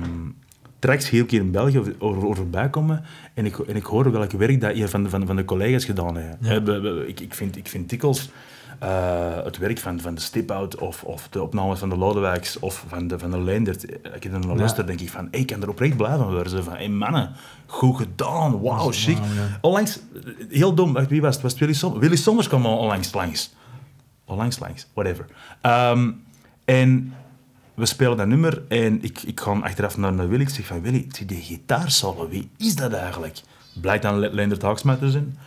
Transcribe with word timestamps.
tracks 0.81 1.11
hier 1.11 1.21
een 1.21 1.27
keer 1.27 1.41
in 1.41 1.51
België 1.51 1.79
over, 1.79 1.95
over, 1.99 2.37
voorbij 2.37 2.69
komen 2.71 3.05
en 3.35 3.47
ik, 3.47 3.59
en 3.59 3.77
ik 3.77 3.85
hoor 3.85 4.13
welk 4.13 4.33
werk 4.33 4.61
dat 4.61 4.77
je 4.77 4.89
van, 4.89 5.03
de- 5.03 5.09
van, 5.09 5.27
van 5.27 5.37
de 5.37 5.45
collega's 5.45 5.85
gedaan 5.85 6.17
heeft. 6.17 6.37
Ja. 6.41 6.61
Eh, 6.75 7.09
Ik, 7.09 7.21
ik, 7.21 7.35
vind, 7.35 7.57
ik 7.57 7.69
vind 7.69 7.89
dikwijls 7.91 8.31
eh, 8.79 9.45
het 9.45 9.59
werk 9.59 9.79
van, 9.79 10.01
van 10.01 10.15
de 10.15 10.21
Stip-Out 10.21 10.77
of, 10.77 11.05
of 11.05 11.29
de 11.31 11.43
opnames 11.43 11.79
van 11.79 11.89
de 11.89 11.97
Lodewijks 11.97 12.59
of 12.59 12.85
van 12.89 13.09
de, 13.09 13.19
van 13.19 13.31
de 13.31 13.41
Leendert. 13.41 13.85
eh, 13.87 14.15
Ik 14.15 14.23
heb 14.23 14.33
er 14.33 14.39
naar 14.47 14.57
luister, 14.57 14.87
denk 14.87 15.01
ik 15.01 15.11
van, 15.11 15.29
hey, 15.31 15.41
ik 15.41 15.47
kan 15.47 15.63
er 15.63 15.69
oprecht 15.69 15.97
blij 15.97 16.17
van 16.17 16.33
worden. 16.33 16.51
Zo 16.53 16.63
van, 16.63 16.73
hey, 16.73 16.89
mannen, 16.89 17.33
goed 17.67 17.97
gedaan, 17.97 18.61
wauw, 18.61 18.91
chic. 18.93 19.17
ja. 19.17 19.59
Onlangs, 19.61 19.99
eh, 20.15 20.33
heel 20.49 20.75
dom, 20.75 20.93
wacht, 20.93 21.09
wie 21.09 21.21
was 21.21 21.33
het? 21.35 21.43
Was 21.43 21.51
het 21.53 21.61
Willy 21.61 21.73
Sommers? 21.75 22.01
Willy 22.03 22.17
Sommers 22.17 22.49
kwam 22.49 22.67
onlangs 22.67 23.13
langs. 23.13 23.55
Onlangs 24.25 24.59
langs, 24.59 24.87
whatever. 24.95 25.25
Ehm, 25.61 26.11
en 26.65 27.15
we 27.75 27.87
spelen 27.87 28.17
dat 28.17 28.27
nummer 28.27 28.63
en 28.69 29.03
ik, 29.03 29.23
ik 29.23 29.41
ga 29.41 29.51
achteraf 29.53 29.97
naar, 29.97 30.13
naar 30.13 30.29
Willy. 30.29 30.43
Ik 30.43 30.49
zeg 30.49 30.67
van, 30.67 30.81
Willy, 30.83 31.07
die 31.27 31.41
gitaarsolo, 31.43 32.29
wie 32.29 32.51
is 32.57 32.77
dat 32.77 32.93
eigenlijk? 32.93 33.41
Blijkt 33.81 34.03
dan 34.03 34.19
Le- 34.19 34.29
Leendert 34.33 34.63
Haaksma 34.63 34.97
te 34.97 35.11
zijn. 35.11 35.39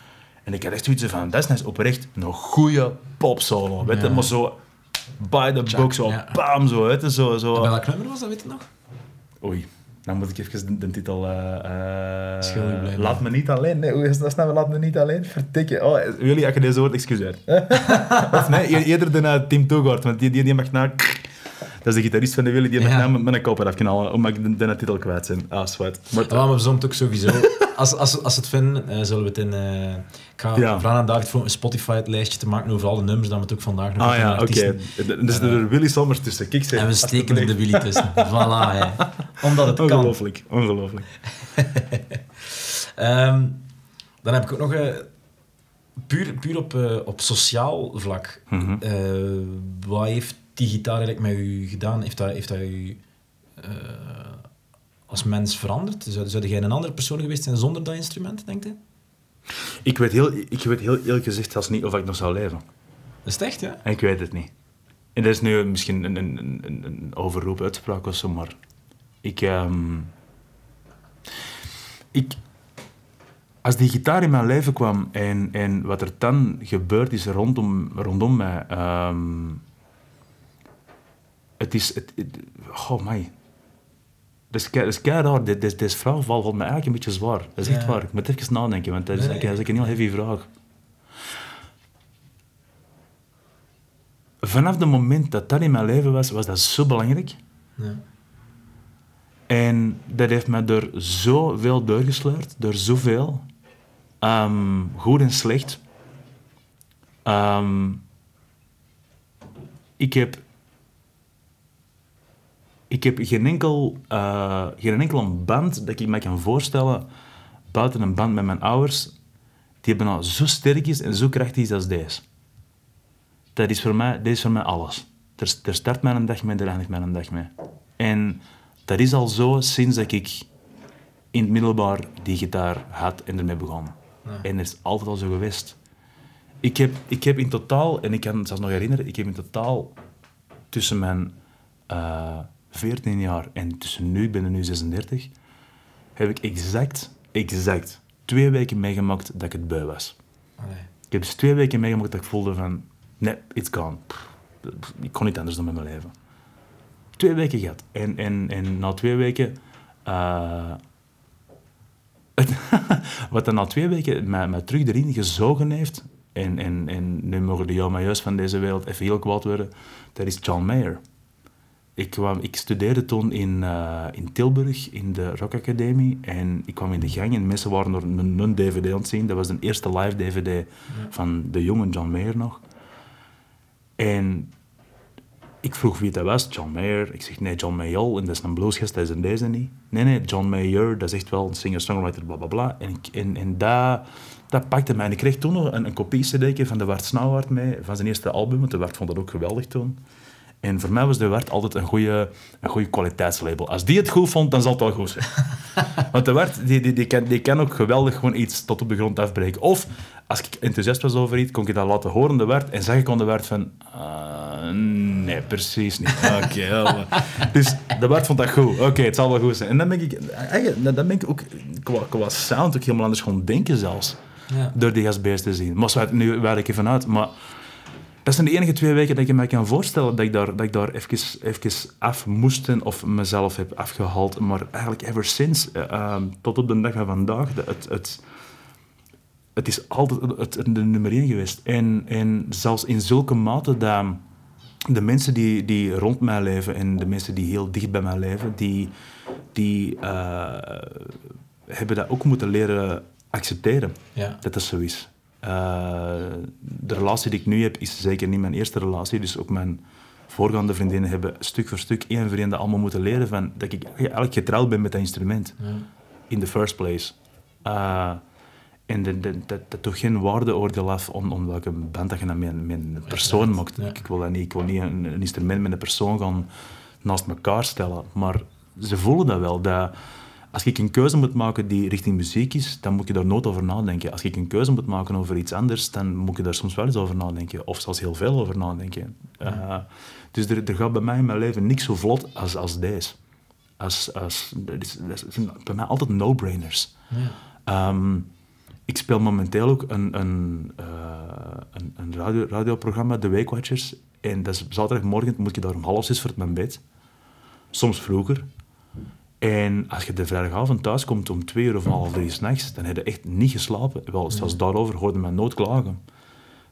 En 0.44 0.54
ik 0.54 0.64
had 0.64 0.72
echt 0.74 0.84
zoiets 0.84 1.04
van, 1.04 1.30
dat 1.30 1.44
is 1.44 1.50
net 1.50 1.64
oprecht 1.64 2.08
een 2.16 2.34
goede 2.34 2.92
popsolo. 3.18 3.86
Weet 3.86 4.02
je, 4.02 4.10
maar 4.10 4.24
zo 4.24 4.60
by 5.30 5.52
the 5.52 5.76
book, 5.76 5.94
zo 5.94 6.12
bam, 6.34 6.68
zo. 6.68 6.86
Weet 6.86 7.02
je, 7.02 7.12
zo, 7.12 7.38
zo. 7.38 7.56
En 7.56 7.62
bij 7.62 7.70
welk 7.70 7.88
nummer 7.88 8.08
was 8.08 8.20
dat, 8.20 8.30
weet 8.30 8.42
je 8.42 8.48
nog? 8.48 8.62
Oei, 9.44 9.66
dan 10.04 10.18
moet 10.18 10.30
ik 10.30 10.38
even 10.38 10.66
de, 10.66 10.78
de 10.78 10.89
titel... 10.89 11.26
eh, 11.28 12.36
eh, 12.36 12.42
Schuldig 12.42 12.80
blijven. 12.80 13.02
laat 13.02 13.22
me 13.22 13.30
niet 13.30 13.50
alleen. 13.50 13.80
Nee, 13.80 13.92
hoe 13.92 14.08
is 14.08 14.18
dat 14.18 14.36
nou? 14.36 14.54
Laat 14.54 14.70
me 14.70 14.80
niet 14.80 14.98
alleen. 14.98 15.26
Vertikken. 15.26 15.86
Oh, 15.86 16.00
jullie, 16.20 16.46
als 16.46 16.54
je 16.54 16.60
deze 16.60 16.80
hoort, 16.80 16.94
excuseer. 16.94 17.36
of 18.34 18.50
nee, 18.50 18.84
eerder 18.86 19.12
de 19.12 19.22
uh, 19.22 19.36
Tim 19.36 19.68
Toegaard, 19.68 20.04
want 20.04 20.20
die, 20.20 20.30
die, 20.30 20.44
die 20.44 20.54
mag 20.54 20.72
nou... 20.72 20.89
Dat 21.84 21.88
is 21.88 21.94
de 21.94 22.02
gitarist 22.02 22.34
van 22.34 22.44
de 22.44 22.52
Willy, 22.52 22.70
die 22.70 22.80
Ja. 22.82 22.98
nou 22.98 23.12
met 23.12 23.22
mijn 23.22 23.42
kop 23.42 23.60
eraf 23.60 23.74
knallen, 23.76 24.14
omdat 24.14 24.38
ik 24.38 24.44
de, 24.60 24.66
de 24.66 24.76
titel 24.76 24.98
kwijt 24.98 25.26
zijn. 25.26 25.46
Ah, 25.50 25.66
zwart. 25.68 26.00
Maar, 26.10 26.26
maar 26.30 26.52
we 26.52 26.60
zullen 26.60 26.76
het 26.76 26.86
ook 26.86 26.94
sowieso. 26.94 27.30
Als, 27.76 27.96
als, 27.96 28.24
als 28.24 28.34
ze 28.34 28.40
het 28.40 28.50
vinden, 28.50 28.90
eh, 28.90 28.98
zullen 29.02 29.24
we 29.24 29.30
het 29.30 29.38
in. 29.38 29.54
eh, 29.54 29.92
ik 29.94 29.98
ga 30.42 30.56
Ja. 30.58 30.80
vragen 30.80 31.00
aan 31.00 31.06
David 31.06 31.30
voor 31.30 31.44
een 31.44 31.50
Spotify-lijstje 31.50 32.40
te 32.40 32.48
maken 32.48 32.72
over 32.72 32.88
alle 32.88 33.02
nummers, 33.04 33.28
dat 33.30 33.38
we 33.38 33.44
het 33.44 33.54
ook 33.54 33.62
vandaag 33.62 33.96
nog 33.96 34.08
ah 34.08 34.18
ja, 34.18 34.32
oké. 34.32 34.40
artiesten- 34.42 34.80
Dus 35.26 35.40
er 35.40 35.70
Willy 35.70 35.88
Sommers 35.88 36.20
tussen. 36.20 36.48
Kijk, 36.48 36.64
zeg, 36.64 36.80
En 36.80 36.88
we 36.88 36.94
steken 36.94 37.38
er 37.38 37.46
de 37.46 37.56
Willy 37.56 37.80
tussen. 37.80 38.12
Voilà, 38.32 38.72
hè. 38.72 38.86
Omdat 39.48 39.68
het 39.68 39.76
kan. 39.76 39.92
Ongelooflijk, 39.92 40.44
ongelooflijk. 40.50 41.06
Ehm, 42.96 43.44
dan 44.22 44.34
heb 44.34 44.44
ik 44.44 44.52
ook 44.54 44.60
nog 44.60 44.74
eh, 44.74 44.94
puur, 46.08 46.34
puur 46.34 46.58
op, 46.58 46.74
op 47.06 47.22
sociaal 47.22 47.92
vlak. 47.96 48.42
Eh, 48.80 48.92
wat 49.88 50.06
heeft 50.08 50.36
die 50.62 50.70
gitaar 50.70 50.95
eigenlijk 51.01 51.28
met 51.28 51.38
u 51.38 51.68
gedaan? 51.68 52.01
Heeft 52.01 52.18
dat, 52.18 52.32
heeft 52.32 52.47
dat 52.47 52.57
u 52.59 52.99
eh, 53.55 53.70
als 55.05 55.24
mens 55.24 55.57
veranderd? 55.57 56.03
Zou, 56.03 56.28
zou 56.28 56.47
jij 56.47 56.62
een 56.64 56.72
andere 56.72 56.93
persoon 56.93 57.20
geweest 57.20 57.43
zijn 57.43 57.57
zonder 57.57 57.84
dat 57.84 57.95
instrument, 57.95 58.45
denkt 58.45 58.66
u? 58.66 58.76
Ik 59.84 59.97
weet, 59.97 60.12
heel, 60.12 60.32
ik 60.49 60.64
weet 60.64 60.80
heel 60.80 60.97
eerlijk 60.97 61.24
gezegd 61.24 61.51
zelfs 61.51 61.70
niet 61.70 61.86
of 61.86 61.93
ik 61.93 62.05
nog 62.05 62.16
zou 62.16 62.34
leven. 62.34 62.57
Dat 63.24 63.26
is 63.28 63.34
het 63.34 63.41
echt, 63.41 63.59
ja? 63.59 63.86
Ik 63.86 63.99
weet 63.99 64.20
het 64.20 64.34
niet. 64.34 64.51
En 65.14 65.24
dat 65.24 65.32
is 65.32 65.41
nu 65.41 65.64
misschien 65.64 66.03
een, 66.03 66.16
een, 66.16 66.38
een, 66.38 66.62
een- 66.66 66.84
een 66.84 67.16
overroep 67.16 67.62
uitspraak 67.62 68.07
of 68.07 68.16
zo, 68.16 68.30
maar 68.30 68.55
ik, 69.22 69.41
ehm, 69.41 69.97
ik... 72.12 72.34
Als 73.62 73.76
die 73.78 73.89
gitaar 73.89 74.24
in 74.24 74.30
mijn 74.30 74.45
leven 74.45 74.74
kwam 74.74 75.09
en, 75.12 75.49
en 75.51 75.82
wat 75.82 76.01
er 76.01 76.12
dan 76.18 76.59
gebeurd 76.64 77.14
is 77.14 77.26
rondom, 77.26 77.91
rondom 77.95 78.36
mij... 78.36 78.66
ehm, 78.68 79.47
het 81.62 81.74
is... 81.74 81.95
Het, 81.95 82.14
het- 82.16 82.39
oh, 82.89 83.05
my. 83.05 83.32
Dat 84.49 84.62
is, 84.62 84.72
dat 84.72 84.86
is 84.88 85.01
kei 85.01 85.22
raar. 85.22 85.43
Dit- 85.43 85.62
dit- 85.62 85.80
Deze 85.80 85.97
vraag 85.97 86.24
valt 86.26 86.43
me 86.53 86.57
eigenlijk 86.59 86.86
een 86.86 86.91
beetje 86.91 87.12
zwaar. 87.12 87.39
Dat 87.39 87.66
is 87.66 87.68
echt 87.68 87.82
Ja. 87.82 87.88
waar. 87.88 88.03
Ik 88.03 88.14
moet 88.14 88.30
even 88.30 88.53
nadenken, 88.53 88.91
want 88.91 89.05
dat 89.05 89.18
is, 89.18 89.28
Nee, 89.28 89.39
dat 89.39 89.59
is 89.59 89.68
een 89.68 89.76
heel 89.76 89.86
heavy 89.86 90.09
vraag. 90.09 90.47
Vanaf 94.39 94.78
het 94.80 94.88
moment 94.89 95.32
dat 95.32 95.49
dat 95.49 95.62
in 95.62 95.72
mijn 95.72 95.86
leven 95.86 96.12
was, 96.12 96.32
was 96.32 96.45
dat 96.45 96.59
zo 96.59 96.86
belangrijk. 96.86 97.36
ja. 97.76 97.95
En 99.47 99.99
dat 100.05 100.30
heeft 100.30 100.47
mij 100.47 100.66
door 100.66 100.89
zoveel 100.93 101.84
doorgesleurd, 101.86 102.55
door 102.57 102.74
zoveel. 102.74 103.41
Ehm, 104.20 104.82
goed 104.95 105.22
en 105.22 105.32
slecht. 105.32 105.80
Ehm, 107.24 107.89
ik 109.97 110.14
heb... 110.14 110.38
Ik 112.92 113.04
heb 113.04 113.18
geen 113.22 113.46
enkel, 113.46 113.98
eh, 114.08 114.68
geen 114.78 115.02
enkel 115.02 115.44
band 115.44 115.88
dat 115.88 116.00
ik 116.00 116.08
me 116.08 116.20
kan 116.20 116.39
voorstellen, 116.39 117.08
buiten 117.72 118.02
een 118.02 118.16
band 118.16 118.34
met 118.34 118.46
mijn 118.46 118.62
ouders, 118.62 119.04
die 119.82 119.94
hebben 119.96 120.06
nou 120.06 120.24
zo 120.24 120.46
sterk 120.46 120.88
is 120.88 121.02
en 121.02 121.16
zo 121.16 121.30
krachtig 121.30 121.64
is 121.64 121.72
als 121.72 121.88
deze. 121.88 122.22
Dat 123.54 123.70
is 123.70 123.82
voor 123.82 123.96
mij, 123.96 124.22
dit 124.22 124.34
is 124.34 124.42
voor 124.42 124.52
mij 124.52 124.62
alles. 124.62 125.08
Er, 125.36 125.56
er 125.64 125.74
start 125.74 126.02
mijn 126.02 126.26
dag 126.26 126.44
mee, 126.44 126.58
er 126.58 126.68
eindigt 126.68 126.89
mijn 126.89 127.14
dag 127.14 127.32
mee. 127.32 127.48
En 127.96 128.42
dat 128.86 129.00
is 129.00 129.14
al 129.14 129.28
zo 129.28 129.62
sinds 129.62 129.96
dat 129.96 130.12
ik 130.12 130.42
in 131.30 131.42
het 131.42 131.52
middelbaar 131.52 132.00
die 132.24 132.38
gitaar 132.38 132.86
had 132.89 133.24
en 133.24 133.38
ermee 133.38 133.56
begon. 133.56 133.88
En 134.42 134.58
dat 134.58 134.66
is 134.66 134.78
altijd 134.82 135.10
al 135.10 135.16
zo 135.16 135.30
geweest. 135.30 135.78
Ik 136.60 136.78
heb, 136.78 136.96
ik 137.08 137.24
heb 137.24 137.39
in 137.39 137.50
totaal, 137.50 138.02
en 138.02 138.14
ik 138.14 138.22
kan 138.22 138.38
het 138.38 138.48
zelfs 138.48 138.62
nog 138.62 138.72
herinneren, 138.72 139.08
ik 139.08 139.16
heb 139.16 139.26
in 139.26 139.34
totaal 139.34 139.94
tussen 140.70 141.00
mijn 141.00 141.34
eh 141.86 142.39
14 142.72 143.19
jaar 143.19 143.47
en 143.53 143.78
tussen 143.78 144.11
nu, 144.11 144.24
ik 144.24 144.32
ben 144.32 144.43
er 144.43 144.49
nu 144.49 144.63
36, 144.63 145.30
heb 146.13 146.30
ik 146.30 146.39
exact, 146.39 147.11
exact 147.32 148.01
twee 148.32 148.49
weken 148.49 148.80
meegemaakt 148.80 149.32
dat 149.34 149.43
ik 149.43 149.51
het 149.51 149.67
bui 149.67 149.84
was. 149.84 150.15
Allee. 150.55 150.74
Ik 151.05 151.11
heb 151.11 151.22
dus 151.22 151.34
twee 151.34 151.53
weken 151.53 151.80
meegemaakt 151.80 152.11
dat 152.11 152.22
ik 152.22 152.28
voelde 152.28 152.53
van, 152.53 152.84
nee, 153.17 153.36
it's 153.53 153.69
gone. 153.72 153.95
Ik 154.99 155.11
kon 155.11 155.26
niet 155.26 155.38
anders 155.38 155.55
doen 155.55 155.65
met 155.65 155.74
mijn 155.74 155.86
leven. 155.86 156.11
Twee 157.09 157.34
weken 157.34 157.59
gehad. 157.59 157.84
En, 157.91 158.17
en, 158.17 158.49
en 158.49 158.80
na 158.80 158.93
twee 158.93 159.15
weken... 159.15 159.57
eh, 160.03 160.74
wat 163.32 163.45
dan 163.45 163.55
na 163.55 163.65
twee 163.65 163.88
weken 163.88 164.30
mij, 164.30 164.47
mij 164.47 164.61
terug 164.61 164.88
erin 164.88 165.13
gezogen 165.13 165.72
heeft... 165.72 166.03
En, 166.32 166.59
en, 166.59 166.88
en 166.88 167.30
nu 167.30 167.41
mogen 167.41 167.67
de 167.67 167.74
jou 167.74 167.91
maar 167.91 168.03
juist 168.03 168.22
van 168.22 168.36
deze 168.36 168.59
wereld 168.59 168.86
even 168.86 169.05
heel 169.05 169.19
kwaad 169.19 169.43
worden. 169.43 169.69
Dat 170.13 170.26
is 170.26 170.38
John 170.41 170.63
Mayer. 170.65 170.99
Ik, 171.94 172.10
kwam, 172.10 172.39
ik 172.42 172.56
studeerde 172.56 173.06
toen 173.06 173.32
in, 173.32 173.64
eh, 173.64 174.06
in 174.12 174.32
Tilburg, 174.32 174.89
in 174.89 175.14
de 175.14 175.36
Rock 175.36 175.54
Academie. 175.54 176.18
En 176.22 176.62
ik 176.66 176.76
kwam 176.76 176.94
in 176.94 177.00
de 177.00 177.10
gang 177.10 177.36
en 177.36 177.48
mensen 177.48 177.72
waren 177.72 177.94
er 177.94 178.04
een, 178.04 178.39
een 178.39 178.56
DVD 178.56 178.86
aan 178.92 178.98
het 178.98 179.08
zien. 179.08 179.28
Dat 179.28 179.38
was 179.38 179.48
de 179.48 179.58
eerste 179.60 179.98
live 179.98 180.16
DVD 180.16 180.66
van 181.10 181.44
de 181.52 181.64
jonge 181.64 181.89
John 181.89 182.10
Mayer 182.10 182.38
nog. 182.38 182.60
En 183.96 184.50
ik 185.62 185.76
vroeg 185.76 186.00
wie 186.00 186.12
dat 186.12 186.24
was, 186.24 186.48
John 186.50 186.72
Mayer. 186.72 187.14
Ik 187.14 187.22
zeg, 187.22 187.39
nee, 187.39 187.56
John 187.56 187.76
Mayall, 187.76 188.18
en 188.18 188.26
dat 188.26 188.36
is 188.36 188.44
een 188.44 188.54
bluesgast, 188.54 188.94
dat 188.94 189.04
is 189.04 189.10
een 189.10 189.22
deze 189.22 189.48
niet. 189.48 189.70
Nee, 189.89 190.04
nee, 190.04 190.22
John 190.22 190.48
Mayer, 190.48 190.98
dat 190.98 191.14
is 191.14 191.16
echt 191.22 191.30
wel 191.30 191.48
een 191.48 191.54
singer-songwriter, 191.54 192.26
bla 192.26 192.36
bla 192.36 192.48
bla. 192.48 192.76
En, 192.80 192.89
ik, 192.89 193.16
en, 193.16 193.38
en 193.38 193.58
dat, 193.58 194.02
dat 194.50 194.70
pakte 194.70 194.94
mij. 194.94 195.06
En 195.06 195.12
ik 195.12 195.18
kreeg 195.18 195.38
toen 195.38 195.54
nog 195.54 195.72
een, 195.72 195.86
een 195.86 195.94
kopie-cd 195.94 196.68
van 196.68 196.78
de 196.78 196.86
Wart 196.86 197.04
Snauwaard 197.04 197.50
mee, 197.50 197.78
van 197.82 197.96
zijn 197.96 198.08
eerste 198.08 198.32
album, 198.32 198.60
want 198.60 198.72
de 198.72 198.78
Wart 198.78 198.98
vond 198.98 199.10
dat 199.10 199.20
ook 199.20 199.30
geweldig 199.30 199.66
toen. 199.68 199.98
En 200.62 200.80
voor 200.80 200.91
mij 200.91 201.05
was 201.05 201.18
de 201.18 201.28
Wart 201.28 201.49
altijd 201.49 201.76
een 201.76 201.84
goede, 201.84 202.30
een 202.59 202.70
goede 202.70 202.89
kwaliteitslabel. 202.89 203.70
Als 203.70 203.86
die 203.86 203.97
het 203.97 204.09
goed 204.09 204.30
vond, 204.30 204.51
dan 204.51 204.62
zal 204.62 204.72
het 204.72 204.80
wel 204.80 204.91
goed 204.91 205.09
zijn. 205.09 205.26
Want 206.12 206.26
de 206.26 206.32
Wart, 206.32 206.68
die, 206.68 206.82
die, 206.82 206.93
die, 206.93 207.05
kan, 207.05 207.24
die 207.24 207.39
kan 207.39 207.59
ook 207.59 207.74
geweldig 207.74 208.16
gewoon 208.16 208.36
iets 208.36 208.66
tot 208.66 208.82
op 208.82 208.89
de 208.89 208.95
grond 208.95 209.20
afbreken. 209.20 209.62
Of, 209.62 209.88
als 210.28 210.39
ik 210.39 210.55
enthousiast 210.59 211.01
was 211.01 211.16
over 211.16 211.38
iets, 211.38 211.51
kon 211.51 211.68
ik 211.68 211.74
dat 211.74 211.88
laten 211.88 212.09
horen, 212.09 212.38
de 212.38 212.45
Wart, 212.45 212.70
en 212.70 212.84
zag 212.84 212.95
ik 212.95 213.09
aan 213.09 213.18
de 213.18 213.24
Wart 213.24 213.45
van... 213.45 213.72
ah, 213.93 214.70
nee, 215.24 215.41
precies 215.41 215.99
niet. 215.99 216.16
Oké, 216.43 217.05
Dus 217.53 217.76
de 217.99 218.07
Wart 218.07 218.26
vond 218.26 218.38
dat 218.38 218.49
goed. 218.49 218.80
Oké, 218.80 219.01
het 219.01 219.16
zal 219.16 219.30
wel 219.30 219.39
goed 219.39 219.57
zijn. 219.57 219.70
En 219.70 219.78
dan 219.78 219.88
ben 219.88 220.01
ik, 220.01 220.18
eigenlijk, 220.49 220.95
dan 220.95 221.07
ben 221.07 221.12
ik 221.12 221.30
ook 221.30 221.41
qua, 221.84 221.99
qua 222.09 222.30
sound 222.30 222.76
ook 222.76 222.84
helemaal 222.84 223.03
anders 223.03 223.22
gaan 223.22 223.45
denken 223.45 223.78
zelfs. 223.78 224.16
Ja. 224.55 224.72
Door 224.76 224.93
die 224.93 225.03
gastbeest 225.03 225.43
te 225.43 225.53
zien. 225.53 225.78
Maar 225.78 225.89
zo, 225.89 226.05
nu 226.12 226.39
waar 226.39 226.57
ik 226.57 226.68
even 226.68 226.88
uit. 226.88 227.05
Maar 227.05 227.28
dat 228.32 228.40
zijn 228.40 228.48
de 228.48 228.56
enige 228.62 228.72
twee 228.74 228.94
weken 228.94 229.16
dat 229.16 229.28
ik 229.28 229.34
me 229.36 229.48
kan 229.48 229.68
voorstellen 229.68 230.16
dat 230.16 230.26
ik 230.26 230.34
daar, 230.34 230.56
dat 230.56 230.66
ik 230.66 230.74
daar 230.74 230.90
even, 230.90 231.18
even 231.42 231.72
af 231.98 232.26
moesten 232.26 232.82
of 232.84 233.06
mezelf 233.06 233.56
heb 233.56 233.74
afgehaald. 233.74 234.40
Maar 234.40 234.68
eigenlijk 234.72 235.02
ever 235.02 235.26
since, 235.26 235.70
eh, 235.72 235.92
ehm, 235.92 236.24
tot 236.42 236.58
op 236.58 236.68
de 236.68 236.82
dag 236.82 236.94
van 236.94 237.06
vandaag, 237.06 237.54
de- 237.54 237.64
het, 237.66 237.88
het, 237.90 238.24
het 239.54 239.68
is 239.68 239.90
altijd 239.90 240.22
het, 240.22 240.56
het, 240.56 240.76
de 240.76 240.84
nummer 240.84 241.12
één 241.12 241.28
geweest. 241.28 241.62
En, 241.64 242.04
en 242.08 242.46
zelfs 242.50 242.84
in 242.86 243.02
zulke 243.02 243.34
mate 243.34 243.78
dat 243.78 244.06
de 244.90 245.02
mensen 245.02 245.34
die, 245.34 245.66
die 245.66 245.94
rond 245.96 246.20
mij 246.20 246.42
leven 246.42 246.76
en 246.76 246.98
de 246.98 247.06
mensen 247.06 247.36
die 247.36 247.46
heel 247.52 247.72
dicht 247.72 247.92
bij 247.92 248.02
mij 248.02 248.18
leven, 248.20 248.54
die, 248.56 248.90
die 249.52 250.00
eh, 250.00 250.56
hebben 251.68 251.96
dat 251.96 252.10
ook 252.10 252.24
moeten 252.24 252.50
leren 252.50 253.04
accepteren 253.30 253.92
Ja. 254.14 254.38
dat 254.42 254.54
dat 254.54 254.64
zo 254.64 254.78
is. 254.78 255.10
Eh, 255.42 256.16
de 256.60 256.94
relatie 256.94 257.30
die 257.32 257.39
ik 257.39 257.46
nu 257.46 257.64
heb, 257.64 257.78
is 257.78 258.02
zeker 258.02 258.28
niet 258.28 258.39
mijn 258.39 258.54
eerste 258.54 258.80
relatie. 258.80 259.20
Dus 259.20 259.38
ook 259.38 259.50
mijn 259.50 259.80
voorgaande 260.28 260.74
vriendinnen 260.74 261.10
hebben 261.10 261.34
stuk 261.39 261.68
voor 261.68 261.78
stuk, 261.80 262.06
één 262.08 262.30
voor 262.30 262.38
één, 262.38 262.54
allemaal 262.54 262.80
moeten 262.80 263.02
leren 263.02 263.28
van 263.28 263.52
dat 263.58 263.74
ik 263.74 263.84
eigenlijk 263.98 264.34
getrouwd 264.34 264.70
ben 264.70 264.82
met 264.82 264.92
dat 264.92 265.02
instrument. 265.02 265.54
Ja. 265.62 265.66
In 266.28 266.39
the 266.39 266.48
first 266.48 266.76
place. 266.76 267.12
Eh, 267.62 268.12
en 268.86 269.04
dat, 269.04 269.24
dat, 269.24 269.34
dat, 269.46 269.60
dat 269.68 269.82
toch 269.84 270.00
geen 270.00 270.22
waardeoordeel 270.22 270.92
af 270.92 271.10
om, 271.10 271.32
om 271.32 271.48
welke 271.48 271.72
band 271.72 272.10
dat 272.10 272.20
je 272.20 272.26
dan 272.26 272.39
met, 272.39 272.50
een- 272.50 272.66
met 272.66 272.78
een 272.78 273.04
persoon 273.08 273.39
Uiteraard, 273.48 273.78
maakt. 273.78 273.96
ja. 273.96 274.00
Ik 274.02 274.08
wil, 274.08 274.18
dat 274.20 274.30
niet, 274.30 274.42
ik 274.44 274.54
wil 274.54 274.64
niet 274.64 274.82
een, 274.82 275.04
een 275.04 275.22
instrument 275.22 275.62
met 275.62 275.72
een 275.72 275.78
persoon 275.78 276.20
gaan 276.20 276.50
naast 277.02 277.28
elkaar 277.28 277.64
stellen. 277.64 278.04
Maar 278.14 278.42
ze 278.80 278.98
voelen 278.98 279.26
dat 279.28 279.39
wel. 279.39 279.62
Dat 279.62 279.92
als 280.52 280.66
ik 280.66 280.78
een 280.78 280.91
keuze 280.91 281.18
moet 281.18 281.34
maken 281.34 281.68
die 281.68 281.89
richting 281.89 282.16
muziek 282.16 282.54
is, 282.54 282.80
dan 282.82 282.93
moet 282.93 283.08
je 283.08 283.14
daar 283.14 283.26
nooit 283.26 283.47
over 283.47 283.64
nadenken. 283.64 284.12
Als 284.12 284.24
ik 284.24 284.36
een 284.36 284.47
keuze 284.47 284.72
moet 284.72 284.86
maken 284.86 285.16
over 285.16 285.38
iets 285.38 285.54
anders, 285.54 285.91
dan 285.91 286.16
moet 286.16 286.38
je 286.38 286.43
daar 286.43 286.54
soms 286.54 286.76
wel 286.76 286.86
eens 286.86 286.95
over 286.95 287.16
nadenken. 287.16 287.68
Of 287.68 287.80
zelfs 287.80 287.99
heel 287.99 288.16
veel 288.16 288.39
over 288.39 288.58
nadenken. 288.58 289.16
Eh, 289.38 289.78
dus 290.32 290.49
er, 290.49 290.64
er 290.64 290.76
gaat 290.76 290.91
bij 290.91 291.02
mij 291.02 291.18
in 291.18 291.26
mijn 291.26 291.39
leven 291.39 291.66
niks 291.66 291.84
zo 291.84 291.95
vlot 291.95 292.36
als, 292.36 292.56
als 292.56 292.80
deze. 292.80 293.14
Als, 293.78 294.14
als, 294.14 294.54
dat, 294.56 294.84
is, 294.84 294.97
dat 295.08 295.26
zijn 295.30 295.52
bij 295.64 295.76
mij 295.76 295.86
altijd 295.86 296.10
no-brainers. 296.10 296.95
Ja. 297.08 297.32
Ehm, 297.64 298.16
ik 298.86 298.97
speel 298.97 299.20
momenteel 299.20 299.70
ook 299.70 299.84
een, 299.88 300.20
een, 300.20 300.72
eh, 300.76 300.86
een, 301.72 301.93
een 301.95 302.14
radio, 302.14 302.45
radioprogramma, 302.49 303.18
The 303.18 303.28
Weekwatchers. 303.28 303.95
En 304.20 304.43
dat 304.43 304.54
is 304.54 304.66
zaterdagmorgen 304.70 305.36
moet 305.38 305.56
je 305.56 305.62
daar 305.62 305.76
om 305.76 305.84
half 305.84 306.06
zes 306.06 306.22
voor 306.22 306.32
mijn 306.36 306.54
bed. 306.54 306.82
Soms 307.70 308.02
vroeger. 308.02 308.43
En 309.42 309.86
als 309.89 310.04
je 310.04 310.14
de 310.14 310.26
vrijdagavond 310.26 310.84
thuis 310.84 311.06
komt 311.06 311.30
om 311.30 311.46
twee 311.46 311.66
uur 311.66 311.76
of 311.76 311.86
half 311.86 312.12
drie 312.12 312.30
s'nachts, 312.30 312.74
dan 312.74 312.86
heb 312.86 312.96
je 312.96 313.04
echt 313.04 313.26
niet 313.26 313.52
geslapen. 313.52 314.02
Wel, 314.12 314.32
zelfs 314.32 314.58
daarover 314.58 314.96
hoorde 314.96 315.20
men 315.20 315.36
nooit 315.36 315.54
klagen. 315.54 316.00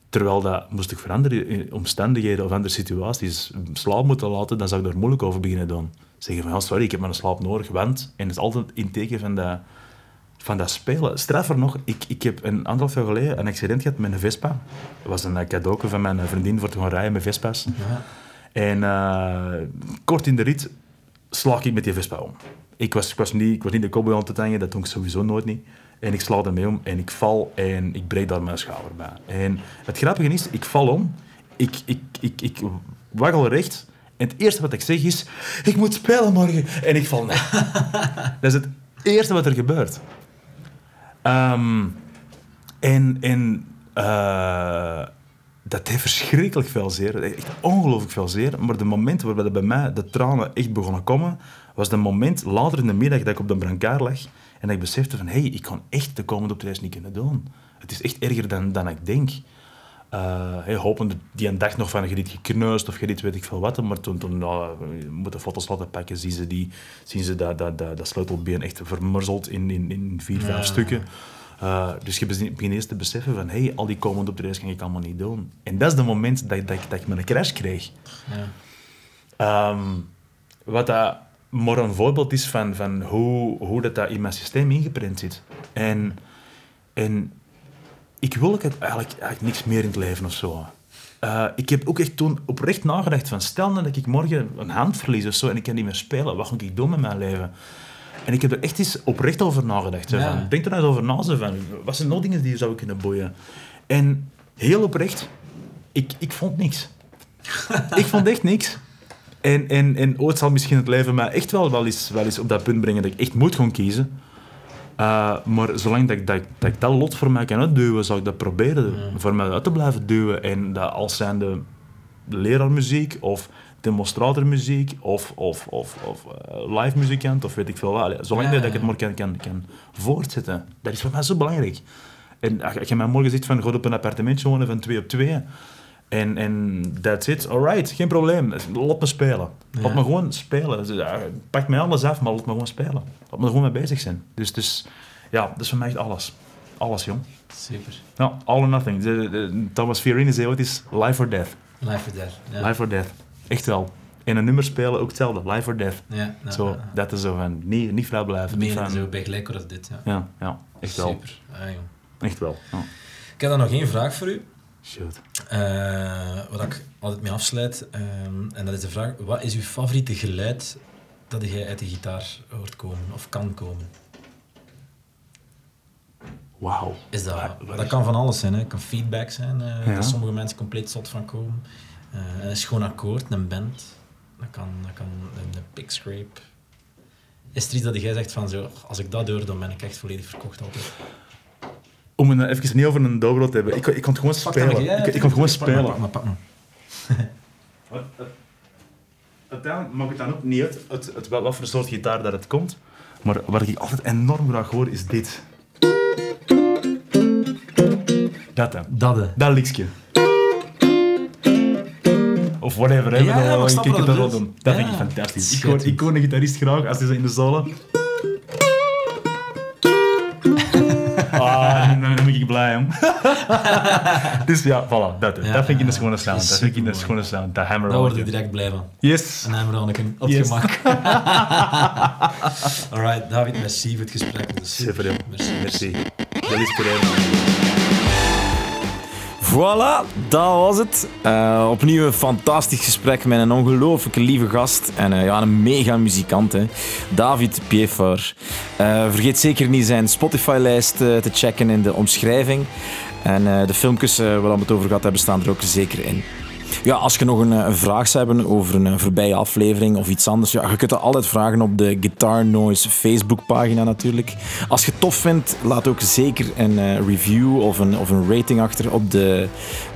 Terwijl 0.10 0.42
dat 0.42 0.72
moest 0.72 0.92
ik 0.92 1.00
veranderen 1.00 1.48
in 1.48 1.74
omstandigheden 1.74 2.46
of 2.46 2.52
andere 2.52 2.74
situaties 2.74 3.52
slaap 3.74 4.06
moeten 4.06 4.30
laten, 4.30 4.58
dan 4.58 4.68
zou 4.68 4.82
ik 4.82 4.88
daar 4.88 4.98
moeilijk 4.98 5.24
over 5.24 5.40
beginnen 5.40 5.68
doen. 5.68 5.90
Zeggen 6.18 6.44
van, 6.44 6.54
ja, 6.54 6.60
sorry, 6.60 6.84
ik 6.84 6.92
heb 6.92 7.00
mijn 7.00 7.14
slaap 7.14 7.40
nodig, 7.40 7.68
want... 7.68 8.14
En 8.16 8.28
het 8.28 8.36
is 8.36 8.42
altijd 8.42 8.66
in 8.74 8.92
teken 8.92 9.20
van 9.20 9.36
dat, 9.36 9.60
van 10.38 10.58
dat 10.58 10.72
spelen. 10.72 11.20
Straffer 11.20 11.58
nog, 11.58 11.78
ik, 11.84 12.06
ik 12.08 12.24
heb 12.24 12.44
een 12.44 12.66
anderhalf 12.66 12.94
jaar 12.94 13.06
geleden 13.06 13.40
een 13.40 13.48
accident 13.48 13.82
gehad 13.82 13.98
met 13.98 14.12
een 14.12 14.20
Vespa. 14.20 14.60
Dat 15.02 15.12
was 15.12 15.24
een 15.24 15.48
cadeau 15.48 15.88
van 15.88 16.02
mijn 16.02 16.20
vriendin 16.20 16.60
voor 16.60 16.70
te 16.70 16.80
gaan 16.80 16.90
rijden 16.90 17.12
met 17.12 17.22
Vespa's. 17.22 17.66
Ja. 17.66 18.02
En 18.52 18.84
eh, 18.84 19.68
kort 20.04 20.28
in 20.28 20.36
de 20.36 20.42
rit 20.42 20.70
sla 21.30 21.64
ik 21.64 21.74
met 21.74 21.84
die 21.84 21.94
Vespa 21.94 22.18
om. 22.18 22.36
Ik 22.78 22.94
was, 22.94 23.12
ik 23.12 23.18
was, 23.18 23.34
niet, 23.34 23.56
ik 23.56 23.64
was 23.64 23.72
niet 23.72 23.82
de 23.82 23.90
cowboy 23.90 24.14
aan 24.14 24.24
het 24.26 24.38
hangen, 24.38 24.60
dat 24.60 24.72
doe 24.72 24.82
ik 24.82 24.88
sowieso 24.88 25.24
nooit 25.24 25.46
niet. 25.46 25.66
En 26.00 26.14
ik 26.14 26.22
sla 26.22 26.44
ermee 26.44 26.68
om 26.68 26.80
en 26.84 27.00
ik 27.00 27.12
val 27.12 27.52
en 27.56 27.96
ik 27.96 28.08
breek 28.08 28.28
daar 28.28 28.44
mijn 28.44 28.58
schouder 28.58 28.96
bij. 28.96 29.14
En 29.26 29.60
het 29.86 29.98
grappige 29.98 30.30
is, 30.30 30.50
ik 30.50 30.66
val 30.66 30.88
om, 30.88 31.16
ik, 31.56 31.76
ik, 31.86 32.02
ik, 32.20 32.42
ik 32.42 32.58
waggel 33.10 33.48
recht 33.48 33.88
en 34.18 34.28
het 34.28 34.42
eerste 34.42 34.62
wat 34.62 34.74
ik 34.74 34.82
zeg 34.82 35.04
is, 35.04 35.26
ik 35.64 35.76
moet 35.76 35.94
spelen 35.94 36.34
morgen. 36.34 36.66
En 36.84 36.96
ik 36.96 37.08
val 37.08 37.26
dat 38.42 38.42
is 38.42 38.54
het 38.54 38.68
eerste 39.04 39.34
wat 39.34 39.46
er 39.46 39.54
gebeurt. 39.54 40.00
Ehm, 41.22 41.86
en 42.80 43.18
en 43.22 43.68
eh, 43.94 45.08
dat 45.70 45.86
deed 45.86 46.02
verschrikkelijk 46.02 46.70
veel 46.70 46.90
zeer. 46.90 47.24
Echt 47.24 47.48
ongelooflijk 47.60 48.12
veel 48.12 48.28
zeer. 48.28 48.64
Maar 48.64 48.78
de 48.78 48.84
moment 48.84 49.22
waarbij 49.22 49.52
bij 49.52 49.62
mij 49.62 49.94
de 49.94 50.06
tranen 50.06 50.54
echt 50.54 50.74
begonnen 50.74 51.04
komen, 51.04 51.40
was 51.76 51.90
de 51.90 51.98
moment 51.98 52.46
later 52.46 52.80
in 52.80 52.88
de 52.88 52.94
middag 52.94 53.20
dat 53.20 53.28
ik 53.28 53.40
op 53.40 53.48
de 53.48 53.58
brancard 53.58 54.00
lag 54.00 54.24
en 54.60 54.68
dat 54.68 54.70
ik 54.70 54.80
besefte 54.80 55.18
van, 55.18 55.28
hé, 55.28 55.40
hey, 55.40 55.50
ik 55.50 55.62
kan 55.62 55.82
echt 55.90 56.16
de 56.16 56.24
komende 56.24 56.54
optredens 56.54 56.82
niet 56.82 56.92
kunnen 56.92 57.14
doen. 57.14 57.48
Het 57.78 57.92
is 57.92 58.02
echt 58.02 58.18
erger 58.18 58.48
dan, 58.48 58.72
dan 58.72 58.88
ik 58.88 59.06
denk. 59.06 59.30
Eh 60.10 60.58
hey, 60.60 60.76
hopende 60.76 61.16
die 61.32 61.48
een 61.48 61.58
dag 61.58 61.78
nog 61.78 61.90
van, 61.90 62.10
je 62.10 62.16
dit 62.16 62.30
gekneusd 62.30 62.88
of 62.88 63.00
je 63.00 63.08
dit 63.08 63.22
weet 63.22 63.36
ik 63.36 63.44
veel 63.44 63.60
wat. 63.60 63.82
Maar 63.82 64.00
toen, 64.00 64.18
toen 64.18 64.38
nou, 64.38 64.78
je 65.00 65.10
moet 65.10 65.32
de 65.32 65.40
foto's 65.40 65.68
laten 65.68 65.90
pakken, 65.90 66.18
zien 66.18 66.32
ze, 66.32 66.48
die, 66.48 66.70
zien 67.04 67.24
ze 67.24 67.36
dat, 67.36 67.58
dat, 67.58 67.78
dat, 67.78 67.98
dat 67.98 68.08
sleutelbeen 68.08 68.62
echt 68.62 68.82
vermorzeld 68.84 69.50
in, 69.50 69.70
in, 69.70 69.92
in 69.92 70.20
vier, 70.22 70.42
vijf 70.42 70.66
stukken. 70.66 71.04
Uh, 71.64 71.90
dus 72.04 72.20
je 72.20 72.26
begint 72.26 72.60
eerst 72.74 72.88
te 72.88 72.96
beseffen 72.96 73.36
van, 73.36 73.50
hey, 73.50 73.72
al 73.76 73.86
die 73.86 73.98
komende 73.98 74.32
optredens 74.32 74.60
kan 74.60 74.70
ik 74.70 74.82
allemaal 74.82 75.02
niet 75.02 75.18
doen. 75.18 75.52
En 75.64 75.78
dat 75.78 75.92
is 75.92 75.98
het 75.98 76.06
moment 76.08 76.50
dat, 76.50 76.68
dat, 76.68 76.78
ik- 76.78 76.90
dat 76.90 77.00
ik 77.02 77.08
mijn 77.08 77.24
crash 77.24 77.52
kreeg. 77.52 77.90
Ja. 78.32 78.48
Ehm, 79.38 79.80
wat 80.64 80.88
dat 80.88 81.18
maar 81.50 81.78
een 81.78 81.94
voorbeeld 81.94 82.34
is 82.34 82.48
van, 82.48 82.76
van 82.76 83.02
hoe, 83.02 83.58
hoe 83.58 83.82
dat, 83.82 83.96
dat 83.96 84.10
in 84.10 84.22
mijn 84.22 84.34
systeem 84.34 84.72
ingeprent 84.72 85.20
zit. 85.20 85.42
En, 85.74 86.18
en 86.94 87.34
ik 88.20 88.34
wil 88.36 88.50
eigenlijk, 88.60 88.80
eigenlijk 89.12 89.42
niks 89.42 89.64
meer 89.64 89.80
in 89.80 89.86
het 89.88 89.96
leven 89.96 90.26
of 90.26 90.34
zo. 90.34 90.66
Eh, 91.20 91.46
ik 91.56 91.70
heb 91.70 91.88
ook 91.88 92.00
echt 92.00 92.18
toen 92.18 92.40
oprecht 92.46 92.84
nagedacht 92.84 93.28
van, 93.28 93.42
stel 93.42 93.72
nou 93.72 93.84
dat 93.84 93.96
ik 93.96 94.06
morgen 94.06 94.50
een 94.58 94.70
hand 94.70 94.98
verlies 94.98 95.26
of 95.26 95.34
zo 95.34 95.50
en 95.50 95.56
ik 95.58 95.64
kan 95.64 95.76
niet 95.76 95.86
meer 95.86 95.96
spelen, 95.96 96.36
wat 96.36 96.52
moet 96.52 96.62
ik 96.62 96.76
doen 96.76 96.90
met 96.90 97.00
mijn 97.00 97.18
leven? 97.18 97.52
En 98.26 98.34
ik 98.34 98.42
heb 98.42 98.52
er 98.52 98.60
echt 98.60 98.80
eens 98.80 99.04
oprecht 99.04 99.42
over 99.42 99.66
nagedacht. 99.66 100.10
Ja. 100.10 100.32
van, 100.32 100.46
denk 100.50 100.66
er 100.66 100.72
nou 100.72 100.84
eens 100.84 100.92
over 100.92 101.04
na. 101.04 101.38
Van, 101.38 101.56
wat 101.84 101.96
zijn 101.96 102.08
nog 102.08 102.22
dingen 102.22 102.42
die 102.42 102.52
je 102.52 102.58
zou 102.58 102.76
kunnen 102.76 102.98
boeien? 102.98 103.34
En 103.88 104.32
heel 104.56 104.84
oprecht, 104.84 105.30
ik, 105.92 106.12
ik 106.18 106.32
vond 106.32 106.58
niks. 106.58 106.90
ik 107.96 108.06
vond 108.06 108.28
echt 108.28 108.44
niks. 108.44 108.78
En, 109.42 109.68
en, 109.68 109.96
en 109.96 110.20
ooit 110.20 110.38
zal 110.38 110.50
misschien 110.50 110.78
het 110.78 110.88
leven 110.88 111.16
mij 111.16 111.28
echt 111.28 111.52
wel, 111.52 111.72
wel, 111.72 111.86
eens, 111.86 112.10
wel 112.10 112.26
eens 112.26 112.40
op 112.40 112.50
dat 112.50 112.64
punt 112.64 112.82
brengen 112.82 113.02
dat 113.02 113.12
ik 113.12 113.20
echt 113.20 113.34
moet 113.34 113.56
gaan 113.56 113.72
kiezen. 113.72 114.20
Uh, 115.00 115.46
maar 115.46 115.80
zolang 115.80 116.08
dat 116.08 116.18
ik 116.18 116.28
dat, 116.28 116.42
dat 116.58 116.70
ik 116.70 116.82
dat 116.82 116.94
lot 116.94 117.16
voor 117.16 117.32
mij 117.32 117.46
kan 117.46 117.60
uitduwen, 117.60 118.06
zou 118.06 118.20
ik 118.20 118.26
dat 118.26 118.38
proberen 118.38 118.94
voor 119.18 119.36
mij 119.36 119.50
uit 119.50 119.64
te 119.64 119.72
blijven 119.72 120.08
duwen. 120.08 120.44
En 120.44 120.74
dat 120.74 120.92
als 120.92 121.18
zijnde 121.18 121.60
leraarmuziek 122.30 123.18
of 123.20 123.50
demonstratormuziek 123.82 124.98
of, 125.00 125.32
of, 125.36 125.68
of, 125.68 125.96
of 126.06 126.26
uh, 126.26 126.82
live 126.82 126.98
muzikant 126.98 127.46
of 127.46 127.56
weet 127.56 127.70
ik 127.70 127.78
veel 127.78 127.92
wat. 127.92 128.28
Zolang 128.28 128.50
dat 128.50 128.64
ik 128.64 128.74
het 128.74 128.82
maar 128.82 128.96
kan, 128.96 129.14
kan, 129.14 129.38
kan 129.38 129.64
voortzetten. 129.92 130.68
Dat 130.82 130.94
is 130.94 131.02
voor 131.02 131.12
mij 131.12 131.22
zo 131.22 131.36
belangrijk. 131.36 131.80
En 132.40 132.62
als 132.62 132.88
je 132.88 132.96
mij 132.96 133.08
morgen 133.08 133.32
zegt 133.32 133.46
van, 133.46 133.64
ga 133.64 133.70
op 133.70 133.86
een 133.86 133.94
appartementje 133.94 134.50
wonen 134.50 134.68
van 134.68 134.80
twee 134.80 134.98
op 134.98 135.08
twee... 135.08 135.42
En, 136.10 136.38
en 136.38 136.84
that's 137.02 137.28
it, 137.28 137.50
alright, 137.50 137.92
geen 137.92 138.08
probleem. 138.08 138.54
Laat 138.74 139.00
me 139.00 139.06
spelen. 139.06 139.50
Laat 139.82 139.94
me 139.94 140.02
gewoon 140.02 140.34
spelen. 140.34 140.78
Dus, 140.78 140.98
ja, 140.98 141.20
Pak 141.50 141.68
mij 141.68 141.80
alles 141.80 142.04
af, 142.04 142.22
maar 142.22 142.34
laat 142.34 142.46
me 142.46 142.52
gewoon 142.52 142.68
spelen. 142.68 143.04
Laat 143.30 143.40
me 143.40 143.46
er 143.46 143.48
gewoon 143.48 143.62
mee 143.62 143.82
bezig 143.82 144.00
zijn. 144.00 144.24
Dus, 144.34 144.54
dus 144.54 144.86
ja, 145.30 145.48
dat 145.48 145.60
is 145.60 145.70
voor 145.70 145.78
mij 145.78 145.88
echt 145.88 145.98
alles. 145.98 146.34
Alles, 146.78 147.06
jong. 147.06 147.20
Super. 147.56 147.94
Ja, 148.18 148.38
all 148.46 148.60
or 148.60 148.68
nothing. 148.68 149.04
De, 149.04 149.30
de, 149.30 149.66
Thomas 149.74 150.00
Fiorini 150.00 150.32
zei 150.32 150.48
ooit 150.48 150.60
eens 150.60 150.84
life 150.92 151.22
or 151.22 151.30
death. 151.30 151.56
Live 151.80 152.10
or 152.10 152.16
death. 152.16 152.34
Ja. 152.52 152.68
Life 152.68 152.82
or 152.82 152.90
death. 152.90 153.10
Echt 153.50 153.66
wel. 153.66 153.90
En 154.24 154.38
een 154.38 154.44
nummer 154.46 154.64
spelen 154.64 155.00
ook 155.00 155.08
hetzelfde. 155.08 155.52
Life 155.52 155.70
or 155.70 155.78
death. 155.78 156.02
Ja, 156.08 156.36
ja, 156.44 156.52
zo, 156.52 156.70
ja, 156.70 156.90
dat 156.94 157.12
is 157.12 157.22
zo 157.22 157.36
van, 157.36 157.62
niet, 157.64 157.92
niet 157.92 158.08
vrij 158.08 158.24
blijven. 158.26 158.74
Van, 158.74 158.90
zo 158.92 159.08
bij 159.08 159.24
gelijk 159.24 159.50
als 159.50 159.68
dit. 159.68 159.90
Ja. 159.90 160.02
ja, 160.06 160.28
ja, 160.40 160.60
echt 160.80 160.96
wel. 160.96 161.08
Super. 161.08 161.40
Ah. 161.52 161.60
Echt 162.20 162.40
wel. 162.40 162.58
Ja. 162.72 162.78
Ik 163.36 163.42
heb 163.42 163.50
dan 163.50 163.60
nog 163.60 163.72
één 163.72 163.88
vraag 163.88 164.14
voor 164.14 164.28
u. 164.28 164.46
Shoot. 164.84 165.22
Eh, 165.48 165.60
waar 166.50 166.62
ik 166.66 166.84
altijd 167.00 167.22
mee 167.22 167.32
afsluit. 167.32 167.88
ehm, 167.92 168.50
en 168.54 168.66
dat 168.66 168.74
is 168.74 168.80
de 168.82 168.90
vraag: 168.90 169.14
wat 169.20 169.44
is 169.44 169.56
uw 169.56 169.62
favoriete 169.62 170.16
geluid 170.16 170.78
dat 171.28 171.52
jij 171.52 171.68
uit 171.68 171.80
de 171.80 171.86
gitaar 171.86 172.28
hoort 172.50 172.76
komen 172.76 173.06
of 173.14 173.30
kan 173.30 173.54
komen? 173.54 173.88
Wauw. 176.58 176.96
Is 177.10 177.24
dat, 177.24 177.56
dat 177.76 177.88
kan 177.88 178.04
van 178.04 178.16
alles 178.16 178.40
zijn. 178.40 178.54
Hè. 178.54 178.60
Het 178.60 178.68
kan 178.68 178.80
feedback 178.80 179.30
zijn, 179.30 179.60
Ja. 179.86 179.94
dat 179.96 180.06
sommige 180.06 180.32
mensen 180.32 180.58
compleet 180.58 180.90
zot 180.90 181.08
van 181.08 181.26
komen. 181.26 181.64
Eh, 182.12 182.20
een 182.50 182.58
schoon 182.58 182.84
akkoord, 182.84 183.24
een 183.30 183.48
band. 183.48 183.84
Dat 184.40 184.48
kan, 184.52 184.68
dat 184.82 184.92
kan 184.94 185.06
een, 185.06 185.42
een 185.58 185.64
pick 185.74 185.92
scrape. 185.92 186.42
Is 187.52 187.68
er 187.68 187.74
iets 187.76 187.84
dat 187.84 188.02
jij 188.02 188.14
zegt 188.14 188.32
van 188.32 188.50
zo, 188.50 188.70
als 188.88 189.00
ik 189.00 189.12
dat 189.12 189.28
hoor, 189.28 189.46
dan 189.46 189.60
ben 189.60 189.72
ik 189.72 189.82
echt 189.82 189.98
volledig 189.98 190.26
verkocht 190.26 190.62
altijd. 190.62 190.92
Om 192.16 192.30
het 192.40 192.50
even 192.64 192.78
niet 192.78 192.86
over 192.86 193.04
een 193.04 193.20
dobro 193.20 193.50
te 193.50 193.56
hebben. 193.56 193.76
Ik, 193.76 193.88
ik 193.88 194.02
kon 194.02 194.14
het 194.14 194.22
gewoon 194.22 194.36
Pak 194.44 194.54
spelen. 194.54 194.84
ja, 194.84 194.98
ik, 195.06 195.14
ik 195.14 195.22
kon 195.22 195.30
gewoon 195.32 195.48
pak 195.48 195.60
maar, 195.60 195.70
spelen. 195.70 195.84
Pak 195.84 195.98
maar, 195.98 196.10
pak 196.10 196.24
maar. 196.24 196.38
Wat- 197.88 198.04
wat- 198.16 198.28
Uiteindelijk 199.48 199.94
maakt 199.94 200.10
het 200.10 200.18
dan 200.18 200.30
ook 200.34 200.44
niet 200.44 200.62
uit, 200.62 200.80
uit, 200.88 201.16
uit 201.16 201.28
wel- 201.28 201.42
wat 201.42 201.56
voor 201.56 201.68
soort 201.68 201.88
gitaar 201.88 202.24
dat 202.24 202.32
het 202.32 202.48
komt. 202.48 202.78
Maar 203.22 203.42
wat 203.46 203.68
ik 203.68 203.78
altijd 203.78 204.04
enorm 204.04 204.50
graag 204.50 204.70
hoor, 204.70 204.90
is 204.90 205.06
dit. 205.06 205.42
Dat 208.54 208.72
dan. 208.72 208.86
Dat, 208.90 209.16
hè. 209.16 209.26
Dat 209.36 209.54
liksje. 209.54 209.86
Of 212.60 212.76
whatever, 212.76 213.12
hè. 213.12 213.18
Ja, 213.18 213.58
maar 213.58 213.72
ik 213.72 213.96
het 213.96 214.32
doen. 214.32 214.56
Dat 214.62 214.76
vind 214.76 214.88
ik 214.88 214.96
fantastisch. 214.96 215.54
Ik 215.58 215.64
hoor, 215.64 215.86
ik 215.86 216.00
hoor 216.00 216.16
een 216.16 216.22
gitarist 216.22 216.58
graag 216.58 216.86
als 216.86 216.98
hij 216.98 217.08
zo 217.08 217.14
in 217.14 217.22
de 217.22 217.28
solo... 217.28 217.68
Ah, 221.32 221.90
dan, 221.90 222.02
dan 222.16 222.26
ben 222.26 222.36
ik 222.36 222.48
blij, 222.48 222.74
jong. 222.74 222.96
dus 224.46 224.64
ja, 224.64 224.86
voilà, 224.86 225.20
dat, 225.20 225.40
Ja, 225.44 225.54
dat 225.54 225.66
vind 225.66 225.80
ik 225.80 225.88
een 225.88 225.94
schone 225.94 226.18
sound. 226.18 226.50
Dat 226.50 226.60
vind 226.60 226.76
ik 226.76 226.86
een 226.86 226.96
schone 226.96 227.24
sound. 227.24 227.56
Dat 227.56 227.66
hammer 227.66 227.90
Daar 227.90 228.00
word 228.00 228.16
je 228.16 228.24
direct 228.24 228.52
blij 228.52 228.70
van. 228.70 228.84
Yes. 229.00 229.44
Een 229.48 229.54
Hammeronneken, 229.54 230.16
op 230.20 230.30
Yes. 230.30 230.48
gemak. 230.48 230.80
Alright, 232.94 233.30
David, 233.30 233.60
merci 233.60 233.90
voor 233.92 234.00
het 234.00 234.12
gesprek. 234.12 234.50
Super. 234.62 235.06
Merci. 235.30 235.52
Merci. 235.62 235.92
Dat 236.40 236.52
is 236.52 236.60
inspirerend. 236.60 237.59
Voilà, 239.54 240.06
dat 240.28 240.54
was 240.54 240.78
het. 240.78 241.08
Eh, 241.22 241.68
opnieuw 241.72 242.06
een 242.06 242.14
fantastisch 242.14 242.84
gesprek 242.84 243.26
met 243.26 243.40
een 243.40 243.52
ongelooflijke 243.52 244.20
lieve 244.20 244.50
gast. 244.50 244.92
En 244.96 245.14
eh, 245.14 245.26
ja, 245.26 245.42
een 245.42 245.64
mega 245.64 245.98
muzikant, 245.98 246.54
hè. 246.54 246.66
David 247.10 247.62
Pieffer. 247.68 248.36
Eh, 248.76 249.06
vergeet 249.10 249.38
zeker 249.38 249.68
niet 249.68 249.86
zijn 249.86 250.08
Spotify-lijst 250.08 250.98
te 250.98 251.30
checken 251.34 251.70
in 251.70 251.82
de 251.82 251.94
omschrijving. 251.94 252.66
En 253.24 253.68
de 253.68 253.74
filmpjes 253.74 254.18
waar 254.18 254.42
we 254.42 254.60
het 254.60 254.72
over 254.72 254.88
gehad 254.88 255.04
hebben, 255.04 255.22
staan 255.22 255.42
er 255.44 255.50
ook 255.50 255.62
zeker 255.62 256.06
in. 256.06 256.24
Ja, 256.84 256.96
als 256.96 257.16
je 257.16 257.26
nog 257.26 257.40
een, 257.40 257.54
eh, 257.54 257.66
een 257.66 257.76
vraag 257.76 258.08
zou 258.08 258.26
hebben 258.26 258.48
over 258.48 258.76
een 258.76 258.88
eh, 258.88 258.94
voorbije 258.98 259.36
aflevering 259.36 259.98
of 259.98 260.08
iets 260.08 260.28
anders, 260.28 260.52
ja, 260.52 260.70
je 260.70 260.76
kunt 260.76 260.90
dat 260.90 261.02
altijd 261.02 261.28
vragen 261.28 261.62
op 261.62 261.78
de 261.78 261.98
Guitar 262.00 262.46
Noise 262.46 262.90
Facebookpagina 262.90 263.84
natuurlijk. 263.84 264.36
Als 264.68 264.86
je 264.86 264.92
het 264.92 265.00
tof 265.00 265.16
vindt, 265.16 265.56
laat 265.64 265.88
ook 265.88 266.02
zeker 266.02 266.46
een 266.58 266.80
eh, 266.80 267.08
review 267.08 267.60
of 267.62 267.80
een, 267.80 267.98
of 267.98 268.10
een 268.10 268.36
rating 268.36 268.62
achter 268.62 268.94
op 268.94 269.12
de 269.12 269.48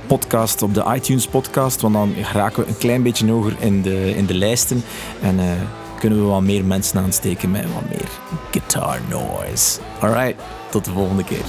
podcast, 0.06 0.62
op 0.62 0.74
de 0.74 0.84
iTunes 0.94 1.26
podcast, 1.26 1.80
want 1.80 1.94
dan 1.94 2.14
raken 2.32 2.62
we 2.62 2.68
een 2.68 2.78
klein 2.78 3.02
beetje 3.02 3.30
hoger 3.30 3.56
in 3.58 3.82
de, 3.82 4.16
in 4.16 4.26
de 4.26 4.34
lijsten 4.34 4.82
en 5.20 5.38
kunnen 5.98 6.18
we 6.18 6.24
wat 6.24 6.42
meer 6.42 6.64
mensen 6.64 7.00
aansteken 7.00 7.50
met 7.50 7.64
wat 7.74 7.90
meer 7.90 8.08
Guitar 8.50 8.98
Noise. 9.08 9.80
Alright, 10.00 10.42
tot 10.70 10.84
de 10.84 10.90
volgende 10.90 11.24
keer. 11.24 11.44